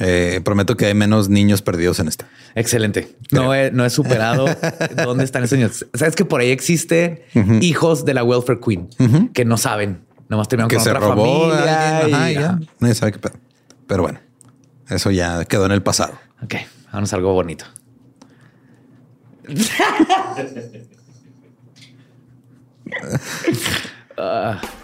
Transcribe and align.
Eh, 0.00 0.40
prometo 0.44 0.76
que 0.76 0.86
hay 0.86 0.94
menos 0.94 1.28
niños 1.28 1.62
perdidos 1.62 2.00
en 2.00 2.08
esta. 2.08 2.26
Excelente. 2.56 3.16
No 3.30 3.54
he, 3.54 3.70
no 3.70 3.84
he 3.84 3.90
superado 3.90 4.46
dónde 5.04 5.22
están 5.24 5.44
esos 5.44 5.56
niños. 5.56 5.86
Sabes 5.94 6.16
que 6.16 6.24
por 6.24 6.40
ahí 6.40 6.50
existe 6.50 7.26
hijos 7.60 8.04
de 8.04 8.14
la 8.14 8.24
welfare 8.24 8.58
queen 8.60 8.88
que 9.32 9.44
no 9.44 9.56
saben. 9.56 10.04
Nomás 10.28 10.48
terminaron 10.48 10.70
que 10.70 10.76
con 10.76 10.84
se 10.84 10.90
otra 10.90 11.00
robó 11.00 11.48
familia. 11.50 11.98
alguien. 12.00 12.14
Ajá, 12.16 12.30
y- 12.30 12.34
ya. 12.34 12.58
Nadie 12.80 12.94
sabe 12.94 13.12
qué 13.12 13.18
pedo. 13.20 13.34
Pero 13.86 14.02
bueno, 14.02 14.18
eso 14.88 15.10
ya 15.10 15.44
quedó 15.44 15.66
en 15.66 15.72
el 15.72 15.82
pasado. 15.82 16.14
Ok, 16.42 16.54
vamos 16.92 17.12
a 17.12 17.16
algo 17.16 17.32
bonito. 17.34 17.64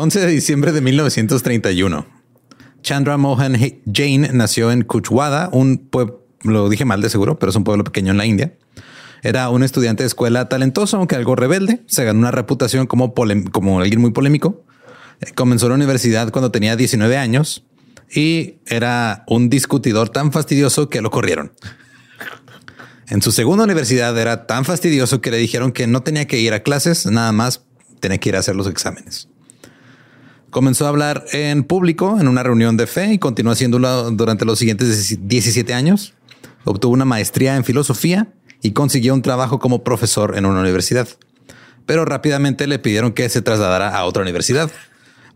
11 0.00 0.20
de 0.20 0.26
diciembre 0.28 0.72
de 0.72 0.80
1931. 0.80 2.06
Chandra 2.80 3.18
Mohan 3.18 3.58
Jain 3.84 4.30
nació 4.32 4.72
en 4.72 4.82
Kuchwada, 4.82 5.50
un 5.52 5.76
pueblo, 5.76 6.24
lo 6.42 6.70
dije 6.70 6.86
mal 6.86 7.02
de 7.02 7.10
seguro, 7.10 7.38
pero 7.38 7.50
es 7.50 7.56
un 7.56 7.64
pueblo 7.64 7.84
pequeño 7.84 8.12
en 8.12 8.16
la 8.16 8.24
India. 8.24 8.54
Era 9.22 9.50
un 9.50 9.62
estudiante 9.62 10.02
de 10.02 10.06
escuela 10.06 10.48
talentoso, 10.48 10.96
aunque 10.96 11.16
algo 11.16 11.36
rebelde. 11.36 11.82
Se 11.86 12.02
ganó 12.02 12.20
una 12.20 12.30
reputación 12.30 12.86
como, 12.86 13.12
como 13.52 13.80
alguien 13.80 14.00
muy 14.00 14.10
polémico. 14.12 14.64
Comenzó 15.34 15.68
la 15.68 15.74
universidad 15.74 16.30
cuando 16.30 16.50
tenía 16.50 16.76
19 16.76 17.18
años 17.18 17.66
y 18.10 18.54
era 18.64 19.24
un 19.26 19.50
discutidor 19.50 20.08
tan 20.08 20.32
fastidioso 20.32 20.88
que 20.88 21.02
lo 21.02 21.10
corrieron. 21.10 21.52
En 23.08 23.20
su 23.20 23.32
segunda 23.32 23.64
universidad 23.64 24.18
era 24.18 24.46
tan 24.46 24.64
fastidioso 24.64 25.20
que 25.20 25.30
le 25.30 25.36
dijeron 25.36 25.72
que 25.72 25.86
no 25.86 26.02
tenía 26.02 26.26
que 26.26 26.38
ir 26.38 26.54
a 26.54 26.62
clases, 26.62 27.04
nada 27.04 27.32
más 27.32 27.66
tenía 28.00 28.16
que 28.16 28.30
ir 28.30 28.36
a 28.36 28.38
hacer 28.38 28.56
los 28.56 28.66
exámenes. 28.66 29.29
Comenzó 30.50 30.86
a 30.86 30.88
hablar 30.88 31.24
en 31.32 31.62
público 31.62 32.18
en 32.20 32.26
una 32.26 32.42
reunión 32.42 32.76
de 32.76 32.86
fe 32.86 33.12
y 33.12 33.18
continuó 33.18 33.52
haciéndolo 33.52 34.10
durante 34.10 34.44
los 34.44 34.58
siguientes 34.58 35.18
17 35.20 35.72
años. 35.74 36.14
Obtuvo 36.64 36.92
una 36.92 37.04
maestría 37.04 37.56
en 37.56 37.64
filosofía 37.64 38.32
y 38.60 38.72
consiguió 38.72 39.14
un 39.14 39.22
trabajo 39.22 39.60
como 39.60 39.84
profesor 39.84 40.36
en 40.36 40.46
una 40.46 40.60
universidad. 40.60 41.08
Pero 41.86 42.04
rápidamente 42.04 42.66
le 42.66 42.78
pidieron 42.78 43.12
que 43.12 43.28
se 43.28 43.42
trasladara 43.42 43.96
a 43.96 44.04
otra 44.04 44.22
universidad 44.22 44.70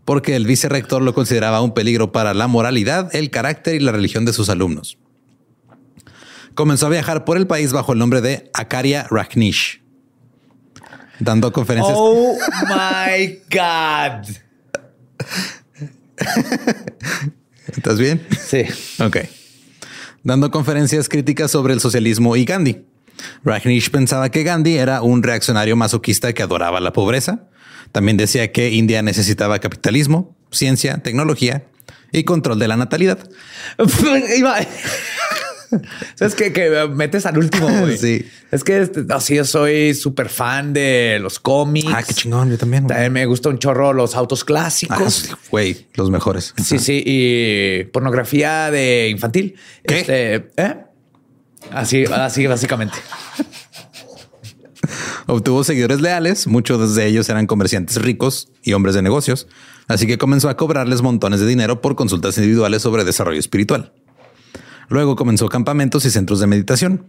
porque 0.05 0.35
el 0.35 0.45
vicerrector 0.45 1.01
lo 1.01 1.13
consideraba 1.13 1.61
un 1.61 1.73
peligro 1.73 2.11
para 2.11 2.33
la 2.33 2.47
moralidad, 2.47 3.13
el 3.15 3.31
carácter 3.31 3.75
y 3.75 3.79
la 3.79 3.91
religión 3.91 4.23
de 4.23 4.33
sus 4.33 4.49
alumnos. 4.49 4.97
comenzó 6.53 6.85
a 6.85 6.89
viajar 6.89 7.25
por 7.25 7.37
el 7.37 7.47
país 7.47 7.73
bajo 7.73 7.91
el 7.91 7.99
nombre 7.99 8.21
de 8.21 8.49
Akaria 8.53 9.07
Rajneesh, 9.09 9.81
dando 11.19 11.51
conferencias. 11.51 11.97
Oh 11.99 12.37
my 12.69 13.41
God. 13.49 14.44
¿Estás 17.67 17.99
bien? 17.99 18.25
Sí. 18.45 18.63
Ok. 18.99 19.17
Dando 20.23 20.49
conferencias 20.51 21.09
críticas 21.09 21.51
sobre 21.51 21.73
el 21.73 21.79
socialismo 21.79 22.35
y 22.35 22.45
Gandhi. 22.45 22.85
Rajneesh 23.43 23.91
pensaba 23.91 24.29
que 24.29 24.43
Gandhi 24.43 24.77
era 24.77 25.01
un 25.01 25.23
reaccionario 25.23 25.75
masoquista 25.75 26.33
que 26.33 26.43
adoraba 26.43 26.79
la 26.79 26.93
pobreza. 26.93 27.47
También 27.91 28.17
decía 28.17 28.51
que 28.51 28.71
India 28.71 29.01
necesitaba 29.01 29.59
capitalismo, 29.59 30.35
ciencia, 30.51 30.97
tecnología 30.97 31.65
y 32.11 32.23
control 32.23 32.59
de 32.59 32.67
la 32.67 32.77
natalidad. 32.77 33.19
¿Sabes 36.15 36.35
qué? 36.35 36.51
Que 36.53 36.87
metes 36.93 37.25
al 37.25 37.37
último, 37.37 37.67
güey. 37.81 37.97
Sí. 37.97 38.25
Es 38.51 38.63
que 38.63 38.81
este, 38.81 39.05
así 39.09 39.35
yo 39.35 39.45
soy 39.45 39.93
súper 39.93 40.29
fan 40.29 40.73
de 40.73 41.19
los 41.21 41.39
cómics. 41.39 41.87
Ah, 41.93 42.03
qué 42.03 42.13
chingón. 42.13 42.49
Yo 42.49 42.57
también. 42.57 42.83
güey. 42.83 42.93
También 42.93 43.13
me 43.13 43.25
gusta 43.25 43.49
un 43.49 43.59
chorro 43.59 43.93
los 43.93 44.15
autos 44.15 44.41
Ah, 44.43 44.45
clásicos. 44.45 45.13
sí, 45.13 45.31
Güey, 45.51 45.87
los 45.95 46.09
mejores. 46.11 46.53
Sí, 46.63 46.79
sí. 46.79 47.01
Y 47.05 47.83
pornografía 47.85 48.69
de 48.71 49.09
infantil. 49.09 49.55
¿Qué? 49.85 49.99
Este, 49.99 50.35
¿eh? 50.57 50.75
Así, 51.71 52.05
así 52.05 52.45
básicamente. 52.47 52.97
Obtuvo 55.27 55.63
seguidores 55.63 56.01
leales, 56.01 56.45
muchos 56.45 56.93
de 56.95 57.07
ellos 57.07 57.27
eran 57.29 57.47
comerciantes 57.47 57.99
ricos 58.01 58.49
y 58.61 58.73
hombres 58.73 58.93
de 58.93 59.01
negocios, 59.01 59.47
así 59.87 60.05
que 60.05 60.19
comenzó 60.19 60.49
a 60.49 60.55
cobrarles 60.57 61.01
montones 61.01 61.39
de 61.39 61.47
dinero 61.47 61.81
por 61.81 61.95
consultas 61.95 62.37
individuales 62.37 62.83
sobre 62.83 63.03
desarrollo 63.03 63.39
espiritual. 63.39 63.91
Luego 64.89 65.15
comenzó 65.15 65.49
campamentos 65.49 66.05
y 66.05 66.11
centros 66.11 66.39
de 66.39 66.47
meditación. 66.47 67.05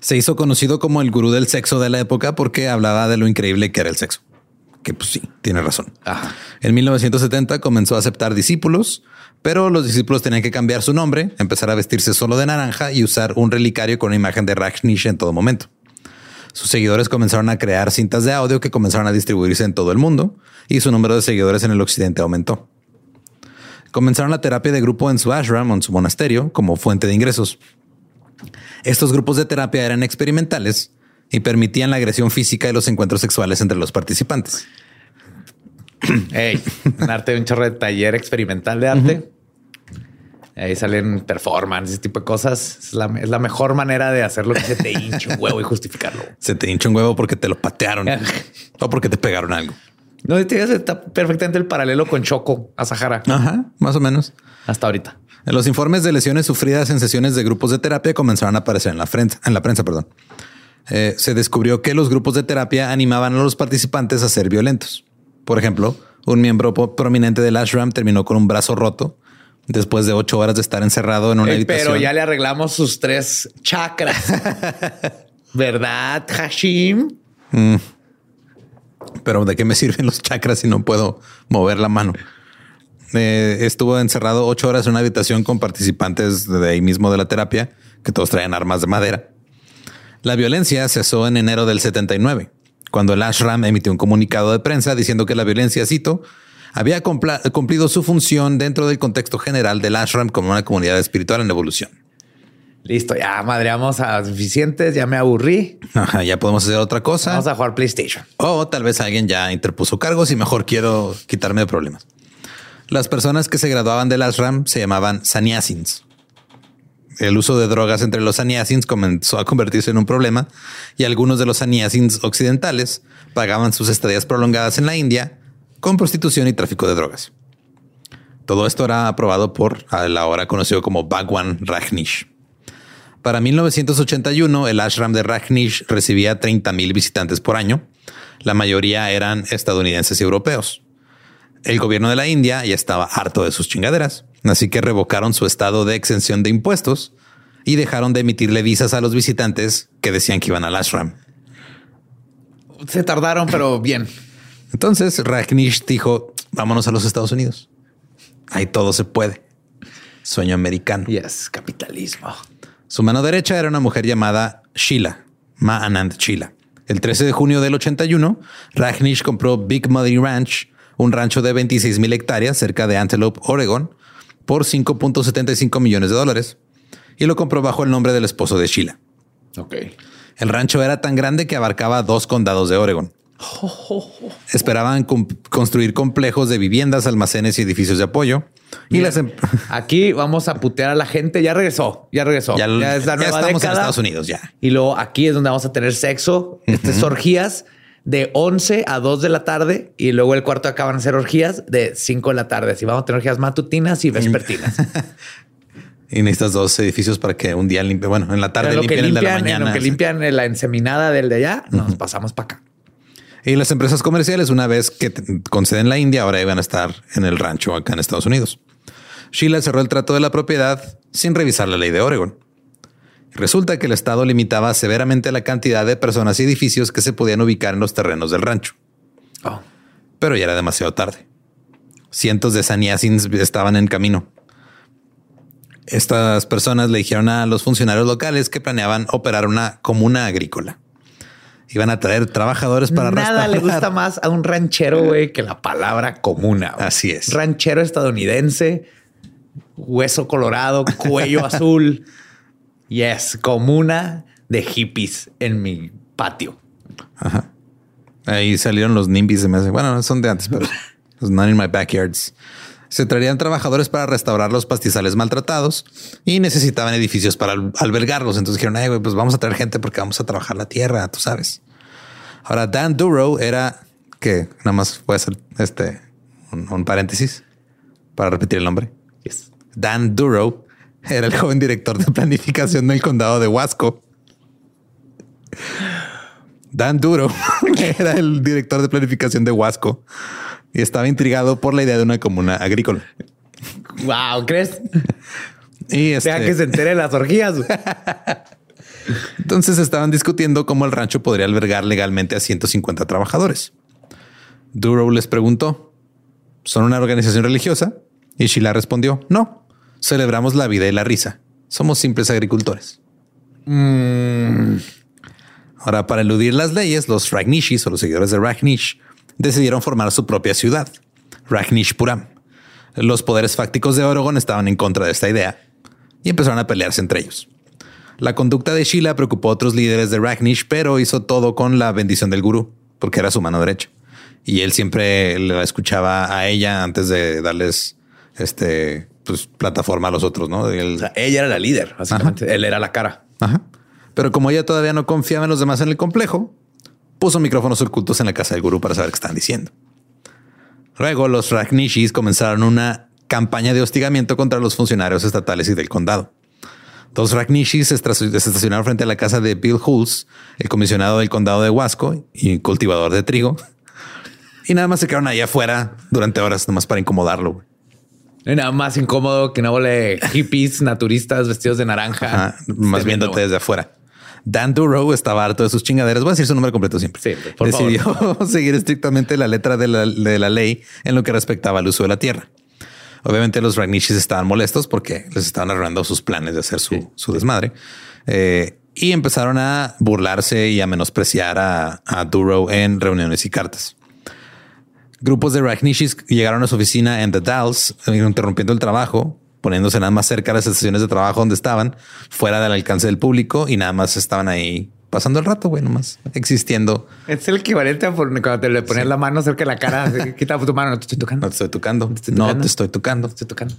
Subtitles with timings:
[0.00, 3.28] Se hizo conocido como el gurú del sexo de la época porque hablaba de lo
[3.28, 4.20] increíble que era el sexo.
[4.82, 5.92] Que pues sí, tiene razón.
[6.04, 6.34] Ajá.
[6.62, 9.02] En 1970 comenzó a aceptar discípulos,
[9.42, 13.04] pero los discípulos tenían que cambiar su nombre, empezar a vestirse solo de naranja y
[13.04, 15.66] usar un relicario con una imagen de Rajneesh en todo momento.
[16.52, 19.98] Sus seguidores comenzaron a crear cintas de audio que comenzaron a distribuirse en todo el
[19.98, 20.36] mundo
[20.68, 22.68] y su número de seguidores en el occidente aumentó.
[23.90, 27.14] Comenzaron la terapia de grupo en su ashram o en su monasterio como fuente de
[27.14, 27.58] ingresos.
[28.84, 30.92] Estos grupos de terapia eran experimentales
[31.30, 34.66] y permitían la agresión física y los encuentros sexuales entre los participantes.
[36.32, 36.62] Hey,
[36.98, 39.30] en arte, un chorro de taller experimental de arte.
[40.56, 42.78] Ahí salen performance, ese tipo de cosas.
[42.78, 45.60] Es la, es la mejor manera de hacer lo que se te hincha un huevo
[45.60, 46.22] y justificarlo.
[46.38, 48.08] Se te hincha un huevo porque te lo patearon
[48.80, 49.74] o porque te pegaron algo.
[50.30, 54.32] No, este está perfectamente el paralelo con Choco a Sahara Ajá, más o menos.
[54.66, 55.18] hasta ahorita.
[55.44, 58.92] En los informes de lesiones sufridas en sesiones de grupos de terapia comenzaron a aparecer
[58.92, 59.40] en la prensa.
[59.44, 60.06] En la prensa perdón.
[60.88, 65.04] Eh, se descubrió que los grupos de terapia animaban a los participantes a ser violentos.
[65.44, 65.96] Por ejemplo,
[66.26, 69.18] un miembro prominente del ashram terminó con un brazo roto
[69.66, 71.88] después de ocho horas de estar encerrado en una Eh, habitación.
[71.88, 74.24] pero ya le arreglamos sus tres chakras.
[75.54, 77.16] ¿Verdad, Hashim?
[79.24, 82.12] Pero ¿de qué me sirven los chakras si no puedo mover la mano?
[83.12, 87.26] Eh, estuvo encerrado ocho horas en una habitación con participantes de ahí mismo de la
[87.26, 87.70] terapia,
[88.04, 89.30] que todos traían armas de madera.
[90.22, 92.50] La violencia cesó en enero del 79,
[92.90, 96.22] cuando el ashram emitió un comunicado de prensa diciendo que la violencia, cito,
[96.72, 101.50] había cumplido su función dentro del contexto general del ashram como una comunidad espiritual en
[101.50, 101.90] evolución.
[102.90, 105.78] Listo, ya madreamos a suficientes, ya me aburrí.
[105.94, 107.30] Ajá, ya podemos hacer otra cosa.
[107.30, 108.24] Vamos a jugar PlayStation.
[108.36, 112.08] O tal vez alguien ya interpuso cargos y mejor quiero quitarme de problemas.
[112.88, 116.02] Las personas que se graduaban del ashram se llamaban sannyasins.
[117.20, 120.48] El uso de drogas entre los sannyasins comenzó a convertirse en un problema
[120.96, 123.02] y algunos de los sannyasins occidentales
[123.34, 125.38] pagaban sus estadías prolongadas en la India
[125.78, 127.30] con prostitución y tráfico de drogas.
[128.46, 132.26] Todo esto era aprobado por el ahora conocido como Bhagwan Rajneesh.
[133.22, 137.86] Para 1981, el ashram de Rajneesh recibía 30 mil visitantes por año.
[138.40, 140.82] La mayoría eran estadounidenses y europeos.
[141.64, 145.44] El gobierno de la India ya estaba harto de sus chingaderas, así que revocaron su
[145.44, 147.12] estado de exención de impuestos
[147.66, 151.16] y dejaron de emitirle visas a los visitantes que decían que iban al ashram.
[152.88, 154.08] Se tardaron, pero bien.
[154.72, 157.68] Entonces Rajneesh dijo, vámonos a los Estados Unidos.
[158.48, 159.42] Ahí todo se puede.
[160.22, 161.04] Sueño americano.
[161.06, 162.34] Yes, capitalismo.
[162.90, 165.24] Su mano derecha era una mujer llamada Sheila,
[165.58, 166.54] Ma Anand Sheila.
[166.88, 168.40] El 13 de junio del 81,
[168.74, 173.94] Rajneesh compró Big Muddy Ranch, un rancho de 26 mil hectáreas cerca de Antelope, Oregon,
[174.44, 176.58] por 5.75 millones de dólares
[177.16, 178.98] y lo compró bajo el nombre del esposo de Sheila.
[179.56, 179.76] Ok.
[180.38, 183.12] El rancho era tan grande que abarcaba dos condados de Oregon.
[184.52, 185.04] Esperaban
[185.48, 188.44] construir complejos de viviendas, almacenes y edificios de apoyo.
[188.88, 189.30] Y las em-
[189.68, 191.42] Aquí vamos a putear a la gente.
[191.42, 192.56] Ya regresó, ya regresó.
[192.56, 193.72] ya, Ya, es la ya estamos en década.
[193.72, 194.40] Estados Unidos ya.
[194.60, 197.64] Y luego aquí es donde vamos a tener sexo, estas orgías
[198.04, 201.64] de 11 a 2 de la tarde y luego el cuarto acaban a ser orgías
[201.66, 202.72] de 5 de la tarde.
[202.72, 204.76] Así vamos a tener orgías matutinas y vespertinas.
[206.12, 208.08] Y necesitas dos edificios para que un día limpie.
[208.08, 209.64] Bueno, en la tarde En limpien el de la limpian, en mañana.
[209.66, 212.62] lo que limpian la enseminada del de allá, nos pasamos para acá.
[213.44, 215.12] Y las empresas comerciales, una vez que
[215.48, 218.60] conceden la India, ahora iban a estar en el rancho acá en Estados Unidos.
[219.32, 222.38] Sheila cerró el trato de la propiedad sin revisar la ley de Oregon.
[223.32, 227.40] Resulta que el estado limitaba severamente la cantidad de personas y edificios que se podían
[227.40, 228.74] ubicar en los terrenos del rancho.
[229.44, 229.60] Oh.
[230.18, 231.26] Pero ya era demasiado tarde.
[232.10, 234.26] Cientos de sannyasins estaban en camino.
[235.86, 240.78] Estas personas le dijeron a los funcionarios locales que planeaban operar una comuna agrícola.
[241.72, 245.62] Iban a traer trabajadores para Nada le gusta más a un ranchero, güey, que la
[245.62, 246.74] palabra comuna.
[246.78, 247.32] Así es.
[247.32, 248.88] Ranchero estadounidense,
[249.76, 252.04] hueso colorado, cuello azul.
[252.88, 256.58] Yes, comuna de hippies en mi patio.
[258.26, 259.46] Ahí salieron los NIMBYs.
[259.46, 259.70] Me hace.
[259.70, 260.66] Bueno, son de antes, pero
[261.20, 262.34] los not in my backyards.
[262.90, 265.86] Se traerían trabajadores para restaurar los pastizales maltratados
[266.26, 268.36] y necesitaban edificios para al- albergarlos.
[268.36, 271.20] Entonces dijeron, ay, pues vamos a traer gente porque vamos a trabajar la tierra, tú
[271.20, 271.62] sabes.
[272.44, 273.80] Ahora, Dan Duro era
[274.18, 276.00] que nada más voy a hacer este
[276.52, 277.44] un, un paréntesis
[278.16, 278.92] para repetir el nombre.
[279.22, 279.52] Yes.
[279.74, 280.66] Dan Duro
[281.04, 284.02] era el joven director de planificación del condado de Huasco.
[286.72, 287.28] Dan Duro
[287.98, 290.04] era el director de planificación de Huasco
[290.72, 293.04] y estaba intrigado por la idea de una comuna agrícola.
[294.04, 294.80] Wow, ¿crees?
[295.88, 297.56] Y este, Deja que se entere las orgías.
[299.38, 303.72] entonces estaban discutiendo cómo el rancho podría albergar legalmente a 150 trabajadores.
[304.72, 305.92] Duro les preguntó,
[306.62, 307.94] ¿son una organización religiosa?
[308.38, 309.66] Y Sheila respondió, no,
[310.00, 311.40] celebramos la vida y la risa.
[311.66, 313.00] Somos simples agricultores.
[315.78, 319.00] Ahora, para eludir las leyes, los Ragnishis o los seguidores de Ragnish
[319.40, 320.88] decidieron formar su propia ciudad,
[321.48, 322.26] Ragnishpuram.
[322.94, 325.60] Los poderes fácticos de Oregon estaban en contra de esta idea
[326.22, 327.48] y empezaron a pelearse entre ellos.
[328.18, 331.90] La conducta de Sheila preocupó a otros líderes de Ragnish, pero hizo todo con la
[331.92, 333.88] bendición del gurú, porque era su mano derecha.
[334.44, 337.96] Y él siempre la escuchaba a ella antes de darles
[338.36, 340.68] este pues, plataforma a los otros, ¿no?
[340.68, 342.52] Él- O sea, ella era la líder, básicamente.
[342.54, 343.24] Él era la cara.
[343.40, 343.62] Ajá.
[344.14, 346.52] Pero como ella todavía no confiaba en los demás en el complejo,
[347.20, 349.70] puso micrófonos ocultos en la casa del gurú para saber qué estaban diciendo.
[350.98, 356.32] Luego los Ragnishis comenzaron una campaña de hostigamiento contra los funcionarios estatales y del condado.
[357.14, 360.26] Dos Ragnishis se estacionaron frente a la casa de Bill Hulse,
[360.58, 363.56] el comisionado del condado de Huasco y cultivador de trigo.
[364.66, 367.62] Y nada más se quedaron ahí afuera durante horas, nomás para incomodarlo.
[368.44, 372.26] No hay nada más incómodo que de hippies naturistas vestidos de naranja.
[372.26, 373.42] Ajá, más viéndote no.
[373.42, 373.96] desde afuera.
[374.44, 376.22] Dan Duro estaba harto de sus chingaderas.
[376.22, 377.20] Voy a decir su nombre completo siempre.
[377.22, 381.32] Sí, por Decidió seguir estrictamente la letra de la, de la ley en lo que
[381.32, 382.48] respectaba al uso de la tierra.
[383.22, 387.32] Obviamente los Ragnishis estaban molestos porque les estaban arruinando sus planes de hacer su, su
[387.32, 387.72] desmadre.
[388.26, 393.96] Eh, y empezaron a burlarse y a menospreciar a, a Duro en reuniones y cartas.
[395.20, 400.10] Grupos de Ragnishis llegaron a su oficina en The Dalles, interrumpiendo el trabajo, poniéndose nada
[400.10, 401.96] más cerca de las estaciones de trabajo donde estaban,
[402.30, 406.18] fuera del alcance del público y nada más estaban ahí pasando el rato, güey, nomás
[406.34, 407.08] existiendo.
[407.26, 410.12] Es el equivalente a por- cuando te le ponías la mano cerca de la cara.
[410.38, 411.46] Quita tu mano, no te estoy tocando.
[411.46, 412.10] No te estoy tocando.
[412.14, 413.28] estoy No te estoy tocando.
[413.28, 413.74] Te estoy tocando.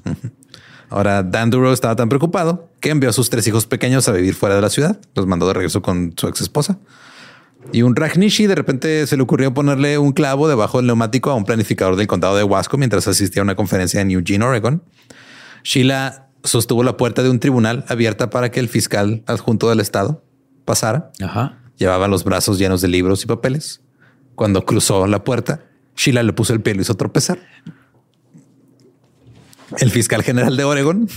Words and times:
Ahora, 0.90 1.24
Dan 1.24 1.50
Duro 1.50 1.72
estaba 1.72 1.96
tan 1.96 2.10
preocupado 2.10 2.68
que 2.82 2.90
envió 2.90 3.10
a 3.10 3.14
sus 3.14 3.30
tres 3.30 3.48
hijos 3.48 3.66
pequeños 3.66 4.10
a 4.10 4.12
vivir 4.12 4.36
fuera 4.36 4.56
de 4.56 4.62
la 4.62 4.70
ciudad. 4.70 5.00
Los 5.16 5.26
mandó 5.26 5.48
de 5.48 5.54
regreso 5.54 5.82
con 5.82 6.14
su 6.18 6.28
ex 6.28 6.42
esposa. 6.42 6.80
Y 7.72 7.84
un 7.84 7.96
Ragnishi 7.96 8.48
de 8.48 8.56
repente 8.56 9.08
se 9.08 9.16
le 9.16 9.24
ocurrió 9.24 9.54
ponerle 9.54 9.98
un 10.00 10.12
clavo 10.12 10.50
debajo 10.50 10.80
del 10.80 10.88
neumático 10.88 11.30
a 11.32 11.36
un 11.36 11.46
planificador 11.46 11.96
del 11.96 12.08
condado 12.08 12.36
de 12.36 12.44
Huasco 12.44 12.78
mientras 12.78 13.08
asistía 13.08 13.42
a 13.42 13.46
una 13.46 13.56
conferencia 13.56 14.02
en 14.02 14.12
Eugene, 14.12 14.44
Oregon. 14.44 14.84
Sheila 15.64 16.28
sostuvo 16.44 16.84
la 16.84 16.98
puerta 16.98 17.24
de 17.24 17.30
un 17.30 17.40
tribunal 17.40 17.86
abierta 17.88 18.30
para 18.30 18.50
que 18.52 18.60
el 18.60 18.68
fiscal 18.70 19.24
adjunto 19.28 19.70
del 19.70 19.80
estado 19.80 20.24
pasara. 20.66 21.12
Ajá. 21.24 21.58
Llevaba 21.78 22.08
los 22.08 22.24
brazos 22.24 22.58
llenos 22.60 22.82
de 22.82 22.88
libros 22.88 23.24
y 23.24 23.28
papeles. 23.28 23.82
Cuando 24.36 24.66
cruzó 24.66 25.06
la 25.08 25.24
puerta, 25.24 25.62
Sheila 25.96 26.24
le 26.24 26.34
puso 26.34 26.54
el 26.54 26.62
pie 26.62 26.74
y 26.74 26.76
lo 26.78 26.82
hizo 26.82 26.96
tropezar. 26.96 27.40
El 29.78 29.92
fiscal 29.92 30.22
general 30.24 30.58
de 30.58 30.64
Oregon 30.64 31.08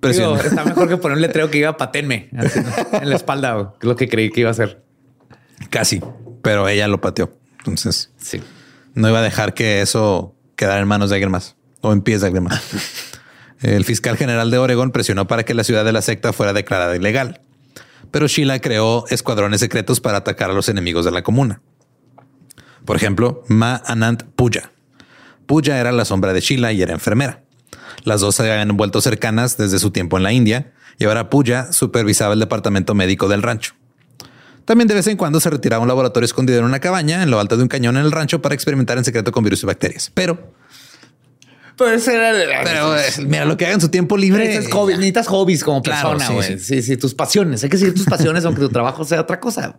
presionó. 0.00 0.34
Digo, 0.36 0.44
está 0.48 0.64
mejor 0.64 0.88
que 0.88 0.96
poner 0.96 1.16
un 1.16 1.22
letrero 1.22 1.50
que 1.50 1.58
iba 1.58 1.76
patenme 1.76 2.28
así, 2.36 2.60
¿no? 2.60 2.98
en 3.00 3.08
la 3.10 3.16
espalda, 3.16 3.74
que 3.78 3.86
es 3.86 3.88
lo 3.88 3.96
que 3.96 4.08
creí 4.08 4.30
que 4.30 4.40
iba 4.40 4.50
a 4.50 4.52
hacer. 4.52 4.82
Casi, 5.70 6.00
pero 6.42 6.68
ella 6.68 6.88
lo 6.88 7.00
pateó. 7.00 7.36
Entonces 7.58 8.12
Sí. 8.18 8.40
no 8.94 9.08
iba 9.08 9.18
a 9.18 9.22
dejar 9.22 9.54
que 9.54 9.80
eso 9.82 10.34
quedara 10.56 10.80
en 10.80 10.88
manos 10.88 11.10
de 11.10 11.16
alguien 11.16 11.30
más 11.30 11.56
o 11.80 11.92
en 11.92 12.00
pies 12.02 12.20
de 12.22 12.26
alguien 12.28 12.44
más. 12.44 12.62
El 13.60 13.84
fiscal 13.84 14.16
general 14.16 14.50
de 14.50 14.58
Oregon 14.58 14.90
presionó 14.90 15.26
para 15.26 15.44
que 15.44 15.54
la 15.54 15.64
ciudad 15.64 15.84
de 15.84 15.92
la 15.92 16.02
secta 16.02 16.32
fuera 16.32 16.52
declarada 16.52 16.94
ilegal, 16.94 17.40
pero 18.10 18.26
Sheila 18.26 18.58
creó 18.60 19.06
escuadrones 19.08 19.60
secretos 19.60 20.00
para 20.00 20.18
atacar 20.18 20.50
a 20.50 20.54
los 20.54 20.68
enemigos 20.68 21.04
de 21.04 21.10
la 21.10 21.22
comuna. 21.22 21.60
Por 22.84 22.96
ejemplo, 22.96 23.42
Ma 23.48 23.82
Anant 23.86 24.22
Puya. 24.22 24.70
Puya 25.46 25.78
era 25.78 25.92
la 25.92 26.04
sombra 26.04 26.32
de 26.32 26.40
Sheila 26.40 26.72
y 26.72 26.82
era 26.82 26.92
enfermera. 26.92 27.42
Las 28.04 28.20
dos 28.20 28.36
se 28.36 28.50
habían 28.50 28.76
vuelto 28.76 29.00
cercanas 29.00 29.56
desde 29.56 29.78
su 29.78 29.90
tiempo 29.90 30.16
en 30.16 30.22
la 30.22 30.32
India 30.32 30.72
y 30.98 31.04
ahora 31.04 31.30
Puya 31.30 31.72
supervisaba 31.72 32.34
el 32.34 32.40
departamento 32.40 32.94
médico 32.94 33.28
del 33.28 33.42
rancho. 33.42 33.74
También 34.64 34.88
de 34.88 34.94
vez 34.94 35.06
en 35.06 35.16
cuando 35.16 35.40
se 35.40 35.48
retiraba 35.48 35.80
a 35.80 35.82
un 35.82 35.88
laboratorio 35.88 36.24
escondido 36.24 36.58
en 36.58 36.64
una 36.64 36.80
cabaña 36.80 37.22
en 37.22 37.30
lo 37.30 37.38
alto 37.38 37.56
de 37.56 37.62
un 37.62 37.68
cañón 37.68 37.96
en 37.96 38.04
el 38.04 38.12
rancho 38.12 38.42
para 38.42 38.54
experimentar 38.54 38.98
en 38.98 39.04
secreto 39.04 39.30
con 39.30 39.44
virus 39.44 39.62
y 39.62 39.66
bacterias. 39.66 40.10
Pero, 40.12 40.52
Pero 41.76 41.90
ese 41.92 42.14
era 42.14 42.30
el- 42.30 42.48
pero 42.64 42.96
eh, 42.96 43.02
mira 43.26 43.44
lo 43.44 43.56
que 43.56 43.66
haga 43.66 43.74
en 43.74 43.80
su 43.80 43.88
tiempo 43.90 44.16
libre. 44.16 44.44
Necesitas 44.46 44.72
hobbies, 44.72 44.96
necesitas 44.98 45.26
hobbies 45.28 45.62
como 45.64 45.82
Claro, 45.82 46.10
persona, 46.16 46.34
güey. 46.34 46.58
sí. 46.58 46.64
Sí, 46.76 46.82
sí, 46.82 46.96
tus 46.96 47.14
pasiones. 47.14 47.62
Hay 47.64 47.68
que 47.70 47.76
seguir 47.78 47.94
tus 47.94 48.06
pasiones, 48.06 48.44
aunque 48.44 48.60
tu 48.62 48.68
trabajo 48.70 49.04
sea 49.04 49.20
otra 49.20 49.38
cosa. 49.40 49.78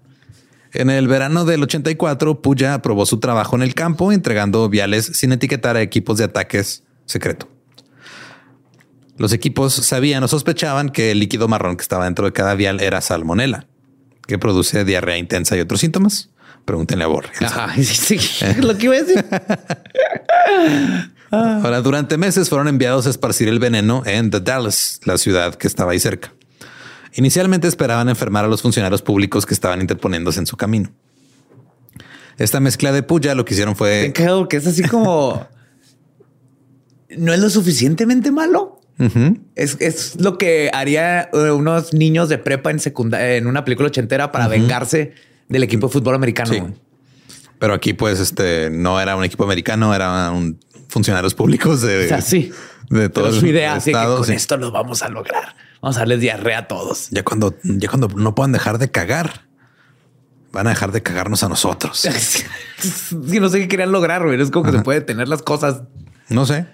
En 0.74 0.90
el 0.90 1.08
verano 1.08 1.46
del 1.46 1.64
84, 1.64 2.42
Puya 2.42 2.74
aprobó 2.76 3.06
su 3.06 3.20
trabajo 3.20 3.56
en 3.56 3.64
el 3.64 3.74
campo, 3.74 4.12
entregando 4.12 4.70
viales 4.70 5.06
sin 5.14 5.32
etiquetar 5.32 5.76
a 5.76 5.82
equipos 5.82 6.18
de 6.20 6.26
ataques 6.26 6.84
secreto. 7.06 7.50
Los 9.18 9.34
equipos 9.34 9.74
sabían 9.74 10.22
o 10.24 10.28
sospechaban 10.28 10.90
que 10.90 11.10
el 11.12 11.20
líquido 11.20 11.48
marrón 11.48 11.78
que 11.78 11.82
estaba 11.82 12.06
dentro 12.06 12.26
de 12.26 12.34
cada 12.34 12.54
vial 12.54 12.80
era 12.82 13.02
salmonela, 13.02 13.66
que 14.28 14.38
produce 14.38 14.86
diarrea 14.86 15.18
intensa 15.18 15.58
y 15.58 15.62
otros 15.62 15.80
síntomas. 15.80 16.30
Pregúntenle 16.66 17.06
a 17.06 17.08
Borre. 17.08 17.30
Ajá, 17.40 17.74
sí, 17.82 17.86
sí. 18.20 18.46
Lo 18.60 18.78
que 18.78 18.86
iba 18.86 18.96
a 18.96 19.02
decir. 19.02 19.26
Ahora, 21.32 21.82
durante 21.82 22.18
meses 22.18 22.50
fueron 22.50 22.68
enviados 22.68 23.08
a 23.08 23.10
esparcir 23.10 23.48
el 23.50 23.60
veneno 23.60 24.04
en 24.06 24.30
The 24.30 24.40
Dallas, 24.40 25.02
la 25.04 25.18
ciudad 25.18 25.56
que 25.56 25.68
estaba 25.68 25.92
ahí 25.92 26.00
cerca. 26.00 26.34
Inicialmente 27.16 27.68
esperaban 27.68 28.10
enfermar 28.10 28.46
a 28.46 28.48
los 28.48 28.62
funcionarios 28.62 29.02
públicos 29.02 29.46
que 29.46 29.54
estaban 29.54 29.82
interponiéndose 29.82 30.40
en 30.40 30.46
su 30.46 30.56
camino. 30.56 30.92
Esta 32.38 32.60
mezcla 32.60 32.92
de 32.92 33.04
puya 33.04 33.34
lo 33.34 33.46
que 33.46 33.56
hicieron 33.56 33.76
fue 33.76 34.12
Creo 34.14 34.48
que 34.48 34.58
es 34.58 34.68
así 34.68 34.84
como 34.84 35.48
no 37.18 37.34
es 37.34 37.40
lo 37.40 37.50
suficientemente 37.50 38.32
malo. 38.32 38.80
es, 39.56 39.78
es 39.80 40.20
lo 40.20 40.38
que 40.38 40.70
haría 40.74 41.30
eh, 41.34 41.52
unos 41.52 41.94
niños 41.94 42.30
de 42.30 42.38
prepa 42.38 42.72
en 42.72 42.80
secundaria, 42.80 43.36
en 43.36 43.48
una 43.48 43.64
película 43.66 43.88
ochentera 43.88 44.32
para 44.32 44.48
vengarse 44.48 45.14
del 45.50 45.64
equipo 45.64 45.88
de 45.88 45.94
fútbol 45.94 46.16
americano. 46.16 46.54
Sí. 46.54 46.62
Pero 47.60 47.74
aquí, 47.74 47.94
pues, 47.94 48.20
este 48.20 48.70
no 48.70 49.00
era 49.02 49.16
un 49.16 49.24
equipo 49.24 49.44
americano, 49.44 49.94
eran 49.94 50.34
un 50.34 50.60
funcionarios 50.98 51.36
públicos 51.36 51.82
de, 51.82 52.06
O 52.06 52.08
sea, 52.08 52.22
sí. 52.22 52.52
de 52.90 53.10
todo 53.10 53.26
Pero 53.26 53.36
el 53.36 53.40
su 53.40 53.46
idea, 53.48 53.76
así 53.76 53.92
que 53.92 53.98
estado. 53.98 54.18
con 54.18 54.26
sí. 54.26 54.34
esto 54.34 54.58
lo 54.58 54.72
vamos 54.72 55.04
a 55.04 55.10
lograr. 55.10 55.56
Vamos 55.82 55.96
a 55.98 56.00
darles 56.00 56.20
diarrea 56.22 56.58
a 56.60 56.68
todos. 56.68 57.10
Ya 57.12 57.24
cuando, 57.24 57.56
ya 57.64 57.88
cuando 57.88 58.08
no 58.08 58.34
puedan 58.34 58.52
dejar 58.52 58.80
de 58.80 58.90
cagar, 58.90 59.46
van 60.52 60.66
a 60.66 60.72
dejar 60.72 60.92
de 60.92 61.04
cagarnos 61.04 61.44
a 61.44 61.50
nosotros. 61.50 62.08
Sí, 62.80 63.40
no 63.40 63.50
sé 63.50 63.60
qué 63.60 63.68
querían 63.68 63.92
lograr, 63.92 64.24
güey. 64.24 64.40
Es 64.42 64.52
como 64.52 64.66
que 64.66 64.78
se 64.78 64.84
puede 64.84 65.02
tener 65.02 65.28
las 65.28 65.42
cosas. 65.42 65.82
No 66.30 66.46
sé. 66.46 66.68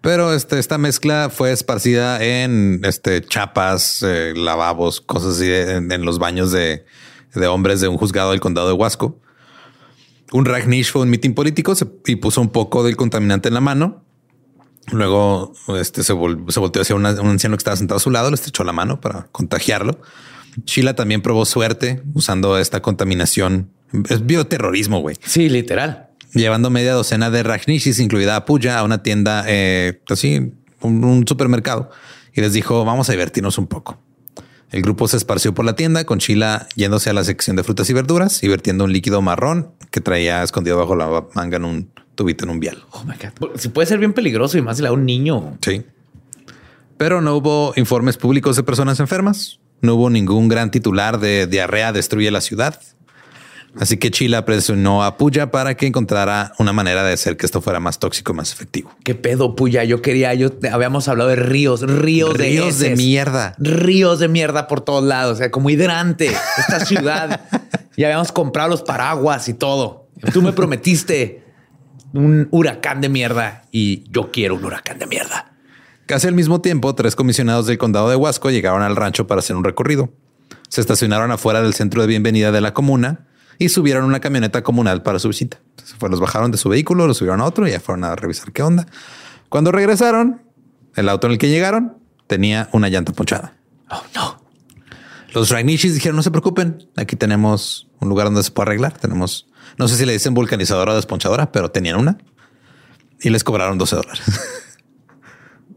Pero 0.00 0.32
este, 0.34 0.58
esta 0.58 0.78
mezcla 0.78 1.30
fue 1.30 1.52
esparcida 1.52 2.22
en 2.22 2.80
este, 2.84 3.22
chapas, 3.22 4.02
eh, 4.02 4.32
lavabos, 4.34 5.00
cosas 5.00 5.36
así 5.36 5.50
en, 5.52 5.92
en 5.92 6.04
los 6.04 6.18
baños 6.18 6.50
de, 6.52 6.84
de 7.34 7.46
hombres 7.46 7.80
de 7.80 7.88
un 7.88 7.96
juzgado 7.98 8.30
del 8.30 8.40
condado 8.40 8.68
de 8.68 8.74
Huasco. 8.74 9.18
Un 10.32 10.44
Ragnish 10.44 10.90
fue 10.92 11.02
un 11.02 11.10
mitin 11.10 11.34
político 11.34 11.74
se- 11.74 11.86
y 12.06 12.16
puso 12.16 12.40
un 12.40 12.50
poco 12.50 12.82
del 12.84 12.96
contaminante 12.96 13.48
en 13.48 13.54
la 13.54 13.60
mano. 13.60 14.04
Luego 14.92 15.52
este, 15.78 16.02
se, 16.02 16.12
vol- 16.14 16.50
se 16.50 16.58
volteó 16.60 16.82
hacia 16.82 16.96
una- 16.96 17.12
un 17.20 17.28
anciano 17.28 17.56
que 17.56 17.60
estaba 17.60 17.76
sentado 17.76 17.96
a 17.96 18.00
su 18.00 18.10
lado, 18.10 18.30
le 18.30 18.34
estrechó 18.34 18.64
la 18.64 18.72
mano 18.72 19.00
para 19.00 19.28
contagiarlo. 19.32 20.00
Sheila 20.66 20.94
también 20.94 21.22
probó 21.22 21.44
suerte 21.44 22.02
usando 22.14 22.58
esta 22.58 22.80
contaminación. 22.82 23.70
Es 24.08 24.24
bioterrorismo, 24.26 25.00
güey 25.00 25.16
Sí, 25.24 25.48
literal. 25.48 26.08
llevando 26.34 26.70
media 26.70 26.92
docena 26.92 27.30
de 27.30 27.42
Ragnishis, 27.42 27.98
incluida 28.00 28.36
a 28.36 28.44
Puya, 28.44 28.78
a 28.78 28.84
una 28.84 29.02
tienda, 29.02 29.44
eh, 29.48 30.00
así, 30.08 30.52
un, 30.80 31.04
un 31.04 31.26
supermercado, 31.26 31.90
y 32.34 32.40
les 32.40 32.52
dijo, 32.52 32.84
vamos 32.84 33.08
a 33.08 33.12
divertirnos 33.12 33.58
un 33.58 33.66
poco. 33.66 33.98
El 34.70 34.82
grupo 34.82 35.08
se 35.08 35.16
esparció 35.16 35.52
por 35.52 35.64
la 35.64 35.74
tienda 35.74 36.04
con 36.04 36.18
Sheila 36.18 36.68
yéndose 36.76 37.10
a 37.10 37.12
la 37.12 37.24
sección 37.24 37.56
de 37.56 37.64
frutas 37.64 37.90
y 37.90 37.92
verduras 37.92 38.42
y 38.42 38.48
vertiendo 38.48 38.84
un 38.84 38.92
líquido 38.92 39.20
marrón 39.20 39.72
que 39.90 40.00
traía 40.00 40.42
escondido 40.42 40.76
bajo 40.76 40.94
la 40.94 41.24
manga 41.34 41.56
en 41.56 41.64
un 41.64 41.90
tubito 42.14 42.44
en 42.44 42.50
un 42.50 42.60
vial. 42.60 42.84
Oh 42.92 43.02
my 43.04 43.14
God. 43.14 43.56
Si 43.56 43.68
puede 43.68 43.86
ser 43.86 43.98
bien 43.98 44.12
peligroso 44.12 44.58
y 44.58 44.62
más 44.62 44.76
si 44.76 44.82
le 44.82 44.88
da 44.88 44.92
un 44.92 45.04
niño. 45.04 45.58
Sí. 45.60 45.82
Pero 46.96 47.20
no 47.20 47.36
hubo 47.36 47.72
informes 47.76 48.16
públicos 48.16 48.56
de 48.56 48.62
personas 48.62 49.00
enfermas. 49.00 49.58
No 49.80 49.94
hubo 49.94 50.10
ningún 50.10 50.48
gran 50.48 50.70
titular 50.70 51.18
de 51.18 51.46
diarrea 51.46 51.92
destruye 51.92 52.30
la 52.30 52.40
ciudad. 52.40 52.80
Así 53.78 53.98
que 53.98 54.10
Chila 54.10 54.44
presionó 54.44 55.04
a 55.04 55.16
Puya 55.16 55.50
para 55.50 55.76
que 55.76 55.86
encontrara 55.86 56.52
una 56.58 56.72
manera 56.72 57.04
de 57.04 57.12
hacer 57.12 57.36
que 57.36 57.46
esto 57.46 57.60
fuera 57.60 57.78
más 57.78 57.98
tóxico 57.98 58.32
y 58.32 58.34
más 58.34 58.52
efectivo. 58.52 58.90
Qué 59.04 59.14
pedo, 59.14 59.54
puya. 59.54 59.84
Yo 59.84 60.02
quería, 60.02 60.34
yo 60.34 60.50
habíamos 60.72 61.06
hablado 61.08 61.30
de 61.30 61.36
ríos, 61.36 61.82
ríos, 61.82 62.36
de 62.36 62.44
Ríos 62.44 62.78
de 62.78 62.96
mierda. 62.96 63.54
ríos 63.58 64.18
de 64.18 64.28
mierda 64.28 64.66
por 64.66 64.80
todos 64.80 65.04
lados. 65.04 65.34
O 65.34 65.36
sea, 65.36 65.50
como 65.50 65.70
hidrante 65.70 66.32
esta 66.58 66.80
ciudad. 66.84 67.42
ya 67.96 68.06
habíamos 68.08 68.32
comprado 68.32 68.68
los 68.68 68.82
paraguas 68.82 69.48
y 69.48 69.54
todo. 69.54 70.08
Tú 70.32 70.42
me 70.42 70.52
prometiste 70.52 71.44
un 72.12 72.48
huracán 72.50 73.00
de 73.00 73.08
mierda 73.08 73.62
y 73.70 74.04
yo 74.10 74.32
quiero 74.32 74.56
un 74.56 74.64
huracán 74.64 74.98
de 74.98 75.06
mierda. 75.06 75.52
Casi 76.06 76.26
al 76.26 76.34
mismo 76.34 76.60
tiempo, 76.60 76.92
tres 76.96 77.14
comisionados 77.14 77.66
del 77.66 77.78
condado 77.78 78.10
de 78.10 78.16
Huasco 78.16 78.50
llegaron 78.50 78.82
al 78.82 78.96
rancho 78.96 79.28
para 79.28 79.38
hacer 79.38 79.54
un 79.54 79.62
recorrido. 79.62 80.10
Se 80.68 80.80
estacionaron 80.80 81.30
afuera 81.30 81.62
del 81.62 81.72
centro 81.74 82.00
de 82.02 82.08
bienvenida 82.08 82.50
de 82.50 82.60
la 82.60 82.74
comuna 82.74 83.26
y 83.60 83.68
subieron 83.68 84.06
una 84.06 84.20
camioneta 84.20 84.62
comunal 84.62 85.02
para 85.02 85.18
su 85.18 85.28
visita. 85.28 85.60
Entonces, 85.68 85.94
los 86.00 86.18
bajaron 86.18 86.50
de 86.50 86.56
su 86.56 86.70
vehículo, 86.70 87.06
los 87.06 87.18
subieron 87.18 87.42
a 87.42 87.44
otro 87.44 87.68
y 87.68 87.70
ya 87.72 87.78
fueron 87.78 88.04
a 88.04 88.16
revisar 88.16 88.52
qué 88.52 88.62
onda. 88.62 88.86
Cuando 89.50 89.70
regresaron, 89.70 90.42
el 90.96 91.10
auto 91.10 91.26
en 91.26 91.34
el 91.34 91.38
que 91.38 91.50
llegaron 91.50 91.98
tenía 92.26 92.70
una 92.72 92.88
llanta 92.88 93.12
ponchada. 93.12 93.54
Oh, 93.90 94.02
no. 94.14 94.42
Los 95.34 95.50
Ragnishis 95.50 95.92
dijeron, 95.92 96.16
no 96.16 96.22
se 96.22 96.30
preocupen, 96.30 96.88
aquí 96.96 97.16
tenemos 97.16 97.86
un 98.00 98.08
lugar 98.08 98.28
donde 98.28 98.42
se 98.42 98.50
puede 98.50 98.70
arreglar. 98.70 98.94
Tenemos, 98.96 99.46
no 99.76 99.88
sé 99.88 99.96
si 99.96 100.06
le 100.06 100.14
dicen 100.14 100.32
vulcanizadora 100.32 100.92
o 100.92 100.96
desponchadora, 100.96 101.52
pero 101.52 101.70
tenían 101.70 101.98
una. 101.98 102.16
Y 103.20 103.28
les 103.28 103.44
cobraron 103.44 103.76
12 103.76 103.96
dólares. 103.96 104.22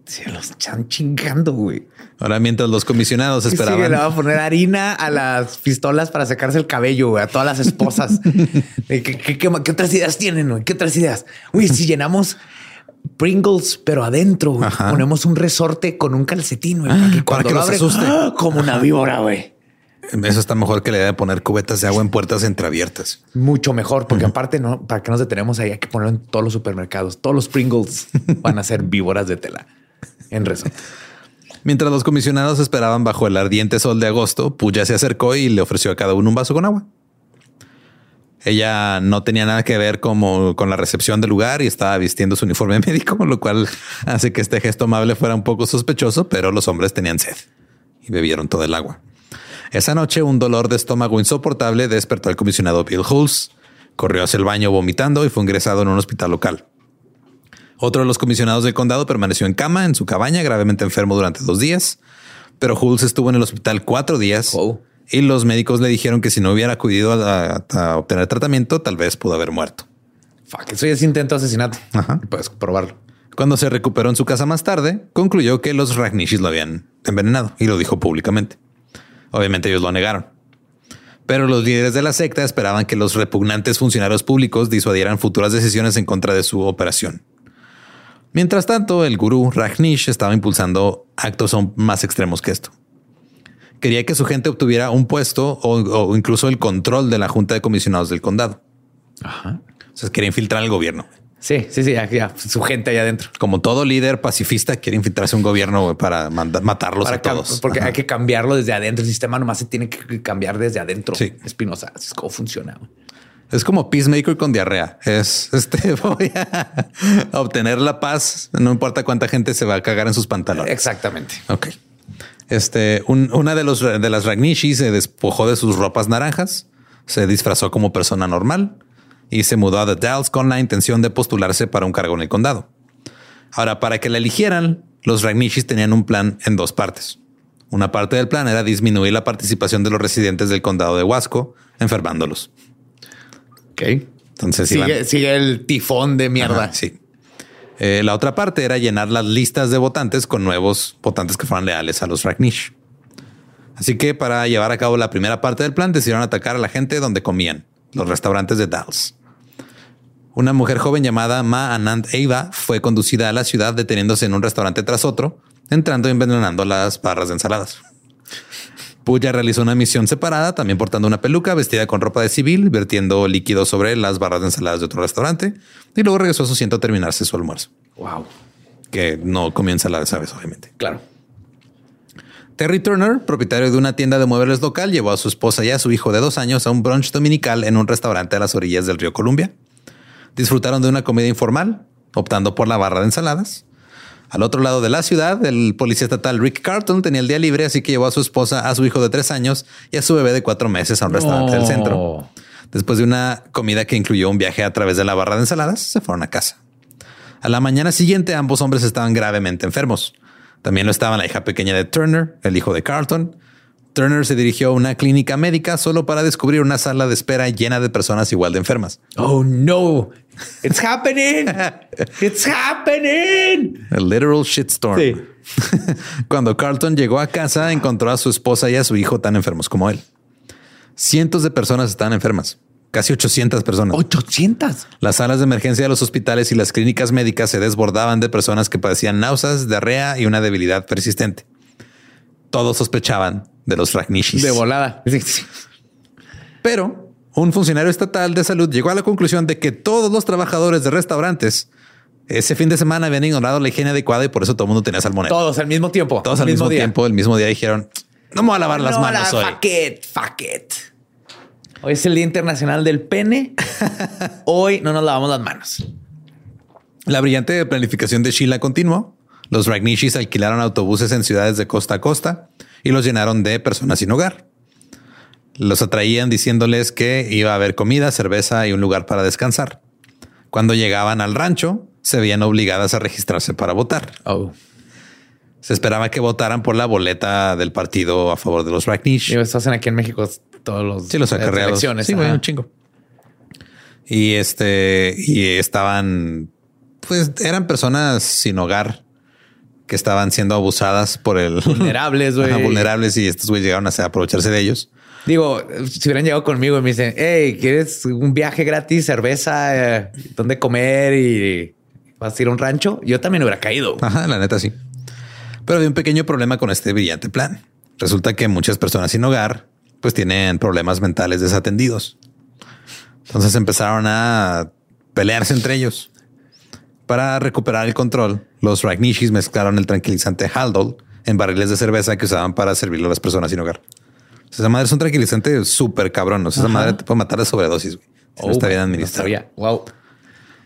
Se 0.06 0.32
los 0.32 0.52
están 0.52 0.88
chingando, 0.88 1.52
güey. 1.52 1.86
Ahora, 2.24 2.40
mientras 2.40 2.70
los 2.70 2.86
comisionados 2.86 3.44
Sí, 3.44 3.50
le 3.50 3.56
esperaban... 3.56 3.92
va 3.92 4.06
a 4.06 4.16
poner 4.16 4.40
harina 4.40 4.94
a 4.94 5.12
las 5.12 5.58
pistolas 5.58 6.10
para 6.10 6.26
secarse 6.26 6.58
el 6.58 6.66
cabello, 6.68 7.10
güey, 7.10 7.24
a 7.24 7.28
todas 7.28 7.46
las 7.46 7.60
esposas. 7.60 8.20
¿Qué, 8.88 9.04
qué, 9.04 9.18
qué- 9.18 9.38
qué 9.38 9.48
otras 9.72 9.94
ideas 9.94 10.18
tienen? 10.18 10.50
güey? 10.50 10.64
¿Qué 10.64 10.72
otras 10.74 10.96
ideas? 10.96 11.26
Uy, 11.52 11.68
si 11.68 11.86
llenamos 11.86 12.38
Pringles, 13.18 13.78
pero 13.78 14.04
adentro 14.06 14.52
güey, 14.52 14.70
ponemos 14.90 15.26
un 15.26 15.36
resorte 15.36 15.98
con 15.98 16.16
un 16.16 16.24
calcetín, 16.26 16.80
güey, 16.80 16.90
para 16.92 17.04
que 17.12 17.12
para 17.12 17.24
cuando 17.26 17.48
que 17.50 17.54
lo 17.54 17.60
los 17.60 17.66
abres, 17.68 17.82
asuste. 17.82 18.06
¡ah! 18.08 18.34
como 18.38 18.60
una 18.62 18.78
víbora, 18.80 19.20
güey. 19.20 19.54
Eso 20.24 20.40
está 20.40 20.56
mejor 20.56 20.84
que 20.84 20.92
la 20.92 20.98
idea 20.98 21.06
de 21.08 21.14
poner 21.14 21.44
cubetas 21.44 21.82
de 21.82 21.88
agua 21.88 22.02
en 22.02 22.10
puertas 22.10 22.44
entreabiertas. 22.44 23.24
Mucho 23.34 23.74
mejor, 23.74 24.08
porque 24.08 24.26
aparte, 24.26 24.60
no, 24.60 24.86
para 24.86 25.02
que 25.04 25.12
nos 25.12 25.20
detenemos 25.20 25.60
ahí, 25.60 25.72
hay 25.72 25.78
que 25.80 25.88
ponerlo 25.88 26.18
en 26.18 26.22
todos 26.26 26.44
los 26.44 26.54
supermercados. 26.54 27.22
Todos 27.22 27.36
los 27.36 27.48
Pringles 27.50 28.08
van 28.42 28.60
a 28.60 28.64
ser 28.64 28.84
víboras 28.84 29.28
de 29.28 29.38
tela 29.38 29.66
en 30.30 30.46
resorte. 30.46 30.78
Mientras 31.64 31.92
los 31.92 32.04
comisionados 32.04 32.60
esperaban 32.60 33.04
bajo 33.04 33.26
el 33.28 33.38
ardiente 33.38 33.80
sol 33.80 34.00
de 34.00 34.08
agosto, 34.08 34.58
Puya 34.58 34.86
se 34.86 34.94
acercó 34.94 35.36
y 35.36 35.50
le 35.50 35.62
ofreció 35.62 35.92
a 35.92 35.96
cada 35.96 36.14
uno 36.14 36.30
un 36.30 36.36
vaso 36.36 36.54
con 36.54 36.66
agua. 36.66 36.86
Ella 38.46 39.00
no 39.00 39.24
tenía 39.24 39.46
nada 39.46 39.64
que 39.64 39.78
ver 39.78 40.02
como 40.02 40.56
con 40.58 40.70
la 40.70 40.76
recepción 40.76 41.22
del 41.22 41.30
lugar 41.30 41.62
y 41.62 41.68
estaba 41.68 41.98
vistiendo 41.98 42.36
su 42.36 42.46
uniforme 42.46 42.80
médico, 42.86 43.26
lo 43.26 43.40
cual 43.40 43.70
hace 44.06 44.34
que 44.34 44.42
este 44.42 44.60
gesto 44.60 44.86
amable 44.86 45.16
fuera 45.16 45.36
un 45.36 45.44
poco 45.44 45.66
sospechoso, 45.66 46.28
pero 46.28 46.52
los 46.52 46.68
hombres 46.68 46.94
tenían 46.94 47.20
sed 47.20 47.38
y 48.02 48.12
bebieron 48.12 48.50
todo 48.50 48.66
el 48.66 48.74
agua. 48.74 49.00
Esa 49.72 49.96
noche, 49.96 50.22
un 50.22 50.40
dolor 50.40 50.68
de 50.68 50.76
estómago 50.76 51.20
insoportable 51.20 51.88
despertó 51.88 52.30
al 52.30 52.36
comisionado 52.36 52.84
Bill 52.84 53.02
Hulse. 53.10 53.52
Corrió 53.96 54.24
hacia 54.24 54.38
el 54.38 54.44
baño 54.44 54.72
vomitando 54.72 55.26
y 55.26 55.30
fue 55.30 55.44
ingresado 55.44 55.82
en 55.82 55.88
un 55.88 55.98
hospital 55.98 56.32
local. 56.32 56.66
Otro 57.78 58.02
de 58.02 58.08
los 58.08 58.18
comisionados 58.18 58.64
del 58.64 58.74
condado 58.74 59.06
permaneció 59.06 59.46
en 59.48 59.54
cama 59.54 59.86
en 59.86 59.96
su 59.96 60.06
cabaña, 60.06 60.42
gravemente 60.44 60.84
enfermo 60.84 61.16
durante 61.16 61.44
dos 61.44 61.60
días, 61.60 62.00
pero 62.60 62.78
Hulse 62.80 63.06
estuvo 63.06 63.30
en 63.30 63.36
el 63.36 63.42
hospital 63.44 63.84
cuatro 63.84 64.18
días 64.18 64.52
Oh. 64.54 64.80
y 65.10 65.22
los 65.22 65.44
médicos 65.46 65.82
le 65.82 65.90
dijeron 65.90 66.22
que 66.22 66.30
si 66.32 66.40
no 66.40 66.52
hubiera 66.54 66.74
acudido 66.74 67.12
a, 67.14 67.66
a 67.72 67.98
obtener 67.98 68.28
tratamiento, 68.28 68.82
tal 68.82 68.96
vez 68.96 69.18
pudo 69.18 69.34
haber 69.34 69.52
muerto. 69.52 69.86
Fuck, 70.46 70.72
eso 70.72 70.86
ya 70.86 70.94
es 70.94 71.02
intento 71.02 71.36
de 71.36 71.38
asesinato. 71.44 71.78
Ajá. 71.94 72.22
Puedes 72.30 72.50
probarlo. 72.50 72.96
Cuando 73.36 73.58
se 73.58 73.70
recuperó 73.70 74.10
en 74.10 74.16
su 74.16 74.26
casa 74.26 74.46
más 74.46 74.64
tarde, 74.64 75.06
concluyó 75.14 75.60
que 75.62 75.74
los 75.74 75.96
Ragnishis 75.96 76.40
lo 76.40 76.48
habían 76.50 76.86
envenenado 77.06 77.54
y 77.58 77.66
lo 77.66 77.78
dijo 77.80 78.00
públicamente. 78.00 78.58
Obviamente 79.32 79.70
ellos 79.70 79.82
lo 79.82 79.92
negaron. 79.92 80.28
Pero 81.26 81.48
los 81.48 81.64
líderes 81.64 81.94
de 81.96 82.04
la 82.04 82.14
secta 82.14 82.44
esperaban 82.44 82.86
que 82.86 82.96
los 82.96 83.16
repugnantes 83.16 83.80
funcionarios 83.80 84.22
públicos 84.24 84.70
disuadieran 84.70 85.18
futuras 85.18 85.52
decisiones 85.54 85.98
en 85.98 86.06
contra 86.06 86.34
de 86.36 86.44
su 86.44 86.62
operación. 86.62 87.24
Mientras 88.34 88.66
tanto, 88.66 89.06
el 89.06 89.18
gurú 89.18 89.52
Rajnish 89.52 90.10
estaba 90.10 90.34
impulsando 90.34 91.08
actos 91.16 91.54
aún 91.54 91.74
más 91.76 92.04
extremos 92.04 92.42
que 92.42 92.52
esto. 92.52 92.72
Quería 93.80 94.06
que 94.06 94.16
su 94.16 94.26
gente 94.26 94.50
obtuviera 94.50 94.90
un 94.90 95.06
puesto 95.06 95.60
o, 95.62 95.76
o 95.82 96.18
incluso 96.18 96.48
el 96.48 96.58
control 96.58 97.10
de 97.10 97.18
la 97.20 97.28
junta 97.28 97.54
de 97.54 97.62
comisionados 97.62 98.10
del 98.10 98.22
condado. 98.22 98.62
Ajá. 99.22 99.62
O 99.94 99.98
sea, 99.98 100.10
quería 100.10 100.28
infiltrar 100.28 100.64
al 100.64 100.70
gobierno. 100.70 101.06
Sí, 101.44 101.68
sí, 101.70 101.84
sí, 101.84 101.92
ya, 101.92 102.10
ya, 102.10 102.34
su 102.38 102.62
gente 102.62 102.92
allá 102.92 103.02
adentro. 103.02 103.30
Como 103.38 103.60
todo 103.60 103.84
líder 103.84 104.22
pacifista 104.22 104.78
quiere 104.78 104.96
infiltrarse 104.96 105.36
un 105.36 105.42
gobierno 105.42 105.98
para 105.98 106.30
matarlos 106.30 107.04
Para 107.04 107.18
a 107.18 107.22
todos. 107.22 107.60
Porque 107.60 107.80
Ajá. 107.80 107.88
hay 107.90 107.94
que 107.94 108.06
cambiarlo 108.06 108.56
desde 108.56 108.72
adentro. 108.72 109.04
El 109.04 109.10
sistema 109.10 109.38
nomás 109.38 109.58
se 109.58 109.66
tiene 109.66 109.90
que 109.90 110.22
cambiar 110.22 110.58
desde 110.58 110.80
adentro. 110.80 111.16
Sí. 111.16 111.34
Espinosa, 111.44 111.92
así 111.94 112.08
es 112.08 112.14
como 112.14 112.30
funciona. 112.30 112.80
Es 113.54 113.64
como 113.64 113.90
Peacemaker 113.90 114.36
con 114.36 114.52
diarrea. 114.52 114.98
Es 115.06 115.50
este 115.54 115.94
voy 115.96 116.32
a 116.36 117.40
obtener 117.40 117.78
la 117.78 118.00
paz. 118.00 118.50
No 118.54 118.72
importa 118.72 119.04
cuánta 119.04 119.28
gente 119.28 119.54
se 119.54 119.64
va 119.66 119.76
a 119.76 119.82
cagar 119.82 120.08
en 120.08 120.14
sus 120.14 120.28
pantalones. 120.28 120.72
Exactamente. 120.74 121.36
Ok. 121.48 121.68
Este, 122.50 123.04
un- 123.08 123.30
una 123.34 123.56
de, 123.56 123.64
los, 123.64 123.80
de 123.80 124.10
las 124.10 124.26
Ragnishi 124.26 124.76
se 124.76 124.92
despojó 124.92 125.48
de 125.48 125.56
sus 125.56 125.76
ropas 125.76 126.08
naranjas, 126.10 126.68
se 127.06 127.26
disfrazó 127.28 127.72
como 127.72 127.94
persona 127.94 128.28
normal 128.28 128.78
y 129.30 129.44
se 129.44 129.56
mudó 129.56 129.80
a 129.80 129.86
The 129.86 129.96
Dalles 129.96 130.30
con 130.30 130.50
la 130.50 130.60
intención 130.60 131.02
de 131.02 131.10
postularse 131.10 131.68
para 131.68 131.86
un 131.86 131.92
cargo 131.92 132.16
en 132.16 132.22
el 132.22 132.30
condado. 132.30 132.70
Ahora, 133.52 133.80
para 133.80 134.00
que 134.00 134.10
la 134.10 134.18
eligieran, 134.18 134.84
los 135.04 135.22
Ragnishis 135.22 135.66
tenían 135.68 135.94
un 135.94 136.06
plan 136.06 136.38
en 136.46 136.56
dos 136.56 136.74
partes. 136.74 137.20
Una 137.70 137.92
parte 137.92 138.16
del 138.16 138.28
plan 138.28 138.48
era 138.48 138.64
disminuir 138.64 139.14
la 139.14 139.24
participación 139.24 139.84
de 139.84 139.90
los 139.90 140.00
residentes 140.02 140.50
del 140.50 140.62
condado 140.62 140.98
de 140.98 141.04
Huasco, 141.04 141.56
enfermándolos. 141.80 142.52
Ok. 143.74 143.82
Entonces 144.30 144.72
iban- 144.72 144.88
Sigue, 144.88 145.06
sigue 145.06 145.36
el 145.36 145.66
tifón 145.66 146.18
de 146.18 146.30
mierda. 146.30 146.64
Ajá, 146.66 146.74
sí. 146.74 146.98
Eh, 147.80 148.02
la 148.04 148.14
otra 148.16 148.36
parte 148.36 148.64
era 148.64 148.78
llenar 148.78 149.10
las 149.10 149.26
listas 149.26 149.70
de 149.72 149.78
votantes 149.78 150.26
con 150.28 150.44
nuevos 150.44 150.96
votantes 151.02 151.38
que 151.38 151.46
fueran 151.46 151.66
leales 151.66 152.02
a 152.02 152.08
los 152.08 152.24
Ragnish. 152.24 152.74
Así 153.76 153.98
que 153.98 154.14
para 154.14 154.48
llevar 154.48 154.72
a 154.72 154.78
cabo 154.78 154.96
la 154.98 155.10
primera 155.10 155.42
parte 155.42 155.64
del 155.64 155.74
plan 155.74 155.92
decidieron 155.92 156.22
atacar 156.22 156.56
a 156.56 156.60
la 156.60 156.70
gente 156.70 157.00
donde 157.00 157.24
comían, 157.24 157.66
los 157.94 158.08
restaurantes 158.08 158.58
de 158.60 158.68
Dallas. 158.68 159.16
Una 160.36 160.54
mujer 160.54 160.78
joven 160.78 161.04
llamada 161.04 161.42
Ma 161.44 161.74
Anand 161.76 162.08
Eva 162.12 162.50
fue 162.54 162.82
conducida 162.82 163.30
a 163.30 163.34
la 163.34 163.44
ciudad 163.44 163.74
deteniéndose 163.74 164.26
en 164.26 164.34
un 164.36 164.42
restaurante 164.44 164.84
tras 164.84 165.06
otro, 165.06 165.40
entrando 165.70 166.08
y 166.08 166.12
envenenando 166.12 166.66
las 166.66 167.02
barras 167.02 167.28
de 167.30 167.34
ensaladas. 167.36 167.80
Puya 169.04 169.32
realizó 169.32 169.62
una 169.62 169.76
misión 169.76 170.08
separada, 170.08 170.56
también 170.56 170.78
portando 170.78 171.08
una 171.08 171.20
peluca, 171.20 171.54
vestida 171.54 171.88
con 171.88 172.00
ropa 172.02 172.22
de 172.22 172.30
civil, 172.30 172.70
vertiendo 172.70 173.28
líquido 173.28 173.66
sobre 173.66 173.96
las 173.96 174.20
barras 174.20 174.42
de 174.42 174.48
ensaladas 174.48 174.80
de 174.80 174.86
otro 174.86 175.02
restaurante, 175.02 175.54
y 175.96 176.04
luego 176.04 176.18
regresó 176.18 176.44
a 176.44 176.46
su 176.46 176.54
asiento 176.54 176.78
a 176.78 176.80
terminarse 176.80 177.26
su 177.26 177.36
almuerzo. 177.36 177.70
Wow. 177.98 178.26
Que 178.92 179.20
no 179.22 179.54
comienza 179.54 179.90
la 179.90 180.00
de 180.00 180.06
sabes, 180.06 180.34
obviamente. 180.34 180.72
Claro. 180.78 181.02
Terry 182.56 182.80
Turner, 182.80 183.26
propietario 183.26 183.72
de 183.72 183.78
una 183.78 183.96
tienda 183.96 184.20
de 184.20 184.26
muebles 184.26 184.62
local, 184.62 184.92
llevó 184.92 185.12
a 185.12 185.18
su 185.18 185.28
esposa 185.28 185.66
y 185.66 185.72
a 185.72 185.80
su 185.80 185.92
hijo 185.92 186.12
de 186.12 186.20
dos 186.20 186.38
años 186.38 186.68
a 186.68 186.72
un 186.72 186.84
brunch 186.84 187.12
dominical 187.12 187.64
en 187.64 187.78
un 187.78 187.88
restaurante 187.88 188.36
a 188.36 188.40
las 188.40 188.54
orillas 188.54 188.86
del 188.86 189.00
río 189.00 189.12
Columbia. 189.12 189.52
Disfrutaron 190.36 190.82
de 190.82 190.90
una 190.90 191.04
comida 191.04 191.28
informal, 191.28 191.86
optando 192.14 192.54
por 192.54 192.68
la 192.68 192.78
barra 192.78 193.00
de 193.00 193.08
ensaladas. 193.08 193.66
Al 194.34 194.42
otro 194.42 194.64
lado 194.64 194.82
de 194.82 194.90
la 194.90 195.04
ciudad, 195.04 195.46
el 195.46 195.76
policía 195.76 196.06
estatal 196.06 196.40
Rick 196.40 196.64
Carton 196.64 197.04
tenía 197.04 197.22
el 197.22 197.28
día 197.28 197.38
libre, 197.38 197.66
así 197.66 197.84
que 197.84 197.92
llevó 197.92 198.08
a 198.08 198.12
su 198.12 198.20
esposa, 198.20 198.68
a 198.68 198.74
su 198.74 198.84
hijo 198.84 199.00
de 199.00 199.10
tres 199.10 199.30
años 199.30 199.68
y 199.92 199.98
a 199.98 200.02
su 200.02 200.16
bebé 200.16 200.34
de 200.34 200.42
cuatro 200.42 200.70
meses 200.70 201.04
a 201.04 201.06
un 201.06 201.14
restaurante 201.14 201.56
del 201.56 201.68
centro. 201.68 202.28
Después 202.72 202.98
de 202.98 203.04
una 203.04 203.44
comida 203.52 203.86
que 203.86 203.96
incluyó 203.96 204.32
un 204.32 204.40
viaje 204.40 204.64
a 204.64 204.74
través 204.74 204.98
de 204.98 205.04
la 205.04 205.14
barra 205.14 205.36
de 205.36 205.42
ensaladas, 205.42 205.82
se 205.82 206.02
fueron 206.02 206.24
a 206.24 206.32
casa. 206.32 206.58
A 207.42 207.50
la 207.50 207.60
mañana 207.60 207.92
siguiente, 207.92 208.34
ambos 208.34 208.62
hombres 208.62 208.82
estaban 208.82 209.14
gravemente 209.14 209.68
enfermos. 209.68 210.16
También 210.64 210.88
lo 210.88 210.92
estaba 210.92 211.16
la 211.16 211.28
hija 211.28 211.44
pequeña 211.44 211.76
de 211.76 211.86
Turner, 211.86 212.40
el 212.42 212.58
hijo 212.58 212.74
de 212.74 212.82
Carlton. 212.82 213.36
Turner 213.94 214.26
se 214.26 214.36
dirigió 214.36 214.70
a 214.70 214.72
una 214.72 214.96
clínica 214.96 215.38
médica 215.38 215.78
solo 215.78 216.06
para 216.06 216.24
descubrir 216.24 216.62
una 216.62 216.78
sala 216.78 217.08
de 217.08 217.14
espera 217.14 217.48
llena 217.50 217.80
de 217.80 217.90
personas 217.90 218.32
igual 218.32 218.54
de 218.54 218.60
enfermas. 218.60 219.00
Oh 219.18 219.44
no, 219.44 220.10
it's 220.64 220.84
happening. 220.84 221.48
It's 222.22 222.48
happening. 222.48 223.88
A 223.92 224.00
literal 224.00 224.44
shitstorm. 224.44 225.00
Sí. 225.00 225.16
Cuando 226.28 226.58
Carlton 226.58 226.96
llegó 226.96 227.20
a 227.20 227.28
casa, 227.28 227.72
encontró 227.72 228.10
a 228.10 228.18
su 228.18 228.30
esposa 228.30 228.70
y 228.70 228.76
a 228.76 228.84
su 228.84 228.96
hijo 228.96 229.20
tan 229.22 229.36
enfermos 229.36 229.70
como 229.70 229.90
él. 229.90 230.00
Cientos 230.96 231.44
de 231.44 231.52
personas 231.52 231.90
estaban 231.92 232.14
enfermas, 232.14 232.60
casi 232.92 233.14
800 233.14 233.64
personas. 233.64 233.96
800. 233.98 234.88
Las 235.00 235.18
salas 235.18 235.38
de 235.40 235.44
emergencia 235.44 235.86
de 235.86 235.90
los 235.90 236.02
hospitales 236.02 236.52
y 236.52 236.56
las 236.56 236.72
clínicas 236.72 237.12
médicas 237.12 237.50
se 237.50 237.60
desbordaban 237.60 238.20
de 238.20 238.30
personas 238.30 238.70
que 238.70 238.80
padecían 238.80 239.20
náuseas, 239.20 239.68
diarrea 239.68 240.18
y 240.20 240.26
una 240.26 240.42
debilidad 240.42 240.86
persistente. 240.86 241.46
Todos 242.50 242.78
sospechaban 242.78 243.53
de 243.66 243.76
los 243.78 243.94
Ragnishis. 243.94 244.42
De 244.42 244.52
volada. 244.52 245.04
Pero 246.62 247.14
un 247.36 247.52
funcionario 247.54 247.90
estatal 247.90 248.34
de 248.34 248.44
salud 248.44 248.70
llegó 248.70 248.90
a 248.90 248.96
la 248.96 249.04
conclusión 249.04 249.48
de 249.48 249.60
que 249.60 249.72
todos 249.72 250.12
los 250.12 250.26
trabajadores 250.26 250.84
de 250.84 250.92
restaurantes 250.92 251.70
ese 252.28 252.56
fin 252.56 252.70
de 252.70 252.78
semana 252.78 253.08
habían 253.08 253.24
ignorado 253.24 253.60
la 253.60 253.68
higiene 253.68 253.90
adecuada 253.90 254.24
y 254.24 254.30
por 254.30 254.44
eso 254.44 254.56
todo 254.56 254.66
el 254.66 254.68
mundo 254.70 254.84
tenía 254.84 255.02
salmonella. 255.02 255.30
Todos 255.30 255.60
al 255.60 255.68
mismo 255.68 255.92
tiempo. 255.92 256.22
Todos 256.24 256.40
al 256.40 256.46
mismo, 256.48 256.70
tiempo, 256.70 257.06
el 257.06 257.14
mismo 257.14 257.36
día 257.38 257.48
dijeron, 257.48 257.90
no 258.34 258.44
me 258.44 258.48
voy 258.48 258.56
a 258.56 258.60
lavar 258.60 258.80
las 258.82 258.96
No, 258.96 259.02
manos 259.02 259.34
la- 259.34 259.40
hoy. 259.40 259.46
Fuck 259.46 259.66
it, 259.66 260.06
fuck 260.06 260.42
it. 260.42 260.74
Hoy 261.82 261.94
es 261.94 262.06
el 262.06 262.16
Día 262.16 262.24
Internacional 262.24 262.86
del 262.86 263.02
Pene. 263.02 263.56
Hoy 264.46 264.80
no 264.80 264.94
nos 264.94 265.04
lavamos 265.04 265.30
las 265.30 265.42
manos. 265.42 265.86
La 267.06 267.20
brillante 267.20 267.66
planificación 267.66 268.24
de 268.24 268.32
Sheila 268.32 268.60
continuó. 268.60 269.18
Los 269.50 269.68
Ragnishis 269.68 270.16
alquilaron 270.16 270.62
autobuses 270.62 271.12
en 271.12 271.26
ciudades 271.26 271.58
de 271.58 271.68
costa 271.68 271.96
a 271.96 272.02
costa 272.02 272.48
y 272.84 272.92
los 272.92 273.06
llenaron 273.06 273.44
de 273.44 273.60
personas 273.60 274.00
sin 274.00 274.12
hogar. 274.12 274.48
Los 275.56 275.82
atraían 275.82 276.30
diciéndoles 276.30 276.92
que 276.92 277.28
iba 277.32 277.52
a 277.52 277.56
haber 277.56 277.76
comida, 277.76 278.12
cerveza 278.12 278.68
y 278.68 278.74
un 278.74 278.82
lugar 278.82 279.06
para 279.06 279.24
descansar. 279.24 279.82
Cuando 280.50 280.74
llegaban 280.74 281.22
al 281.22 281.36
rancho, 281.36 281.88
se 282.02 282.20
veían 282.20 282.42
obligadas 282.44 282.94
a 282.94 283.00
registrarse 283.00 283.54
para 283.54 283.74
votar. 283.74 284.12
Oh. 284.26 284.52
Se 285.62 285.74
esperaba 285.74 286.10
que 286.12 286.20
votaran 286.20 286.62
por 286.64 286.76
la 286.76 286.86
boleta 286.86 287.56
del 287.56 287.72
partido 287.72 288.32
a 288.32 288.38
favor 288.38 288.66
de 288.66 288.72
los. 288.72 288.86
Digo, 288.86 289.42
esto 289.42 289.58
hacen 289.60 289.74
aquí 289.74 289.90
en 289.90 289.96
México 289.96 290.30
todos 290.64 290.84
los 290.84 291.08
Sí, 291.08 291.18
los 291.18 291.32
acarreados. 291.32 291.70
elecciones. 291.72 292.06
Sí, 292.08 292.14
ajá. 292.14 292.34
un 292.34 292.42
chingo. 292.42 292.70
Y 294.06 294.34
este, 294.34 295.16
y 295.18 295.46
estaban, 295.46 296.52
pues 297.08 297.32
eran 297.42 297.68
personas 297.68 298.24
sin 298.24 298.60
hogar 298.60 299.03
que 299.94 299.96
estaban 299.96 300.32
siendo 300.32 300.56
abusadas 300.56 301.20
por 301.20 301.38
el 301.38 301.62
Vulnerables, 301.66 302.36
güey. 302.36 302.64
Vulnerables 302.64 303.16
y 303.16 303.28
estos 303.28 303.48
güeyes 303.48 303.64
llegaron 303.64 303.86
a 303.86 303.92
aprovecharse 304.04 304.50
de 304.50 304.60
ellos. 304.60 304.90
Digo, 305.28 305.62
si 305.88 306.10
hubieran 306.10 306.24
llegado 306.24 306.44
conmigo 306.44 306.80
y 306.80 306.82
me 306.82 306.90
dicen, 306.90 307.14
hey, 307.16 307.60
¿quieres 307.62 308.04
un 308.06 308.34
viaje 308.34 308.64
gratis, 308.64 309.06
cerveza, 309.06 309.98
eh, 310.00 310.12
dónde 310.36 310.58
comer 310.58 311.14
y 311.14 311.76
vas 312.18 312.40
a 312.40 312.42
ir 312.42 312.48
a 312.48 312.52
un 312.52 312.58
rancho? 312.58 313.02
Yo 313.04 313.22
también 313.22 313.44
hubiera 313.44 313.60
caído. 313.60 313.98
Ajá, 314.02 314.26
la 314.26 314.40
neta 314.40 314.58
sí. 314.58 314.74
Pero 315.64 315.78
había 315.78 315.90
un 315.90 315.94
pequeño 315.94 316.26
problema 316.26 316.58
con 316.58 316.72
este 316.72 316.92
brillante 316.92 317.30
plan. 317.30 317.62
Resulta 318.00 318.34
que 318.34 318.48
muchas 318.48 318.80
personas 318.80 319.12
sin 319.12 319.24
hogar 319.24 319.68
pues 320.02 320.16
tienen 320.16 320.58
problemas 320.58 321.02
mentales 321.02 321.40
desatendidos. 321.40 322.18
Entonces 323.28 323.54
empezaron 323.54 324.06
a 324.08 324.72
pelearse 325.14 325.54
entre 325.54 325.76
ellos. 325.76 326.10
Para 327.14 327.38
recuperar 327.38 327.86
el 327.86 327.94
control, 327.94 328.44
los 328.60 328.82
Ragnishis 328.82 329.30
mezclaron 329.30 329.78
el 329.78 329.86
tranquilizante 329.86 330.50
Haldol 330.52 330.98
en 331.26 331.38
barriles 331.38 331.70
de 331.70 331.78
cerveza 331.78 332.18
que 332.18 332.26
usaban 332.26 332.56
para 332.56 332.74
servirlo 332.74 333.06
a 333.06 333.10
las 333.10 333.20
personas 333.20 333.52
sin 333.52 333.60
hogar. 333.60 333.84
O 333.86 334.48
sea, 334.50 334.64
esa 334.64 334.70
madre 334.70 334.86
es 334.88 334.92
un 334.94 334.98
tranquilizante 334.98 335.64
súper 335.64 336.12
cabrón. 336.12 336.44
O 336.48 336.50
sea, 336.50 336.64
esa 336.64 336.70
madre 336.74 336.94
te 336.94 337.04
puede 337.04 337.20
matar 337.20 337.38
de 337.38 337.46
sobredosis. 337.46 337.98
güey, 337.98 338.08
si 338.36 338.48
no 338.48 338.52
está 338.52 338.68
bien 338.68 338.80
administrado. 338.80 339.30
Wow. 339.58 339.86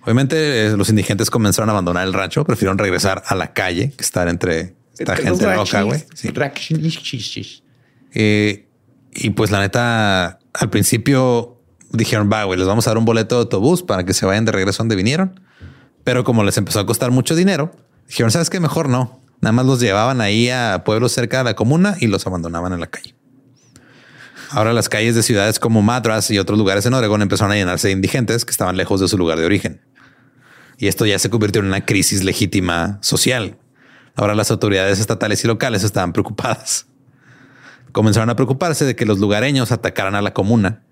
Obviamente 0.04 0.68
eh, 0.68 0.78
los 0.78 0.88
indigentes 0.88 1.30
comenzaron 1.30 1.68
a 1.68 1.74
abandonar 1.74 2.08
el 2.08 2.14
rancho, 2.14 2.46
prefirieron 2.46 2.78
regresar 2.78 3.24
a 3.28 3.36
la 3.36 3.52
calle 3.52 3.92
que 3.92 4.06
estar 4.06 4.30
entre 4.30 4.74
esta 4.98 5.18
gente 5.18 5.54
loca, 5.54 5.82
güey. 5.82 6.02
Sí. 6.16 6.32
Eh, 8.14 8.70
y 9.14 9.32
pues 9.32 9.52
la 9.52 9.60
neta, 9.60 10.40
al 10.54 10.70
principio 10.70 11.60
dijeron, 11.92 12.30
va, 12.32 12.46
güey, 12.46 12.58
les 12.58 12.70
vamos 12.70 12.88
a 12.88 12.92
dar 12.92 12.98
un 12.98 13.04
boleto 13.04 13.36
de 13.36 13.42
autobús 13.42 13.84
para 13.84 14.06
que 14.06 14.14
se 14.14 14.26
vayan 14.26 14.46
de 14.46 14.54
regreso 14.54 14.78
donde 14.78 14.96
vinieron. 14.96 15.42
Pero 16.08 16.24
como 16.24 16.46
les 16.46 16.58
empezó 16.58 16.80
a 16.80 16.86
costar 16.86 17.12
mucho 17.12 17.36
dinero, 17.36 17.70
dijeron, 18.08 18.32
¿sabes 18.32 18.50
qué? 18.50 18.62
Mejor 18.62 18.88
no. 18.88 19.20
Nada 19.42 19.52
más 19.52 19.66
los 19.66 19.82
llevaban 19.82 20.22
ahí 20.22 20.50
a 20.50 20.84
pueblos 20.86 21.12
cerca 21.12 21.40
de 21.40 21.44
la 21.44 21.54
comuna 21.54 21.98
y 22.00 22.08
los 22.08 22.26
abandonaban 22.26 22.72
en 22.72 22.80
la 22.80 22.88
calle. 22.88 23.14
Ahora 24.52 24.72
las 24.72 24.88
calles 24.88 25.16
de 25.16 25.22
ciudades 25.22 25.60
como 25.60 25.82
Madras 25.82 26.32
y 26.32 26.40
otros 26.40 26.58
lugares 26.58 26.86
en 26.86 26.94
Oregón 26.94 27.24
empezaron 27.24 27.52
a 27.52 27.56
llenarse 27.56 27.90
de 27.90 27.94
indigentes 27.96 28.46
que 28.46 28.52
estaban 28.52 28.78
lejos 28.78 29.02
de 29.02 29.10
su 29.10 29.18
lugar 29.18 29.38
de 29.38 29.48
origen. 29.48 29.82
Y 30.78 30.88
esto 30.88 31.06
ya 31.06 31.20
se 31.20 31.30
convirtió 31.30 31.60
en 31.60 31.68
una 31.68 31.84
crisis 31.84 32.24
legítima 32.24 33.00
social. 33.02 33.58
Ahora 34.16 34.34
las 34.34 34.50
autoridades 34.50 35.02
estatales 35.02 35.44
y 35.44 35.48
locales 35.48 35.84
estaban 35.84 36.14
preocupadas. 36.14 36.86
Comenzaron 37.92 38.30
a 38.30 38.38
preocuparse 38.38 38.86
de 38.86 38.96
que 38.96 39.06
los 39.06 39.20
lugareños 39.20 39.74
atacaran 39.74 40.16
a 40.16 40.22
la 40.22 40.34
comuna 40.34 40.87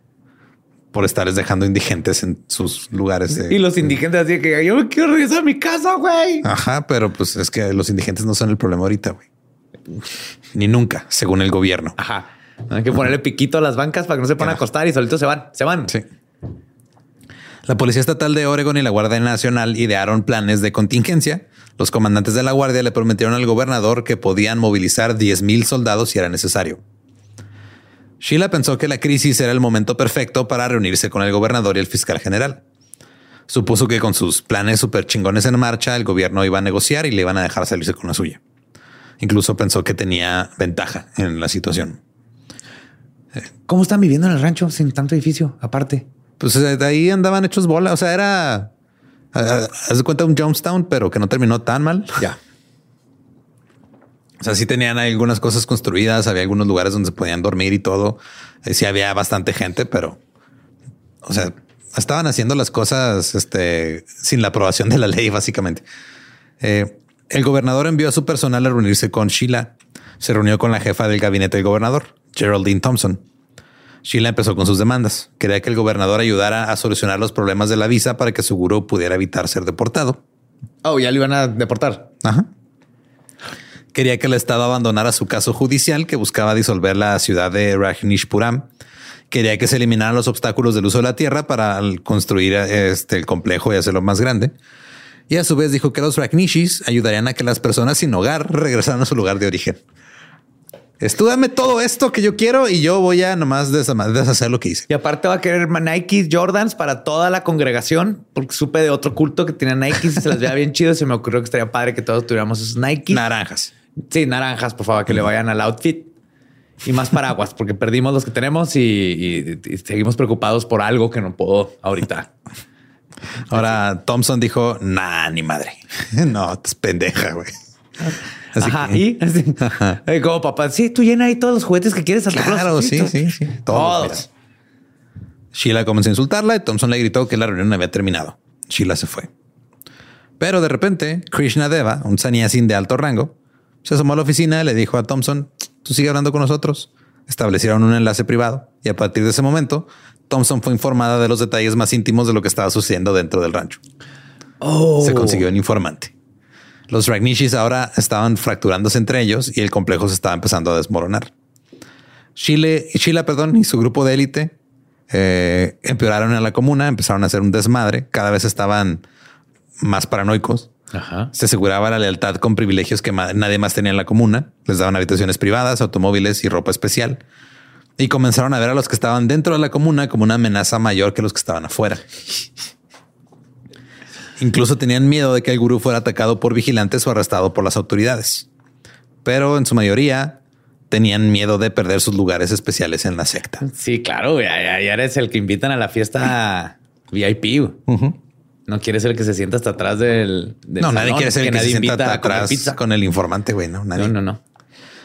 por 0.96 1.04
estarles 1.04 1.36
dejando 1.36 1.66
indigentes 1.66 2.24
en 2.24 2.42
sus 2.48 2.90
lugares. 2.90 3.36
De... 3.36 3.54
Y 3.54 3.60
los 3.60 3.78
indigentes 3.78 4.22
así 4.22 4.40
que 4.40 4.64
yo 4.64 4.78
me 4.78 4.88
quiero 4.88 5.12
regresar 5.12 5.40
a 5.40 5.42
mi 5.42 5.60
casa, 5.60 5.96
güey. 5.96 6.40
Ajá, 6.46 6.88
pero 6.88 7.12
pues 7.12 7.36
es 7.36 7.52
que 7.52 7.74
los 7.74 7.90
indigentes 7.90 8.26
no 8.26 8.34
son 8.34 8.50
el 8.50 8.56
problema 8.56 8.84
ahorita, 8.84 9.12
güey. 9.12 9.28
Ni 10.54 10.70
nunca, 10.70 11.06
según 11.10 11.42
el 11.42 11.52
gobierno. 11.52 11.94
Ajá. 11.98 12.30
Hay 12.70 12.82
que 12.82 12.94
ponerle 12.94 13.20
piquito 13.20 13.58
a 13.58 13.62
las 13.62 13.76
bancas 13.76 14.08
para 14.08 14.16
que 14.16 14.22
no 14.22 14.28
se 14.34 14.42
Ajá. 14.42 14.52
acostar 14.54 14.88
y 14.88 14.94
solitos 14.94 15.20
se 15.20 15.26
van. 15.26 15.50
Se 15.52 15.66
van. 15.66 15.90
Sí. 15.90 16.00
La 17.64 17.76
Policía 17.76 18.00
Estatal 18.00 18.34
de 18.34 18.46
Oregon 18.46 18.78
y 18.78 18.82
la 18.82 18.90
Guardia 18.90 19.20
Nacional 19.20 19.76
idearon 19.76 20.24
planes 20.24 20.62
de 20.62 20.72
contingencia. 20.72 21.46
Los 21.78 21.92
comandantes 21.92 22.36
de 22.36 22.44
la 22.44 22.54
Guardia 22.54 22.84
le 22.84 22.92
prometieron 22.94 23.36
al 23.36 23.46
gobernador 23.46 24.06
que 24.06 24.16
podían 24.16 24.60
movilizar 24.60 25.18
10 25.18 25.42
mil 25.42 25.66
soldados 25.66 26.12
si 26.12 26.20
era 26.20 26.30
necesario. 26.30 26.80
Sheila 28.20 28.50
pensó 28.50 28.78
que 28.78 28.88
la 28.88 29.00
crisis 29.00 29.40
era 29.40 29.52
el 29.52 29.60
momento 29.60 29.98
perfecto 29.98 30.48
para 30.48 30.68
reunirse 30.68 31.10
con 31.10 31.22
el 31.22 31.32
gobernador 31.32 31.78
y 31.78 31.80
el 31.80 31.88
fiscal 31.88 32.20
general. 32.20 32.64
Supuso 33.48 33.88
que 33.88 34.00
con 34.00 34.14
sus 34.14 34.42
planes 34.42 34.80
súper 34.80 35.06
chingones 35.06 35.46
en 35.46 35.60
marcha, 35.60 35.96
el 35.96 36.04
gobierno 36.04 36.44
iba 36.44 36.58
a 36.58 36.62
negociar 36.62 37.06
y 37.06 37.12
le 37.12 37.22
iban 37.22 37.38
a 37.38 37.44
dejar 37.44 37.66
salirse 37.66 37.94
con 37.94 38.08
la 38.08 38.14
suya. 38.14 38.42
Incluso 39.20 39.56
pensó 39.56 39.84
que 39.84 39.94
tenía 39.94 40.50
ventaja 40.58 41.08
en 41.18 41.40
la 41.40 41.48
situación. 41.48 42.02
¿Cómo 43.66 43.84
están 43.84 44.00
viviendo 44.02 44.28
en 44.28 44.34
el 44.34 44.42
rancho 44.42 44.70
sin 44.70 44.92
tanto 44.92 45.14
edificio 45.16 45.58
aparte? 45.62 46.08
Pues 46.38 46.56
eh, 46.56 46.78
de 46.78 46.86
ahí 46.86 47.10
andaban 47.10 47.46
hechos 47.46 47.68
bola. 47.68 47.94
O 47.94 47.98
sea, 47.98 48.14
era. 48.14 48.72
ah, 49.34 49.68
Haz 49.90 49.98
de 49.98 50.04
cuenta 50.04 50.26
un 50.26 50.36
Jonestown, 50.38 50.86
pero 50.86 51.10
que 51.12 51.20
no 51.20 51.28
terminó 51.28 51.62
tan 51.62 51.84
mal. 51.84 52.06
Ya. 52.22 52.38
O 54.46 54.48
sea, 54.48 54.54
sí 54.54 54.68
tenían 54.68 55.00
algunas 55.00 55.40
cosas 55.40 55.66
construidas, 55.66 56.28
había 56.28 56.44
algunos 56.44 56.68
lugares 56.68 56.94
donde 56.94 57.08
se 57.08 57.12
podían 57.12 57.42
dormir 57.42 57.74
y 57.74 57.80
todo. 57.80 58.20
Eh, 58.64 58.76
sí 58.76 58.86
había 58.86 59.12
bastante 59.12 59.54
gente, 59.54 59.88
pero, 59.88 60.20
o 61.22 61.34
sea, 61.34 61.52
estaban 61.98 62.28
haciendo 62.28 62.54
las 62.54 62.70
cosas 62.70 63.34
este, 63.34 64.06
sin 64.08 64.44
la 64.44 64.50
aprobación 64.50 64.90
de 64.90 65.00
la 65.00 65.08
ley, 65.08 65.32
básicamente. 65.32 65.82
Eh, 66.62 66.96
el 67.30 67.44
gobernador 67.44 67.88
envió 67.88 68.08
a 68.08 68.12
su 68.12 68.24
personal 68.24 68.64
a 68.68 68.70
reunirse 68.70 69.10
con 69.10 69.30
Sheila. 69.30 69.78
Se 70.20 70.32
reunió 70.32 70.60
con 70.60 70.72
la 70.72 70.80
jefa 70.80 71.08
del 71.08 71.20
gabinete 71.20 71.58
del 71.58 71.64
gobernador, 71.64 72.14
Geraldine 72.36 72.82
Thompson. 72.82 73.20
Sheila 74.04 74.30
empezó 74.30 74.56
con 74.56 74.68
sus 74.68 74.78
demandas. 74.78 75.32
Quería 75.40 75.60
que 75.64 75.72
el 75.72 75.76
gobernador 75.76 76.20
ayudara 76.20 76.72
a 76.72 76.76
solucionar 76.76 77.20
los 77.20 77.32
problemas 77.32 77.68
de 77.70 77.78
la 77.78 77.88
visa 77.88 78.16
para 78.16 78.32
que 78.32 78.44
su 78.44 78.56
gurú 78.56 78.86
pudiera 78.86 79.16
evitar 79.16 79.48
ser 79.48 79.66
deportado. 79.66 80.24
Oh, 80.84 81.00
ya 81.00 81.10
le 81.10 81.18
iban 81.18 81.34
a 81.34 81.48
deportar. 81.48 82.12
Ajá. 82.24 82.46
Quería 83.96 84.20
que 84.20 84.28
el 84.28 84.34
Estado 84.34 84.62
abandonara 84.62 85.14
su 85.14 85.26
caso 85.26 85.54
judicial 85.54 86.06
que 86.06 86.18
buscaba 86.18 86.54
disolver 86.54 86.98
la 86.98 87.18
ciudad 87.18 87.50
de 87.50 87.78
Rajnishpuram. 87.78 88.66
Quería 89.30 89.58
que 89.58 89.68
se 89.68 89.78
eliminaran 89.78 90.14
los 90.14 90.28
obstáculos 90.28 90.76
del 90.76 90.86
uso 90.86 90.98
de 90.98 91.04
la 91.04 91.16
tierra 91.16 91.48
para 91.48 91.80
construir 92.04 92.54
este, 92.54 93.16
el 93.16 93.26
complejo 93.26 93.74
y 93.74 93.78
hacerlo 93.78 94.02
más 94.02 94.20
grande. 94.20 94.52
Y 95.30 95.38
a 95.38 95.46
su 95.46 95.56
vez 95.56 95.72
dijo 95.72 95.94
que 95.94 96.02
los 96.02 96.18
Rajnishis 96.18 96.84
ayudarían 96.88 97.30
a 97.30 97.34
que 97.34 97.46
las 97.46 97.62
personas 97.62 97.98
sin 97.98 98.14
hogar 98.14 98.54
regresaran 98.54 99.02
a 99.02 99.06
su 99.06 99.16
lugar 99.16 99.40
de 99.40 99.48
origen. 99.48 99.78
Estúdame 101.00 101.48
todo 101.48 101.80
esto 101.80 102.12
que 102.12 102.22
yo 102.22 102.36
quiero 102.36 102.68
y 102.68 102.82
yo 102.82 103.00
voy 103.00 103.24
a 103.24 103.38
nomás 103.38 103.72
deshacer 103.72 104.52
lo 104.52 104.60
que 104.60 104.70
hice. 104.70 104.86
Y 104.90 104.94
aparte 104.94 105.30
va 105.30 105.36
a 105.36 105.42
querer 105.42 105.70
Nike 105.70 106.28
Jordans 106.30 106.76
para 106.76 107.06
toda 107.06 107.30
la 107.30 107.44
congregación, 107.44 108.26
porque 108.34 108.54
supe 108.54 108.80
de 108.80 108.90
otro 108.90 109.16
culto 109.16 109.46
que 109.46 109.54
tenía 109.54 109.76
Nike 109.76 110.08
y 110.08 110.10
se 110.12 110.28
las 110.28 110.40
veía 110.40 110.54
bien 110.54 110.72
chido. 110.74 110.94
Se 110.94 111.06
me 111.06 111.14
ocurrió 111.14 111.40
que 111.40 111.46
estaría 111.46 111.72
padre 111.72 111.94
que 111.94 112.02
todos 112.02 112.26
tuviéramos 112.26 112.62
esos 112.62 112.76
Nike. 112.76 113.14
Naranjas. 113.14 113.74
Sí, 114.10 114.26
naranjas, 114.26 114.74
por 114.74 114.86
favor, 114.86 115.06
que 115.06 115.14
le 115.14 115.22
vayan 115.22 115.50
al 115.50 115.62
outfit. 115.62 116.06
Y 116.86 116.92
más 116.92 117.10
paraguas, 117.10 117.54
porque 117.54 117.74
perdimos 117.74 118.14
los 118.14 118.26
que 118.26 118.32
tenemos 118.32 118.76
y, 118.76 119.60
seguimos 119.86 120.18
preocupados 120.18 120.66
por 120.66 120.82
algo 120.82 121.10
que 121.10 121.22
no 121.22 121.36
puedo 121.36 121.72
ahorita. 121.82 122.34
Ahora 123.50 124.04
Thompson 124.06 124.40
dijo, 124.40 124.78
nah, 124.82 125.30
ni 125.30 125.42
madre. 125.42 125.72
no, 126.28 126.62
es 126.64 126.76
pendeja, 126.76 127.34
güey. 127.34 127.48
Ajá, 128.54 128.90
y 128.94 129.18
como 130.22 130.42
papá, 130.42 130.70
sí, 130.70 130.90
tú 130.90 131.04
llena 131.04 131.26
ahí 131.26 131.36
todos 131.36 131.54
los 131.54 131.64
juguetes 131.64 131.94
que 131.94 132.04
quieres. 132.04 132.26
Claro, 132.28 132.82
sí, 132.82 133.00
sí, 133.08 133.32
sí. 133.32 133.48
Todos. 133.64 134.30
Sheila 135.54 135.86
comenzó 135.86 136.10
a 136.10 136.12
insultarla 136.12 136.56
y 136.58 136.60
Thompson 136.60 136.90
le 136.90 137.00
gritó 137.00 137.28
que 137.28 137.38
la 137.38 137.48
reunión 137.48 137.72
había 137.72 137.90
terminado. 137.90 138.38
Sheila 138.68 138.96
se 138.96 139.08
fue. 139.08 139.30
Pero 140.38 140.60
de 140.60 140.68
repente, 140.68 141.24
Krishna 141.32 141.70
Deva, 141.70 142.02
un 142.04 142.18
sannyasin 142.18 142.68
de 142.68 142.76
alto 142.76 142.98
rango, 142.98 143.38
se 143.86 143.94
asomó 143.94 144.14
a 144.14 144.16
la 144.16 144.24
oficina 144.24 144.62
y 144.62 144.66
le 144.66 144.74
dijo 144.74 144.98
a 144.98 145.04
Thompson, 145.04 145.50
tú 145.84 145.94
sigue 145.94 146.10
hablando 146.10 146.32
con 146.32 146.42
nosotros. 146.42 146.92
Establecieron 147.28 147.84
un 147.84 147.94
enlace 147.94 148.24
privado 148.24 148.70
y 148.84 148.90
a 148.90 148.96
partir 148.96 149.24
de 149.24 149.30
ese 149.30 149.42
momento, 149.42 149.88
Thompson 150.28 150.62
fue 150.62 150.74
informada 150.74 151.20
de 151.20 151.28
los 151.28 151.40
detalles 151.40 151.76
más 151.76 151.94
íntimos 151.94 152.28
de 152.28 152.34
lo 152.34 152.42
que 152.42 152.48
estaba 152.48 152.70
sucediendo 152.72 153.14
dentro 153.14 153.42
del 153.42 153.54
rancho. 153.54 153.80
Se 155.06 155.14
consiguió 155.14 155.48
un 155.50 155.56
informante. 155.56 156.16
Los 156.88 157.08
Ragnishis 157.08 157.54
ahora 157.54 157.92
estaban 157.96 158.38
fracturándose 158.38 158.98
entre 158.98 159.22
ellos 159.22 159.56
y 159.56 159.62
el 159.62 159.70
complejo 159.70 160.08
se 160.08 160.16
estaba 160.16 160.34
empezando 160.34 160.72
a 160.72 160.78
desmoronar. 160.78 161.34
Chile, 162.34 162.88
Sheila 162.94 163.26
perdón, 163.26 163.56
y 163.56 163.64
su 163.64 163.80
grupo 163.80 164.04
de 164.04 164.14
élite 164.16 164.58
eh, 165.12 165.80
empeoraron 165.84 166.34
en 166.34 166.42
la 166.42 166.54
comuna, 166.54 166.88
empezaron 166.88 167.24
a 167.24 167.28
hacer 167.28 167.42
un 167.42 167.52
desmadre, 167.52 168.08
cada 168.10 168.32
vez 168.32 168.46
estaban 168.46 169.08
más 169.82 170.08
paranoicos. 170.08 170.72
Se 171.32 171.46
aseguraba 171.46 171.90
la 171.90 172.00
lealtad 172.00 172.36
con 172.36 172.56
privilegios 172.56 173.02
que 173.02 173.12
nadie 173.12 173.58
más 173.58 173.74
tenía 173.74 173.92
en 173.92 173.98
la 173.98 174.06
comuna. 174.06 174.52
Les 174.66 174.78
daban 174.78 174.96
habitaciones 174.96 175.38
privadas, 175.38 175.82
automóviles 175.82 176.44
y 176.44 176.50
ropa 176.50 176.72
especial. 176.72 177.20
Y 177.98 178.08
comenzaron 178.08 178.54
a 178.54 178.60
ver 178.60 178.70
a 178.70 178.74
los 178.74 178.88
que 178.88 178.96
estaban 178.96 179.28
dentro 179.28 179.54
de 179.54 179.60
la 179.60 179.70
comuna 179.70 180.10
como 180.10 180.24
una 180.24 180.36
amenaza 180.36 180.80
mayor 180.80 181.14
que 181.14 181.22
los 181.22 181.34
que 181.34 181.40
estaban 181.40 181.66
afuera. 181.66 181.98
Incluso 184.42 184.78
tenían 184.78 185.08
miedo 185.08 185.34
de 185.34 185.42
que 185.42 185.52
el 185.52 185.60
gurú 185.60 185.80
fuera 185.80 186.00
atacado 186.00 186.40
por 186.40 186.54
vigilantes 186.54 187.08
o 187.08 187.12
arrestado 187.12 187.54
por 187.54 187.64
las 187.64 187.78
autoridades. 187.78 188.50
Pero 189.24 189.58
en 189.58 189.66
su 189.66 189.76
mayoría 189.76 190.42
tenían 190.90 191.32
miedo 191.32 191.58
de 191.58 191.72
perder 191.72 192.02
sus 192.02 192.16
lugares 192.16 192.52
especiales 192.52 193.06
en 193.06 193.18
la 193.18 193.26
secta. 193.26 193.68
Sí, 193.74 194.04
claro, 194.04 194.42
ya, 194.42 194.80
eres 194.80 195.18
el 195.18 195.30
que 195.30 195.38
invitan 195.38 195.72
a 195.72 195.78
la 195.78 195.90
fiesta 195.90 196.80
VIP. 197.12 197.72
No 198.68 198.80
quieres 198.80 199.04
ser 199.04 199.12
el 199.12 199.18
que 199.18 199.24
se 199.24 199.34
sienta 199.34 199.58
hasta 199.58 199.72
atrás 199.72 200.00
del. 200.00 200.56
no, 200.68 200.92
nadie 200.92 201.14
quiere 201.14 201.32
ser 201.32 201.46
el 201.46 201.52
que, 201.52 201.60
se 201.60 201.70
sienta 201.70 202.14
atrás 202.14 202.50
con 202.76 202.92
el 202.92 203.04
informante, 203.04 203.54
güey. 203.54 203.68
No, 203.68 203.84
no, 203.84 204.08
no, 204.08 204.22
no. 204.22 204.42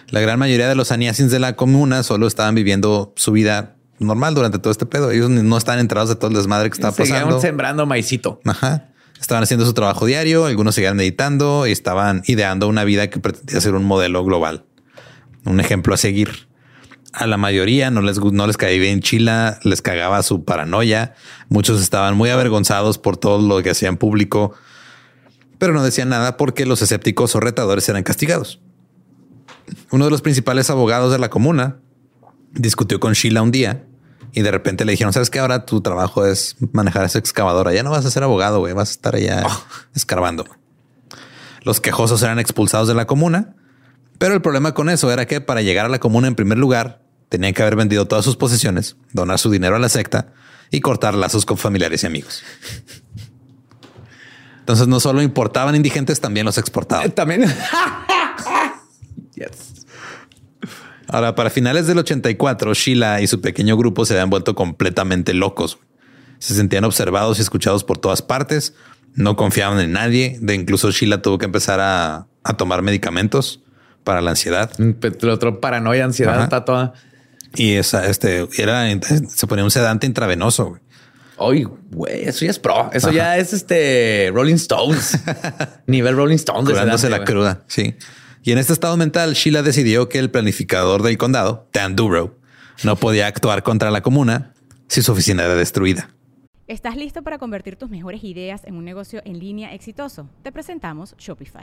La 0.09 0.21
gran 0.21 0.39
mayoría 0.39 0.69
de 0.69 0.75
los 0.75 0.89
saniasins 0.89 1.31
de 1.31 1.39
la 1.39 1.55
comuna 1.55 2.03
solo 2.03 2.27
estaban 2.27 2.55
viviendo 2.55 3.13
su 3.17 3.33
vida 3.33 3.77
normal 4.01 4.35
durante 4.35 4.59
todo 4.59 4.73
este 4.73 4.87
pedo. 4.87 5.11
Ellos 5.11 5.31
no 5.31 5.57
están 5.57 5.79
enterados 5.79 6.09
de 6.09 6.17
todo 6.17 6.29
el 6.29 6.37
desmadre 6.37 6.71
que 6.71 6.75
estaba 6.75 6.95
pasando. 6.95 7.41
sembrando 7.41 7.87
maicito. 7.87 8.41
Ajá. 8.45 8.89
Estaban 9.21 9.45
haciendo 9.45 9.67
su 9.67 9.75
trabajo 9.75 10.07
diario, 10.07 10.47
algunos 10.47 10.75
seguían 10.75 10.97
meditando 10.97 11.67
y 11.67 11.73
estaban 11.73 12.23
ideando 12.27 12.67
una 12.67 12.85
vida 12.85 13.11
que 13.11 13.21
pretendía 13.21 13.61
ser 13.61 13.75
un 13.75 13.85
modelo 13.85 14.25
global, 14.25 14.65
un 15.45 15.61
ejemplo 15.61 15.93
a 15.93 15.99
seguir. 15.99 16.49
A 17.13 17.27
la 17.27 17.37
mayoría 17.37 17.91
no 17.91 18.03
les, 18.03 18.19
no 18.21 18.47
les 18.47 18.57
caía 18.57 18.79
bien 18.79 19.01
Chila, 19.01 19.59
les 19.65 19.83
cagaba 19.83 20.23
su 20.23 20.45
paranoia. 20.45 21.15
Muchos 21.49 21.81
estaban 21.83 22.17
muy 22.17 22.31
avergonzados 22.31 22.99
por 22.99 23.17
todo 23.17 23.47
lo 23.47 23.63
que 23.63 23.71
hacían 23.71 23.97
público, 23.97 24.55
pero 25.59 25.73
no 25.73 25.83
decían 25.83 26.09
nada 26.09 26.37
porque 26.37 26.67
los 26.67 26.83
escépticos 26.83 27.35
o 27.35 27.41
retadores 27.41 27.89
eran 27.89 28.03
castigados. 28.03 28.61
Uno 29.91 30.05
de 30.05 30.11
los 30.11 30.23
principales 30.23 30.71
abogados 30.71 31.13
de 31.13 31.19
la 31.19 31.31
comuna 31.31 31.79
discutió 32.53 33.01
con 33.01 33.13
Sheila 33.13 33.43
un 33.43 33.51
día 33.51 33.85
y 34.33 34.43
de 34.43 34.51
repente 34.51 34.85
le 34.85 34.93
dijeron, 34.93 35.13
sabes 35.13 35.31
que 35.31 35.39
ahora 35.39 35.67
tu 35.67 35.81
trabajo 35.81 36.27
es 36.27 36.57
manejar 36.73 37.05
esa 37.05 37.19
excavadora. 37.19 37.73
Ya 37.73 37.83
no 37.83 37.91
vas 37.91 38.05
a 38.05 38.11
ser 38.11 38.23
abogado, 38.23 38.61
güey. 38.61 38.73
Vas 38.73 38.91
a 38.91 38.93
estar 38.93 39.15
allá 39.17 39.43
oh. 39.47 39.65
escarbando. 39.95 40.45
Los 41.63 41.81
quejosos 41.81 42.23
eran 42.23 42.39
expulsados 42.39 42.89
de 42.89 42.95
la 42.95 43.07
comuna, 43.07 43.55
pero 44.21 44.35
el 44.35 44.43
problema 44.43 44.75
con 44.75 44.91
eso 44.91 45.11
era 45.11 45.27
que 45.27 45.41
para 45.41 45.63
llegar 45.63 45.87
a 45.87 45.89
la 45.89 45.99
comuna 45.99 46.29
en 46.29 46.35
primer 46.35 46.59
lugar 46.59 47.01
tenían 47.31 47.55
que 47.55 47.63
haber 47.63 47.75
vendido 47.75 48.07
todas 48.07 48.23
sus 48.23 48.37
posesiones, 48.37 48.97
donar 49.15 49.39
su 49.39 49.51
dinero 49.51 49.77
a 49.77 49.79
la 49.79 49.89
secta 49.89 50.35
y 50.71 50.83
cortar 50.83 51.15
lazos 51.15 51.47
con 51.47 51.57
familiares 51.57 52.03
y 52.03 52.07
amigos. 52.07 52.43
Entonces 54.59 54.89
no 54.89 55.01
solo 55.01 55.23
importaban 55.23 55.75
indigentes, 55.75 56.21
también 56.21 56.45
los 56.45 56.59
exportaban. 56.59 57.07
Eh, 57.07 57.09
también. 57.09 57.47
Ahora, 61.09 61.35
para 61.35 61.49
finales 61.49 61.87
del 61.87 61.97
84, 61.97 62.75
Sheila 62.75 63.23
y 63.23 63.27
su 63.27 63.41
pequeño 63.41 63.79
grupo 63.79 64.05
se 64.05 64.13
habían 64.13 64.29
vuelto 64.29 64.55
completamente 64.55 65.33
locos. 65.33 65.79
Se 66.39 66.55
sentían 66.55 66.85
observados 66.85 67.39
y 67.39 67.41
escuchados 67.41 67.85
por 67.85 67.97
todas 67.97 68.21
partes. 68.21 68.75
No 69.15 69.35
confiaban 69.35 69.81
en 69.81 69.93
nadie. 69.93 70.37
De 70.43 70.55
incluso 70.55 70.91
Sheila 70.91 71.23
tuvo 71.23 71.39
que 71.39 71.47
empezar 71.47 71.81
a, 71.81 72.27
tomar 72.59 72.83
medicamentos 72.83 73.63
para 74.05 74.21
la 74.21 74.31
ansiedad. 74.31 74.71
El 74.79 75.29
otro 75.29 75.61
paranoia, 75.61 76.05
ansiedad, 76.05 76.43
está 76.43 76.65
toda. 76.65 76.95
Y 77.55 77.75
esa, 77.75 78.07
este, 78.07 78.49
era, 78.57 78.87
se 79.01 79.47
ponía 79.47 79.65
un 79.65 79.71
sedante 79.71 80.07
intravenoso. 80.07 80.79
Oye, 81.37 81.67
güey, 81.91 82.25
eso 82.25 82.45
ya 82.45 82.51
es 82.51 82.59
pro. 82.59 82.91
Eso 82.93 83.11
ya 83.11 83.39
es 83.39 83.53
este 83.53 84.31
Rolling 84.33 84.57
Stones. 84.57 85.19
Nivel 85.87 86.15
Rolling 86.15 86.37
Stones. 86.37 86.69
Curándose 86.69 87.09
la 87.09 87.25
cruda. 87.25 87.65
Sí. 87.67 87.97
Y 88.43 88.53
en 88.53 88.59
este 88.59 88.73
estado 88.73 88.97
mental, 88.97 89.35
Sheila 89.35 89.63
decidió 89.63 90.09
que 90.09 90.19
el 90.19 90.31
planificador 90.31 91.03
del 91.03 91.19
condado, 91.19 91.67
Dan 91.73 91.97
Duro, 91.97 92.39
no 92.85 92.97
podía 92.97 93.27
actuar 93.27 93.63
contra 93.63 93.91
la 93.91 94.03
comuna 94.03 94.53
si 94.89 95.03
su 95.03 95.13
oficina 95.13 95.45
era 95.45 95.55
destruida. 95.55 96.11
¿Estás 96.67 96.97
listo 96.97 97.23
para 97.23 97.39
convertir 97.39 97.77
tus 97.77 97.91
mejores 97.91 98.23
ideas 98.23 98.63
en 98.65 98.77
un 98.77 98.85
negocio 98.85 99.23
en 99.25 99.39
línea 99.39 99.75
exitoso? 99.75 100.29
Te 100.43 100.53
presentamos 100.53 101.15
Shopify. 101.19 101.63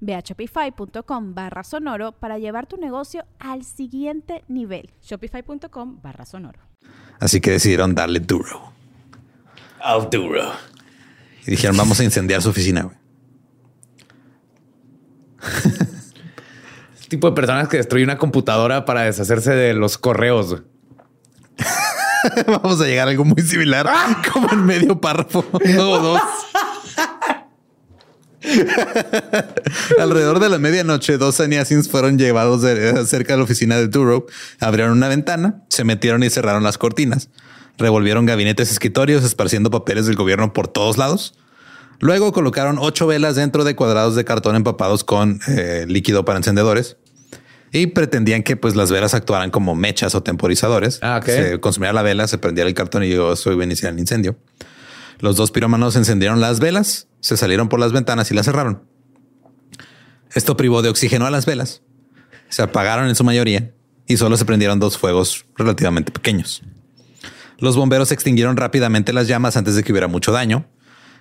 Ve 0.00 0.14
a 0.14 0.20
shopify.com 0.20 1.34
barra 1.34 1.64
sonoro 1.64 2.12
para 2.12 2.38
llevar 2.38 2.66
tu 2.66 2.76
negocio 2.76 3.24
al 3.38 3.64
siguiente 3.64 4.44
nivel. 4.48 4.90
Shopify.com 5.02 6.00
barra 6.02 6.24
sonoro. 6.24 6.60
Así 7.20 7.40
que 7.40 7.52
decidieron 7.52 7.94
darle 7.94 8.20
duro. 8.20 8.72
Al 9.80 10.10
duro. 10.10 10.52
Y 11.46 11.50
dijeron, 11.50 11.76
vamos 11.76 12.00
a 12.00 12.04
incendiar 12.04 12.42
su 12.42 12.50
oficina. 12.50 12.90
El 17.00 17.08
tipo 17.08 17.28
de 17.28 17.34
personas 17.34 17.68
que 17.68 17.76
destruyen 17.76 18.08
una 18.08 18.18
computadora 18.18 18.84
para 18.84 19.02
deshacerse 19.02 19.52
de 19.52 19.74
los 19.74 19.98
correos. 19.98 20.62
vamos 22.46 22.80
a 22.80 22.84
llegar 22.84 23.08
a 23.08 23.10
algo 23.10 23.24
muy 23.24 23.42
similar, 23.42 23.88
como 24.32 24.50
en 24.50 24.64
medio 24.64 25.00
párrafo 25.00 25.44
o 25.52 25.98
dos. 25.98 26.20
Alrededor 29.98 30.40
de 30.40 30.48
la 30.48 30.58
medianoche, 30.58 31.18
dos 31.18 31.36
sannyasin 31.36 31.84
fueron 31.84 32.18
llevados 32.18 32.62
de- 32.62 33.06
cerca 33.06 33.34
de 33.34 33.38
la 33.38 33.44
oficina 33.44 33.76
de 33.76 33.88
Duro, 33.88 34.26
abrieron 34.60 34.92
una 34.92 35.08
ventana, 35.08 35.62
se 35.68 35.84
metieron 35.84 36.22
y 36.22 36.30
cerraron 36.30 36.62
las 36.62 36.78
cortinas, 36.78 37.28
revolvieron 37.78 38.26
gabinetes 38.26 38.68
y 38.68 38.72
escritorios, 38.72 39.24
esparciendo 39.24 39.70
papeles 39.70 40.06
del 40.06 40.16
gobierno 40.16 40.52
por 40.52 40.68
todos 40.68 40.98
lados. 40.98 41.34
Luego 42.00 42.32
colocaron 42.32 42.76
ocho 42.80 43.06
velas 43.06 43.36
dentro 43.36 43.64
de 43.64 43.76
cuadrados 43.76 44.16
de 44.16 44.24
cartón 44.24 44.56
empapados 44.56 45.04
con 45.04 45.40
eh, 45.46 45.86
líquido 45.88 46.24
para 46.24 46.38
encendedores 46.38 46.96
y 47.72 47.88
pretendían 47.88 48.42
que 48.42 48.56
pues 48.56 48.76
las 48.76 48.90
velas 48.90 49.14
actuaran 49.14 49.50
como 49.50 49.74
mechas 49.74 50.14
o 50.14 50.22
temporizadores. 50.22 50.98
Ah. 51.02 51.20
Se 51.24 51.58
consumía 51.60 51.92
la 51.92 52.02
vela, 52.02 52.28
se 52.28 52.38
prendía 52.38 52.64
el 52.64 52.74
cartón 52.74 53.04
y 53.04 53.10
yo 53.10 53.32
a 53.32 53.64
iniciar 53.64 53.92
el 53.92 53.98
incendio. 53.98 54.36
Los 55.18 55.36
dos 55.36 55.50
pirómanos 55.50 55.96
encendieron 55.96 56.40
las 56.40 56.60
velas, 56.60 57.06
se 57.24 57.38
salieron 57.38 57.70
por 57.70 57.80
las 57.80 57.92
ventanas 57.92 58.30
y 58.30 58.34
las 58.34 58.44
cerraron. 58.44 58.82
Esto 60.34 60.58
privó 60.58 60.82
de 60.82 60.90
oxígeno 60.90 61.24
a 61.24 61.30
las 61.30 61.46
velas. 61.46 61.80
Se 62.50 62.60
apagaron 62.60 63.08
en 63.08 63.14
su 63.14 63.24
mayoría 63.24 63.72
y 64.06 64.18
solo 64.18 64.36
se 64.36 64.44
prendieron 64.44 64.78
dos 64.78 64.98
fuegos 64.98 65.46
relativamente 65.56 66.12
pequeños. 66.12 66.60
Los 67.58 67.76
bomberos 67.76 68.12
extinguieron 68.12 68.58
rápidamente 68.58 69.14
las 69.14 69.26
llamas 69.26 69.56
antes 69.56 69.74
de 69.74 69.82
que 69.82 69.92
hubiera 69.92 70.06
mucho 70.06 70.32
daño. 70.32 70.66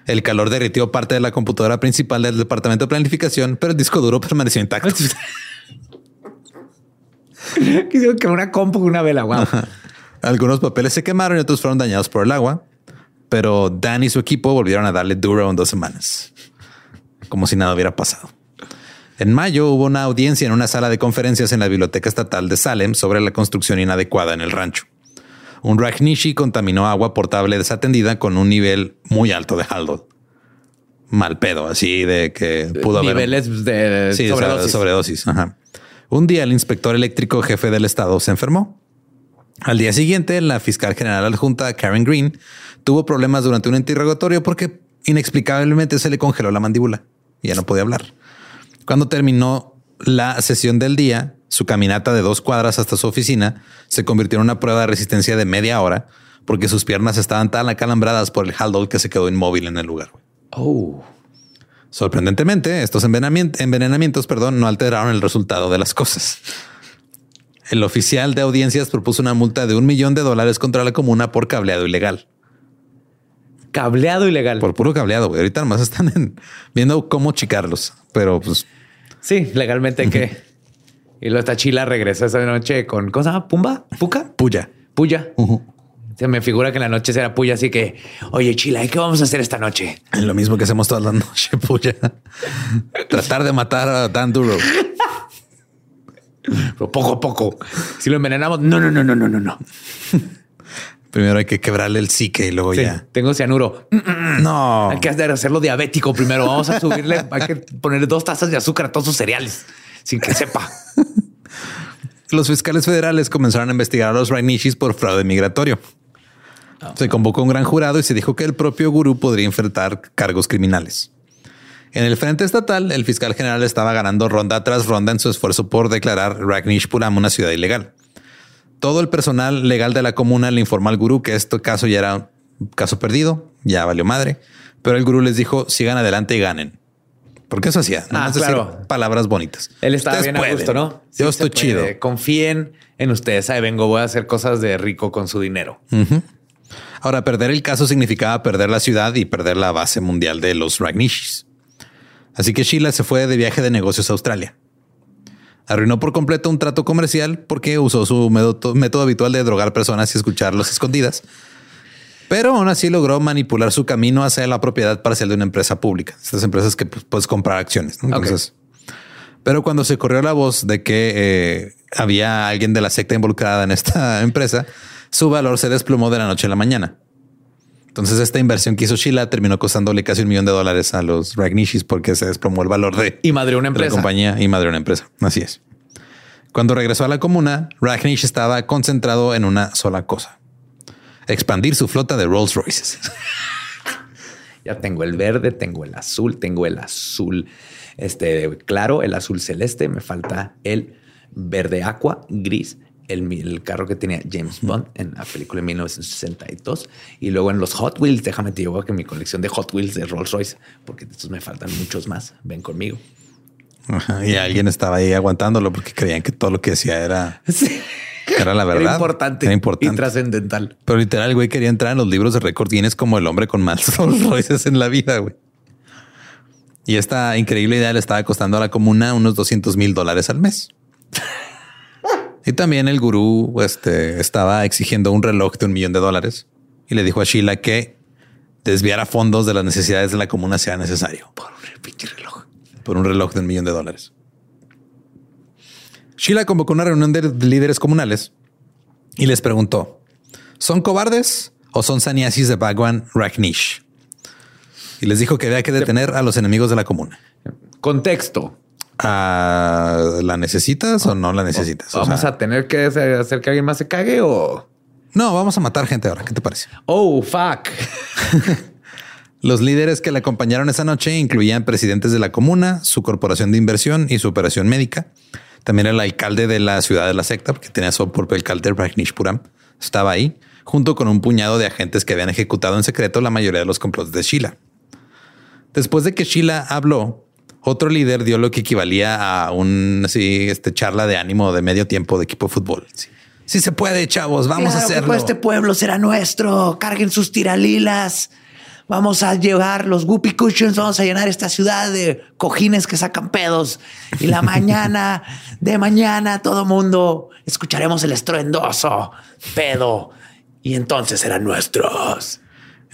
El 0.05 0.23
calor 0.23 0.49
derritió 0.49 0.91
parte 0.91 1.15
de 1.15 1.21
la 1.21 1.31
computadora 1.31 1.79
principal 1.79 2.21
del 2.21 2.37
departamento 2.37 2.83
de 2.83 2.89
planificación, 2.89 3.55
pero 3.55 3.71
el 3.71 3.77
disco 3.77 4.01
duro 4.01 4.19
permaneció 4.19 4.61
intacto. 4.61 4.89
Quisieron 7.89 8.17
que 8.17 8.27
una 8.27 8.51
compu 8.51 8.79
con 8.79 8.89
una 8.89 9.03
vela. 9.03 9.23
Wow. 9.23 9.45
Algunos 10.21 10.59
papeles 10.59 10.91
se 10.91 11.01
quemaron 11.01 11.37
y 11.37 11.39
otros 11.39 11.61
fueron 11.61 11.77
dañados 11.77 12.09
por 12.09 12.25
el 12.25 12.31
agua, 12.33 12.65
pero 13.33 13.71
Dan 13.71 14.03
y 14.03 14.11
su 14.11 14.19
equipo 14.19 14.53
volvieron 14.53 14.85
a 14.85 14.91
darle 14.91 15.15
duro 15.15 15.49
en 15.49 15.55
dos 15.55 15.67
semanas, 15.67 16.31
como 17.29 17.47
si 17.47 17.55
nada 17.55 17.73
hubiera 17.73 17.95
pasado. 17.95 18.29
En 19.17 19.33
mayo 19.33 19.69
hubo 19.71 19.85
una 19.85 20.03
audiencia 20.03 20.45
en 20.45 20.53
una 20.53 20.67
sala 20.67 20.87
de 20.87 20.99
conferencias 20.99 21.51
en 21.51 21.59
la 21.59 21.67
Biblioteca 21.67 22.07
Estatal 22.07 22.47
de 22.47 22.57
Salem 22.57 22.93
sobre 22.93 23.21
la 23.21 23.31
construcción 23.33 23.79
inadecuada 23.79 24.35
en 24.35 24.41
el 24.41 24.51
rancho. 24.51 24.83
Un 25.63 25.79
Rajnishi 25.79 26.35
contaminó 26.35 26.85
agua 26.87 27.15
potable 27.15 27.57
desatendida 27.57 28.19
con 28.19 28.37
un 28.37 28.49
nivel 28.49 28.97
muy 29.05 29.31
alto 29.31 29.57
de 29.57 29.65
Haldol. 29.67 30.05
Mal 31.09 31.39
pedo, 31.39 31.65
así 31.65 32.03
de 32.03 32.33
que 32.33 32.71
pudo 32.83 32.99
haber... 32.99 33.15
Niveles 33.15 33.65
de 33.65 34.11
Sí, 34.13 34.29
sobredosis. 34.29 34.71
sobredosis. 34.71 35.21
sobredosis. 35.21 35.27
Ajá. 35.27 35.57
Un 36.09 36.27
día 36.27 36.43
el 36.43 36.51
inspector 36.53 36.93
eléctrico 36.93 37.41
jefe 37.41 37.71
del 37.71 37.85
estado 37.85 38.19
se 38.19 38.29
enfermó. 38.29 38.79
Al 39.63 39.77
día 39.77 39.93
siguiente, 39.93 40.39
la 40.41 40.59
fiscal 40.59 40.93
general 40.93 41.25
adjunta 41.25 41.73
Karen 41.73 42.03
Green 42.03 42.37
tuvo 42.83 43.05
problemas 43.05 43.43
durante 43.43 43.69
un 43.69 43.75
interrogatorio 43.75 44.43
porque 44.43 44.81
inexplicablemente 45.05 45.99
se 45.99 46.09
le 46.09 46.17
congeló 46.17 46.51
la 46.51 46.59
mandíbula 46.59 47.03
y 47.41 47.47
ya 47.49 47.55
no 47.55 47.65
podía 47.65 47.83
hablar. 47.83 48.13
Cuando 48.85 49.07
terminó 49.07 49.75
la 49.99 50.41
sesión 50.41 50.79
del 50.79 50.95
día, 50.95 51.35
su 51.47 51.65
caminata 51.65 52.13
de 52.13 52.21
dos 52.21 52.41
cuadras 52.41 52.79
hasta 52.79 52.97
su 52.97 53.07
oficina 53.07 53.63
se 53.87 54.03
convirtió 54.03 54.37
en 54.37 54.43
una 54.43 54.59
prueba 54.59 54.81
de 54.81 54.87
resistencia 54.87 55.37
de 55.37 55.45
media 55.45 55.79
hora 55.81 56.07
porque 56.45 56.67
sus 56.67 56.83
piernas 56.83 57.17
estaban 57.17 57.49
tan 57.51 57.69
acalambradas 57.69 58.31
por 58.31 58.45
el 58.45 58.53
Haldol 58.57 58.89
que 58.89 58.99
se 58.99 59.09
quedó 59.09 59.29
inmóvil 59.29 59.67
en 59.67 59.77
el 59.77 59.85
lugar. 59.85 60.11
Oh. 60.51 61.03
Sorprendentemente, 61.89 62.83
estos 62.83 63.05
envenenamien- 63.05 63.55
envenenamientos 63.59 64.27
perdón, 64.27 64.59
no 64.59 64.67
alteraron 64.67 65.11
el 65.11 65.21
resultado 65.21 65.69
de 65.69 65.77
las 65.77 65.93
cosas. 65.93 66.39
El 67.73 67.81
oficial 67.81 68.35
de 68.35 68.43
audiencias 68.43 68.91
propuso 68.91 69.23
una 69.23 69.33
multa 69.33 69.65
de 69.65 69.73
un 69.73 69.87
millón 69.87 70.13
de 70.13 70.21
dólares 70.21 70.59
contra 70.59 70.83
la 70.83 70.91
comuna 70.91 71.31
por 71.31 71.47
cableado 71.47 71.87
ilegal. 71.87 72.27
Cableado 73.71 74.27
ilegal. 74.27 74.59
Por 74.59 74.75
puro 74.75 74.93
cableado. 74.93 75.27
güey. 75.29 75.39
Ahorita 75.39 75.61
nomás 75.61 75.81
están 75.89 76.11
en- 76.15 76.39
viendo 76.75 77.09
cómo 77.09 77.31
chicarlos, 77.31 77.95
pero 78.13 78.39
pues 78.39 78.67
Sí, 79.21 79.49
legalmente 79.55 80.07
que. 80.11 80.37
Y 81.19 81.29
luego 81.29 81.39
esta 81.39 81.55
chila 81.55 81.83
regresa 81.85 82.27
esa 82.27 82.45
noche 82.45 82.85
con 82.85 83.09
¿cómo 83.09 83.23
se 83.23 83.29
llama? 83.31 83.47
¿Pumba? 83.47 83.85
¿Puca? 83.97 84.33
puya. 84.35 84.69
Puya. 84.93 85.29
Se 86.15 86.27
me 86.27 86.41
figura 86.41 86.71
que 86.71 86.77
en 86.77 86.81
la 86.83 86.89
noche 86.89 87.11
será 87.11 87.33
puya, 87.33 87.55
así 87.55 87.71
que, 87.71 87.95
oye, 88.29 88.55
chila, 88.55 88.83
¿y 88.83 88.87
qué 88.87 88.99
vamos 88.99 89.19
a 89.19 89.23
hacer 89.23 89.39
esta 89.41 89.57
noche? 89.57 89.99
Lo 90.21 90.35
mismo 90.35 90.59
que 90.59 90.65
hacemos 90.65 90.87
todas 90.87 91.03
las 91.03 91.13
noches, 91.25 91.49
puya. 91.65 91.95
Tratar 93.09 93.43
de 93.43 93.51
matar 93.51 93.89
a 93.89 94.07
Dan 94.09 94.31
Duro. 94.31 94.55
Pero 96.43 96.91
poco 96.91 97.13
a 97.13 97.19
poco. 97.19 97.57
Si 97.99 98.09
lo 98.09 98.17
envenenamos, 98.17 98.59
no, 98.59 98.79
no, 98.79 98.91
no, 98.91 99.03
no, 99.03 99.15
no, 99.15 99.27
no, 99.27 99.39
no. 99.39 99.57
Primero 101.11 101.37
hay 101.37 101.45
que 101.45 101.59
quebrarle 101.61 101.99
el 101.99 102.09
psique 102.09 102.47
y 102.47 102.51
luego 102.51 102.73
Sí, 102.73 102.81
ya. 102.81 103.05
tengo 103.11 103.33
cianuro. 103.35 103.87
No. 104.41 104.89
Hay 104.89 104.99
que 104.99 105.09
hacer- 105.09 105.29
hacerlo 105.31 105.59
diabético 105.59 106.11
primero. 106.13 106.47
Vamos 106.47 106.69
a 106.69 106.79
subirle, 106.79 107.23
hay 107.31 107.41
que 107.45 107.55
ponerle 107.57 108.07
dos 108.07 108.23
tazas 108.25 108.49
de 108.49 108.57
azúcar 108.57 108.87
a 108.87 108.91
todos 108.91 109.05
sus 109.05 109.15
cereales 109.17 109.65
sin 110.03 110.19
que 110.19 110.33
sepa. 110.33 110.67
Los 112.31 112.47
fiscales 112.47 112.85
federales 112.85 113.29
comenzaron 113.29 113.69
a 113.69 113.73
investigar 113.73 114.09
a 114.09 114.13
los 114.13 114.29
Rainishis 114.29 114.75
por 114.75 114.95
fraude 114.95 115.23
migratorio. 115.23 115.77
Se 116.95 117.07
convocó 117.07 117.43
un 117.43 117.49
gran 117.49 117.63
jurado 117.63 117.99
y 117.99 118.03
se 118.03 118.13
dijo 118.15 118.35
que 118.35 118.43
el 118.43 118.55
propio 118.55 118.89
gurú 118.89 119.19
podría 119.19 119.45
enfrentar 119.45 120.01
cargos 120.15 120.47
criminales. 120.47 121.11
En 121.93 122.05
el 122.05 122.17
frente 122.17 122.43
estatal, 122.43 122.91
el 122.91 123.05
fiscal 123.05 123.35
general 123.35 123.61
estaba 123.63 123.93
ganando 123.93 124.27
ronda 124.27 124.63
tras 124.63 124.87
ronda 124.87 125.11
en 125.11 125.19
su 125.19 125.29
esfuerzo 125.29 125.69
por 125.69 125.89
declarar 125.89 126.39
Ragnishpuram 126.39 127.17
una 127.17 127.29
ciudad 127.29 127.51
ilegal. 127.51 127.93
Todo 128.79 128.99
el 128.99 129.09
personal 129.09 129.67
legal 129.67 129.93
de 129.93 130.01
la 130.01 130.13
comuna 130.13 130.49
le 130.51 130.59
informó 130.59 130.89
al 130.89 130.97
gurú 130.97 131.21
que 131.21 131.35
este 131.35 131.61
caso 131.61 131.85
ya 131.87 131.99
era 131.99 132.29
un 132.59 132.67
caso 132.75 132.97
perdido, 132.99 133.51
ya 133.63 133.85
valió 133.85 134.03
madre, 134.05 134.39
pero 134.81 134.97
el 134.97 135.03
gurú 135.03 135.21
les 135.21 135.37
dijo 135.37 135.69
sigan 135.69 135.97
adelante 135.97 136.35
y 136.35 136.39
ganen. 136.39 136.79
Porque 137.47 137.69
eso 137.69 137.79
hacía, 137.81 138.03
Ah, 138.09 138.27
decir 138.27 138.41
claro. 138.41 138.81
palabras 138.87 139.27
bonitas. 139.27 139.69
Él 139.81 139.93
estaba 139.93 140.17
Ustedes 140.17 140.33
bien 140.33 140.43
a 140.43 140.53
gusto, 140.53 140.73
¿no? 140.73 141.03
Yo 141.15 141.25
Sí 141.25 141.29
estoy 141.29 141.49
chido. 141.51 141.85
Confíen 141.99 142.73
en 142.97 143.11
ustedes. 143.11 143.51
Ahí 143.51 143.61
vengo, 143.61 143.85
voy 143.85 144.01
a 144.01 144.05
hacer 144.05 144.25
cosas 144.25 144.59
de 144.59 144.79
rico 144.79 145.11
con 145.11 145.27
su 145.27 145.39
dinero. 145.39 145.79
Ahora, 147.01 147.23
perder 147.23 147.51
el 147.51 147.61
caso 147.61 147.85
significaba 147.85 148.41
perder 148.41 148.71
la 148.71 148.79
ciudad 148.79 149.13
y 149.13 149.25
perder 149.25 149.57
la 149.57 149.71
base 149.71 150.01
mundial 150.01 150.41
de 150.41 150.55
los 150.55 150.79
Ragnishis. 150.79 151.45
Así 152.35 152.53
que 152.53 152.63
Sheila 152.63 152.91
se 152.91 153.03
fue 153.03 153.27
de 153.27 153.37
viaje 153.37 153.61
de 153.61 153.71
negocios 153.71 154.09
a 154.09 154.13
Australia. 154.13 154.55
Arruinó 155.67 155.99
por 155.99 156.11
completo 156.11 156.49
un 156.49 156.59
trato 156.59 156.83
comercial 156.83 157.39
porque 157.39 157.79
usó 157.79 158.05
su 158.05 158.29
método, 158.29 158.75
método 158.75 159.03
habitual 159.03 159.31
de 159.31 159.43
drogar 159.43 159.71
personas 159.71 160.13
y 160.13 160.17
escucharlos 160.17 160.69
escondidas. 160.69 161.23
Pero 162.27 162.55
aún 162.55 162.67
así 162.67 162.89
logró 162.89 163.19
manipular 163.19 163.71
su 163.71 163.85
camino 163.85 164.23
hacia 164.23 164.47
la 164.47 164.59
propiedad 164.59 165.01
parcial 165.01 165.29
de 165.29 165.35
una 165.35 165.43
empresa 165.43 165.79
pública. 165.79 166.15
Estas 166.21 166.43
empresas 166.43 166.75
que 166.75 166.85
pues, 166.85 167.05
puedes 167.05 167.27
comprar 167.27 167.59
acciones. 167.59 167.99
Entonces, 168.01 168.53
pero 169.43 169.61
cuando 169.61 169.83
se 169.83 169.97
corrió 169.97 170.21
la 170.21 170.33
voz 170.33 170.65
de 170.65 170.83
que 170.83 171.13
eh, 171.15 171.75
había 171.95 172.47
alguien 172.47 172.73
de 172.73 172.81
la 172.81 172.89
secta 172.89 173.15
involucrada 173.15 173.63
en 173.63 173.71
esta 173.71 174.21
empresa, 174.21 174.65
su 175.11 175.29
valor 175.29 175.59
se 175.59 175.69
desplomó 175.69 176.09
de 176.09 176.17
la 176.17 176.27
noche 176.27 176.47
a 176.47 176.49
la 176.49 176.55
mañana. 176.55 176.95
Entonces 177.93 178.19
esta 178.19 178.39
inversión 178.39 178.75
que 178.75 178.85
hizo 178.85 178.95
Sheila 178.95 179.29
terminó 179.29 179.59
costándole 179.59 180.03
casi 180.03 180.23
un 180.23 180.27
millón 180.27 180.45
de 180.45 180.51
dólares 180.51 180.95
a 180.95 181.03
los 181.03 181.35
Ragnishis 181.35 181.83
porque 181.83 182.15
se 182.15 182.25
desplomó 182.25 182.63
el 182.63 182.67
valor 182.67 182.95
de, 182.95 183.19
Y 183.21 183.33
madre 183.33 183.55
una 183.55 183.69
de 183.69 183.73
la 183.73 183.85
empresa. 183.85 183.91
compañía 183.91 184.35
y 184.41 184.47
madre 184.47 184.69
una 184.69 184.77
empresa. 184.77 185.11
Así 185.21 185.41
es. 185.41 185.61
Cuando 186.53 186.73
regresó 186.73 187.05
a 187.05 187.07
la 187.07 187.19
comuna, 187.19 187.69
Ragnish 187.81 188.25
estaba 188.25 188.65
concentrado 188.65 189.35
en 189.35 189.45
una 189.45 189.75
sola 189.75 190.07
cosa. 190.07 190.39
Expandir 191.27 191.75
su 191.75 191.87
flota 191.87 192.17
de 192.17 192.25
Rolls 192.25 192.55
Royces. 192.55 192.99
Ya 194.65 194.79
tengo 194.79 195.03
el 195.03 195.17
verde, 195.17 195.51
tengo 195.51 195.83
el 195.83 195.93
azul, 195.93 196.39
tengo 196.39 196.65
el 196.65 196.77
azul 196.79 197.47
este 197.97 198.57
claro, 198.65 199.03
el 199.03 199.13
azul 199.13 199.41
celeste. 199.41 199.89
Me 199.89 199.99
falta 199.99 200.55
el 200.63 200.95
verde 201.31 201.83
aqua, 201.83 202.21
gris, 202.29 202.77
el, 203.07 203.63
carro 203.63 203.87
que 203.87 203.95
tenía 203.95 204.21
James 204.29 204.59
Bond 204.61 204.85
en 204.95 205.13
la 205.15 205.25
película 205.25 205.61
de 205.61 205.65
1962. 205.67 206.89
Y 207.19 207.31
luego 207.31 207.51
en 207.51 207.59
los 207.59 207.73
Hot 207.73 207.99
Wheels, 207.99 208.23
déjame 208.23 208.51
te 208.51 208.61
digo 208.61 208.83
que 208.83 208.93
mi 208.93 209.03
colección 209.03 209.41
de 209.41 209.49
Hot 209.49 209.73
Wheels 209.73 209.93
de 209.93 210.05
Rolls 210.05 210.31
Royce, 210.31 210.57
porque 210.85 211.05
de 211.05 211.11
estos 211.11 211.29
me 211.29 211.41
faltan 211.41 211.69
muchos 211.77 212.07
más. 212.07 212.33
Ven 212.43 212.61
conmigo. 212.61 212.97
Ajá, 213.87 214.25
Y 214.25 214.35
alguien 214.35 214.67
estaba 214.67 214.97
ahí 214.97 215.11
aguantándolo 215.13 215.71
porque 215.73 215.91
creían 215.93 216.21
que 216.21 216.31
todo 216.31 216.51
lo 216.51 216.61
que 216.61 216.71
decía 216.71 217.03
era, 217.03 217.41
era 218.39 218.53
la 218.53 218.63
verdad. 218.63 218.81
Era 218.83 218.93
importante, 218.93 219.45
Era 219.45 219.53
y 219.53 219.55
importante. 219.55 219.95
trascendental. 219.95 220.77
Pero 220.85 220.99
literal, 220.99 221.29
el 221.29 221.35
güey 221.35 221.49
quería 221.49 221.69
entrar 221.69 221.91
en 221.91 221.97
los 221.97 222.07
libros 222.07 222.33
de 222.33 222.39
récord 222.39 222.69
Guinness 222.69 222.95
como 222.95 223.17
el 223.17 223.27
hombre 223.27 223.47
con 223.47 223.61
más 223.61 223.97
Rolls 223.97 224.23
Royces 224.23 224.65
en 224.65 224.79
la 224.79 224.87
vida, 224.87 225.17
güey. 225.17 225.35
Y 226.85 226.95
esta 226.97 227.37
increíble 227.37 227.77
idea 227.77 227.93
le 227.93 227.99
estaba 227.99 228.21
costando 228.23 228.57
a 228.57 228.59
la 228.59 228.69
comuna 228.69 229.13
unos 229.13 229.35
200 229.35 229.77
mil 229.77 229.93
dólares 229.93 230.29
al 230.29 230.39
mes. 230.39 230.69
Y 232.45 232.53
también 232.53 232.87
el 232.87 232.99
gurú 232.99 233.55
este, 233.61 234.19
estaba 234.19 234.65
exigiendo 234.65 235.11
un 235.11 235.23
reloj 235.23 235.53
de 235.57 235.65
un 235.65 235.73
millón 235.73 235.93
de 235.93 235.99
dólares 235.99 236.47
y 236.87 236.95
le 236.95 237.03
dijo 237.03 237.21
a 237.21 237.23
Sheila 237.23 237.57
que 237.57 237.97
desviara 238.63 239.05
fondos 239.05 239.45
de 239.45 239.53
las 239.53 239.63
necesidades 239.63 240.11
de 240.11 240.17
la 240.17 240.27
comuna 240.27 240.57
sea 240.57 240.77
necesario 240.77 241.31
Por 241.35 241.51
pinche 241.81 242.07
reloj. 242.07 242.45
por 242.83 242.97
un 242.97 243.05
reloj 243.05 243.33
de 243.33 243.39
un 243.41 243.47
millón 243.47 243.65
de 243.65 243.71
dólares. 243.71 244.13
Sheila 246.17 246.45
convocó 246.45 246.73
una 246.73 246.83
reunión 246.83 247.11
de 247.11 247.21
líderes 247.45 247.79
comunales 247.79 248.31
y 249.15 249.25
les 249.25 249.41
preguntó: 249.41 249.99
¿son 250.57 250.81
cobardes 250.81 251.53
o 251.71 251.83
son 251.83 251.99
sannyasis 252.01 252.47
de 252.47 252.55
Bhagwan 252.55 253.05
Rajneesh? 253.13 253.83
y 255.03 255.05
les 255.05 255.19
dijo 255.19 255.37
que 255.37 255.47
había 255.47 255.63
que 255.63 255.73
detener 255.73 256.11
a 256.11 256.21
los 256.21 256.37
enemigos 256.37 256.69
de 256.69 256.77
la 256.77 256.85
comuna. 256.85 257.19
Contexto. 257.81 258.57
Ah, 258.99 260.19
¿La 260.21 260.37
necesitas 260.37 261.05
o 261.05 261.15
no 261.15 261.33
la 261.33 261.43
necesitas? 261.43 261.93
O 261.95 261.99
¿Vamos 261.99 262.19
sea, 262.21 262.31
a 262.31 262.37
tener 262.37 262.67
que 262.67 262.85
hacer 262.85 263.41
que 263.41 263.49
alguien 263.49 263.65
más 263.65 263.77
se 263.77 263.87
cague 263.87 264.21
o...? 264.21 264.69
No, 265.13 265.33
vamos 265.33 265.55
a 265.57 265.59
matar 265.59 265.85
gente 265.85 266.07
ahora. 266.07 266.23
¿Qué 266.23 266.33
te 266.33 266.41
parece? 266.41 266.69
Oh, 266.85 267.21
fuck. 267.21 267.69
Los 269.41 269.61
líderes 269.61 270.01
que 270.01 270.11
le 270.11 270.19
acompañaron 270.19 270.69
esa 270.69 270.85
noche 270.85 271.17
incluían 271.17 271.65
presidentes 271.65 272.11
de 272.11 272.19
la 272.19 272.31
comuna, 272.31 272.83
su 272.83 273.03
corporación 273.03 273.51
de 273.51 273.57
inversión 273.57 274.07
y 274.09 274.19
su 274.19 274.29
operación 274.29 274.67
médica. 274.67 275.07
También 275.63 275.87
el 275.87 275.99
alcalde 275.99 276.47
de 276.47 276.59
la 276.59 276.81
ciudad 276.81 277.07
de 277.07 277.13
la 277.13 277.23
secta, 277.23 277.53
porque 277.53 277.69
tenía 277.69 277.91
su 277.91 278.11
propio 278.11 278.35
alcalde, 278.35 278.73
Rajnishpuram, 278.73 279.41
estaba 279.79 280.11
ahí, 280.11 280.39
junto 280.63 280.95
con 280.95 281.07
un 281.07 281.21
puñado 281.21 281.57
de 281.57 281.65
agentes 281.65 282.05
que 282.05 282.13
habían 282.13 282.29
ejecutado 282.29 282.77
en 282.77 282.83
secreto 282.83 283.21
la 283.21 283.29
mayoría 283.29 283.59
de 283.59 283.65
los 283.65 283.79
complots 283.79 284.11
de 284.11 284.23
Sheila. 284.23 284.57
Después 285.73 286.03
de 286.03 286.13
que 286.13 286.23
Sheila 286.23 286.61
habló, 286.61 287.22
otro 287.63 287.89
líder 287.89 288.23
dio 288.23 288.37
lo 288.37 288.51
que 288.51 288.61
equivalía 288.61 289.45
a 289.45 289.51
un 289.51 290.03
así, 290.05 290.49
este 290.49 290.73
charla 290.73 291.07
de 291.07 291.17
ánimo 291.17 291.53
de 291.53 291.61
medio 291.61 291.87
tiempo 291.87 292.17
de 292.17 292.25
equipo 292.25 292.47
de 292.47 292.53
fútbol. 292.53 292.87
Sí, 292.93 293.09
Sí 293.45 293.59
se 293.59 293.71
puede, 293.71 294.07
chavos, 294.07 294.47
vamos 294.47 294.73
a 294.73 294.79
que, 294.79 294.85
hacerlo. 294.85 295.07
pues, 295.07 295.19
este 295.19 295.35
pueblo 295.35 295.73
será 295.73 295.97
nuestro. 295.97 296.77
Carguen 296.79 297.09
sus 297.09 297.31
tiralilas. 297.31 298.31
Vamos 298.87 299.23
a 299.23 299.35
llevar 299.35 299.85
los 299.85 300.05
whoopee 300.05 300.35
cushions. 300.35 300.75
Vamos 300.75 300.99
a 300.99 301.03
llenar 301.03 301.27
esta 301.27 301.49
ciudad 301.49 301.91
de 301.91 302.23
cojines 302.37 302.87
que 302.87 302.97
sacan 302.97 303.29
pedos. 303.29 303.79
Y 304.19 304.27
la 304.27 304.41
mañana 304.41 305.23
de 305.59 305.77
mañana 305.77 306.41
todo 306.41 306.65
mundo 306.65 307.29
escucharemos 307.45 308.03
el 308.03 308.11
estruendoso 308.11 309.11
pedo. 309.55 310.11
Y 310.61 310.75
entonces 310.75 311.19
serán 311.19 311.43
nuestros. 311.43 312.39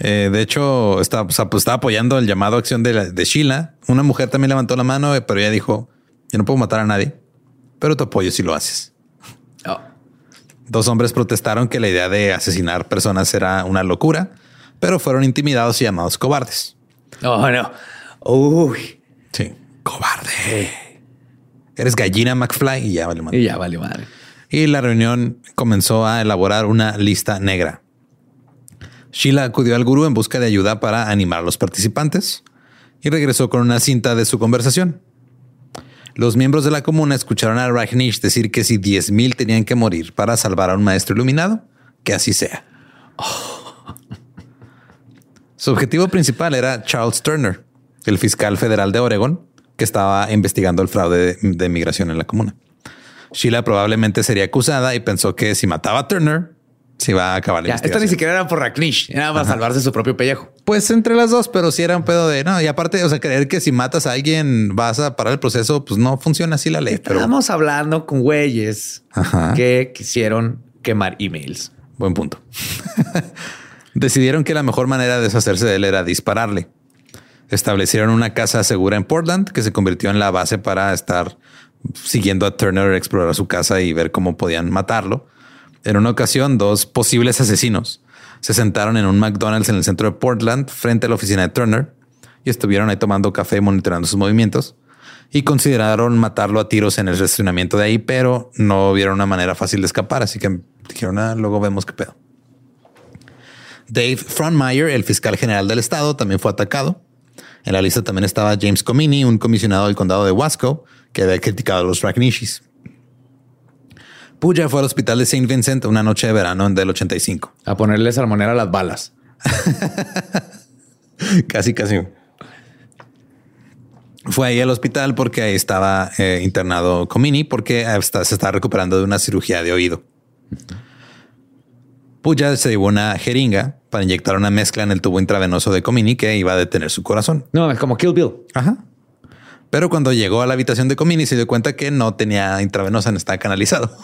Eh, 0.00 0.30
de 0.32 0.40
hecho, 0.40 1.00
estaba, 1.00 1.22
o 1.28 1.30
sea, 1.30 1.50
pues, 1.50 1.60
estaba 1.62 1.76
apoyando 1.76 2.18
el 2.18 2.26
llamado 2.26 2.56
a 2.56 2.58
acción 2.58 2.82
de, 2.82 2.92
la- 2.94 3.04
de 3.10 3.24
Sheila. 3.24 3.74
Una 3.86 4.02
mujer 4.02 4.28
también 4.30 4.48
levantó 4.48 4.74
la 4.76 4.82
mano, 4.84 5.14
eh, 5.14 5.20
pero 5.20 5.40
ella 5.40 5.50
dijo: 5.50 5.88
Yo 6.32 6.38
no 6.38 6.44
puedo 6.44 6.56
matar 6.56 6.80
a 6.80 6.86
nadie, 6.86 7.14
pero 7.78 7.96
te 7.96 8.04
apoyo 8.04 8.30
si 8.30 8.42
lo 8.42 8.54
haces. 8.54 8.92
Oh. 9.66 9.78
Dos 10.68 10.88
hombres 10.88 11.12
protestaron 11.12 11.68
que 11.68 11.80
la 11.80 11.88
idea 11.88 12.08
de 12.08 12.32
asesinar 12.32 12.88
personas 12.88 13.32
era 13.34 13.64
una 13.64 13.82
locura, 13.82 14.30
pero 14.78 14.98
fueron 14.98 15.22
intimidados 15.24 15.80
y 15.82 15.84
llamados 15.84 16.16
cobardes. 16.16 16.76
Oh, 17.22 17.50
no. 17.50 17.70
Uy. 18.24 19.02
Sí, 19.32 19.52
cobarde. 19.82 20.70
Eres 21.76 21.96
gallina 21.96 22.34
McFly 22.34 22.86
y 22.86 22.92
ya 22.94 23.06
vale 23.06 23.22
madre. 23.22 23.38
Y 23.38 23.44
ya 23.44 23.56
vale 23.56 23.78
madre. 23.78 24.06
Y 24.48 24.66
la 24.66 24.80
reunión 24.80 25.38
comenzó 25.54 26.06
a 26.06 26.20
elaborar 26.22 26.66
una 26.66 26.96
lista 26.96 27.38
negra. 27.40 27.82
Sheila 29.12 29.44
acudió 29.44 29.74
al 29.74 29.84
gurú 29.84 30.04
en 30.04 30.14
busca 30.14 30.38
de 30.38 30.46
ayuda 30.46 30.80
para 30.80 31.10
animar 31.10 31.40
a 31.40 31.42
los 31.42 31.58
participantes 31.58 32.44
y 33.02 33.10
regresó 33.10 33.50
con 33.50 33.60
una 33.60 33.80
cinta 33.80 34.14
de 34.14 34.24
su 34.24 34.38
conversación. 34.38 35.00
Los 36.14 36.36
miembros 36.36 36.64
de 36.64 36.70
la 36.70 36.82
comuna 36.82 37.14
escucharon 37.14 37.58
a 37.58 37.70
Rajnish 37.70 38.20
decir 38.20 38.50
que 38.50 38.64
si 38.64 38.78
10.000 38.78 39.36
tenían 39.36 39.64
que 39.64 39.74
morir 39.74 40.12
para 40.12 40.36
salvar 40.36 40.70
a 40.70 40.74
un 40.74 40.84
maestro 40.84 41.14
iluminado, 41.14 41.64
que 42.04 42.12
así 42.12 42.32
sea. 42.32 42.64
Su 45.56 45.72
objetivo 45.72 46.08
principal 46.08 46.54
era 46.54 46.82
Charles 46.82 47.22
Turner, 47.22 47.64
el 48.06 48.18
fiscal 48.18 48.58
federal 48.58 48.92
de 48.92 48.98
Oregon, 48.98 49.40
que 49.76 49.84
estaba 49.84 50.30
investigando 50.32 50.82
el 50.82 50.88
fraude 50.88 51.34
de, 51.34 51.36
de 51.42 51.68
migración 51.68 52.10
en 52.10 52.18
la 52.18 52.24
comuna. 52.24 52.56
Sheila 53.32 53.62
probablemente 53.62 54.22
sería 54.22 54.44
acusada 54.44 54.94
y 54.94 55.00
pensó 55.00 55.36
que 55.36 55.54
si 55.54 55.66
mataba 55.66 56.00
a 56.00 56.08
Turner, 56.08 56.52
se 57.00 57.10
iba 57.12 57.32
a 57.32 57.36
acabar 57.36 57.62
la 57.62 57.68
Ya, 57.70 57.74
esto 57.74 57.86
investigación. 57.88 58.02
ni 58.02 58.08
siquiera 58.10 58.32
era 58.34 58.46
por 58.46 58.58
Raknish, 58.60 59.10
era 59.10 59.32
para 59.32 59.44
salvarse 59.44 59.80
su 59.80 59.90
propio 59.90 60.16
pellejo. 60.16 60.52
Pues 60.64 60.90
entre 60.90 61.14
las 61.16 61.30
dos, 61.30 61.48
pero 61.48 61.72
si 61.72 61.82
era 61.82 61.96
un 61.96 62.04
pedo 62.04 62.28
de 62.28 62.44
no. 62.44 62.60
Y 62.60 62.66
aparte, 62.68 63.02
o 63.02 63.08
sea, 63.08 63.18
creer 63.18 63.48
que 63.48 63.60
si 63.60 63.72
matas 63.72 64.06
a 64.06 64.12
alguien 64.12 64.76
vas 64.76 65.00
a 65.00 65.16
parar 65.16 65.32
el 65.32 65.38
proceso, 65.40 65.84
pues 65.84 65.98
no 65.98 66.18
funciona 66.18 66.54
así 66.56 66.70
la 66.70 66.80
ley. 66.80 66.98
Pero 66.98 67.16
Estábamos 67.16 67.50
hablando 67.50 68.06
con 68.06 68.20
güeyes 68.20 69.02
Ajá. 69.12 69.54
que 69.54 69.92
quisieron 69.94 70.62
quemar 70.82 71.16
emails. 71.18 71.72
buen 71.96 72.14
punto. 72.14 72.40
Decidieron 73.94 74.44
que 74.44 74.54
la 74.54 74.62
mejor 74.62 74.86
manera 74.86 75.16
de 75.16 75.22
deshacerse 75.24 75.66
de 75.66 75.76
él 75.76 75.84
era 75.84 76.04
dispararle. 76.04 76.68
Establecieron 77.48 78.10
una 78.10 78.32
casa 78.34 78.62
segura 78.62 78.96
en 78.96 79.04
Portland 79.04 79.50
que 79.50 79.62
se 79.62 79.72
convirtió 79.72 80.10
en 80.10 80.18
la 80.20 80.30
base 80.30 80.58
para 80.58 80.92
estar 80.94 81.36
siguiendo 82.04 82.46
a 82.46 82.56
Turner, 82.56 82.92
explorar 82.92 83.34
su 83.34 83.48
casa 83.48 83.80
y 83.80 83.92
ver 83.92 84.12
cómo 84.12 84.36
podían 84.36 84.70
matarlo. 84.70 85.26
En 85.84 85.96
una 85.96 86.10
ocasión, 86.10 86.58
dos 86.58 86.86
posibles 86.86 87.40
asesinos 87.40 88.02
se 88.40 88.54
sentaron 88.54 88.96
en 88.96 89.06
un 89.06 89.18
McDonald's 89.18 89.68
en 89.68 89.76
el 89.76 89.84
centro 89.84 90.10
de 90.10 90.16
Portland 90.16 90.68
frente 90.68 91.06
a 91.06 91.08
la 91.08 91.14
oficina 91.14 91.42
de 91.42 91.48
Turner 91.48 91.94
y 92.44 92.50
estuvieron 92.50 92.88
ahí 92.88 92.96
tomando 92.96 93.32
café 93.32 93.60
monitoreando 93.60 94.08
sus 94.08 94.18
movimientos 94.18 94.76
y 95.30 95.42
consideraron 95.42 96.18
matarlo 96.18 96.58
a 96.58 96.68
tiros 96.68 96.98
en 96.98 97.08
el 97.08 97.14
estacionamiento 97.14 97.76
de 97.76 97.84
ahí, 97.84 97.98
pero 97.98 98.50
no 98.56 98.92
vieron 98.92 99.14
una 99.14 99.26
manera 99.26 99.54
fácil 99.54 99.80
de 99.80 99.86
escapar. 99.86 100.22
Así 100.22 100.38
que 100.38 100.60
dijeron, 100.88 101.18
ah, 101.18 101.34
luego 101.34 101.60
vemos 101.60 101.86
qué 101.86 101.92
pedo. 101.92 102.16
Dave 103.88 104.16
Frontmeyer, 104.16 104.88
el 104.88 105.04
fiscal 105.04 105.36
general 105.36 105.68
del 105.68 105.78
estado, 105.78 106.16
también 106.16 106.40
fue 106.40 106.50
atacado. 106.50 107.02
En 107.64 107.74
la 107.74 107.82
lista 107.82 108.02
también 108.02 108.24
estaba 108.24 108.56
James 108.60 108.82
Comini, 108.82 109.24
un 109.24 109.38
comisionado 109.38 109.86
del 109.86 109.94
condado 109.94 110.24
de 110.24 110.32
Wasco, 110.32 110.84
que 111.12 111.22
había 111.22 111.38
criticado 111.38 111.80
a 111.80 111.84
los 111.84 112.00
Ragnishis. 112.00 112.62
Puya 114.40 114.70
fue 114.70 114.80
al 114.80 114.86
hospital 114.86 115.18
de 115.18 115.24
St. 115.24 115.46
Vincent 115.46 115.84
una 115.84 116.02
noche 116.02 116.26
de 116.26 116.32
verano 116.32 116.68
del 116.70 116.88
85. 116.88 117.52
A 117.66 117.76
ponerle 117.76 118.10
salmonera 118.10 118.52
a 118.52 118.54
las 118.54 118.70
balas. 118.70 119.12
casi, 121.46 121.74
casi. 121.74 121.98
Fue 124.24 124.48
ahí 124.48 124.60
al 124.60 124.70
hospital 124.70 125.14
porque 125.14 125.42
ahí 125.42 125.54
estaba 125.54 126.10
eh, 126.16 126.40
internado 126.42 127.06
Comini 127.06 127.44
porque 127.44 127.86
se 128.00 128.34
estaba 128.34 128.52
recuperando 128.52 128.96
de 128.96 129.04
una 129.04 129.18
cirugía 129.18 129.62
de 129.62 129.72
oído. 129.72 130.04
Puya 132.22 132.56
se 132.56 132.70
llevó 132.70 132.86
una 132.86 133.18
jeringa 133.18 133.76
para 133.90 134.04
inyectar 134.04 134.36
una 134.36 134.50
mezcla 134.50 134.82
en 134.82 134.90
el 134.90 135.02
tubo 135.02 135.20
intravenoso 135.20 135.70
de 135.70 135.82
Comini 135.82 136.16
que 136.16 136.38
iba 136.38 136.54
a 136.54 136.56
detener 136.56 136.90
su 136.90 137.02
corazón. 137.02 137.44
No, 137.52 137.70
es 137.70 137.78
como 137.78 137.98
Kill 137.98 138.14
Bill. 138.14 138.32
Ajá. 138.54 138.78
Pero 139.68 139.90
cuando 139.90 140.14
llegó 140.14 140.40
a 140.40 140.46
la 140.46 140.54
habitación 140.54 140.88
de 140.88 140.96
Comini 140.96 141.26
se 141.26 141.36
dio 141.36 141.46
cuenta 141.46 141.76
que 141.76 141.90
no 141.90 142.14
tenía 142.14 142.62
intravenosa, 142.62 143.12
no 143.12 143.18
estaba 143.18 143.36
canalizado. 143.36 143.94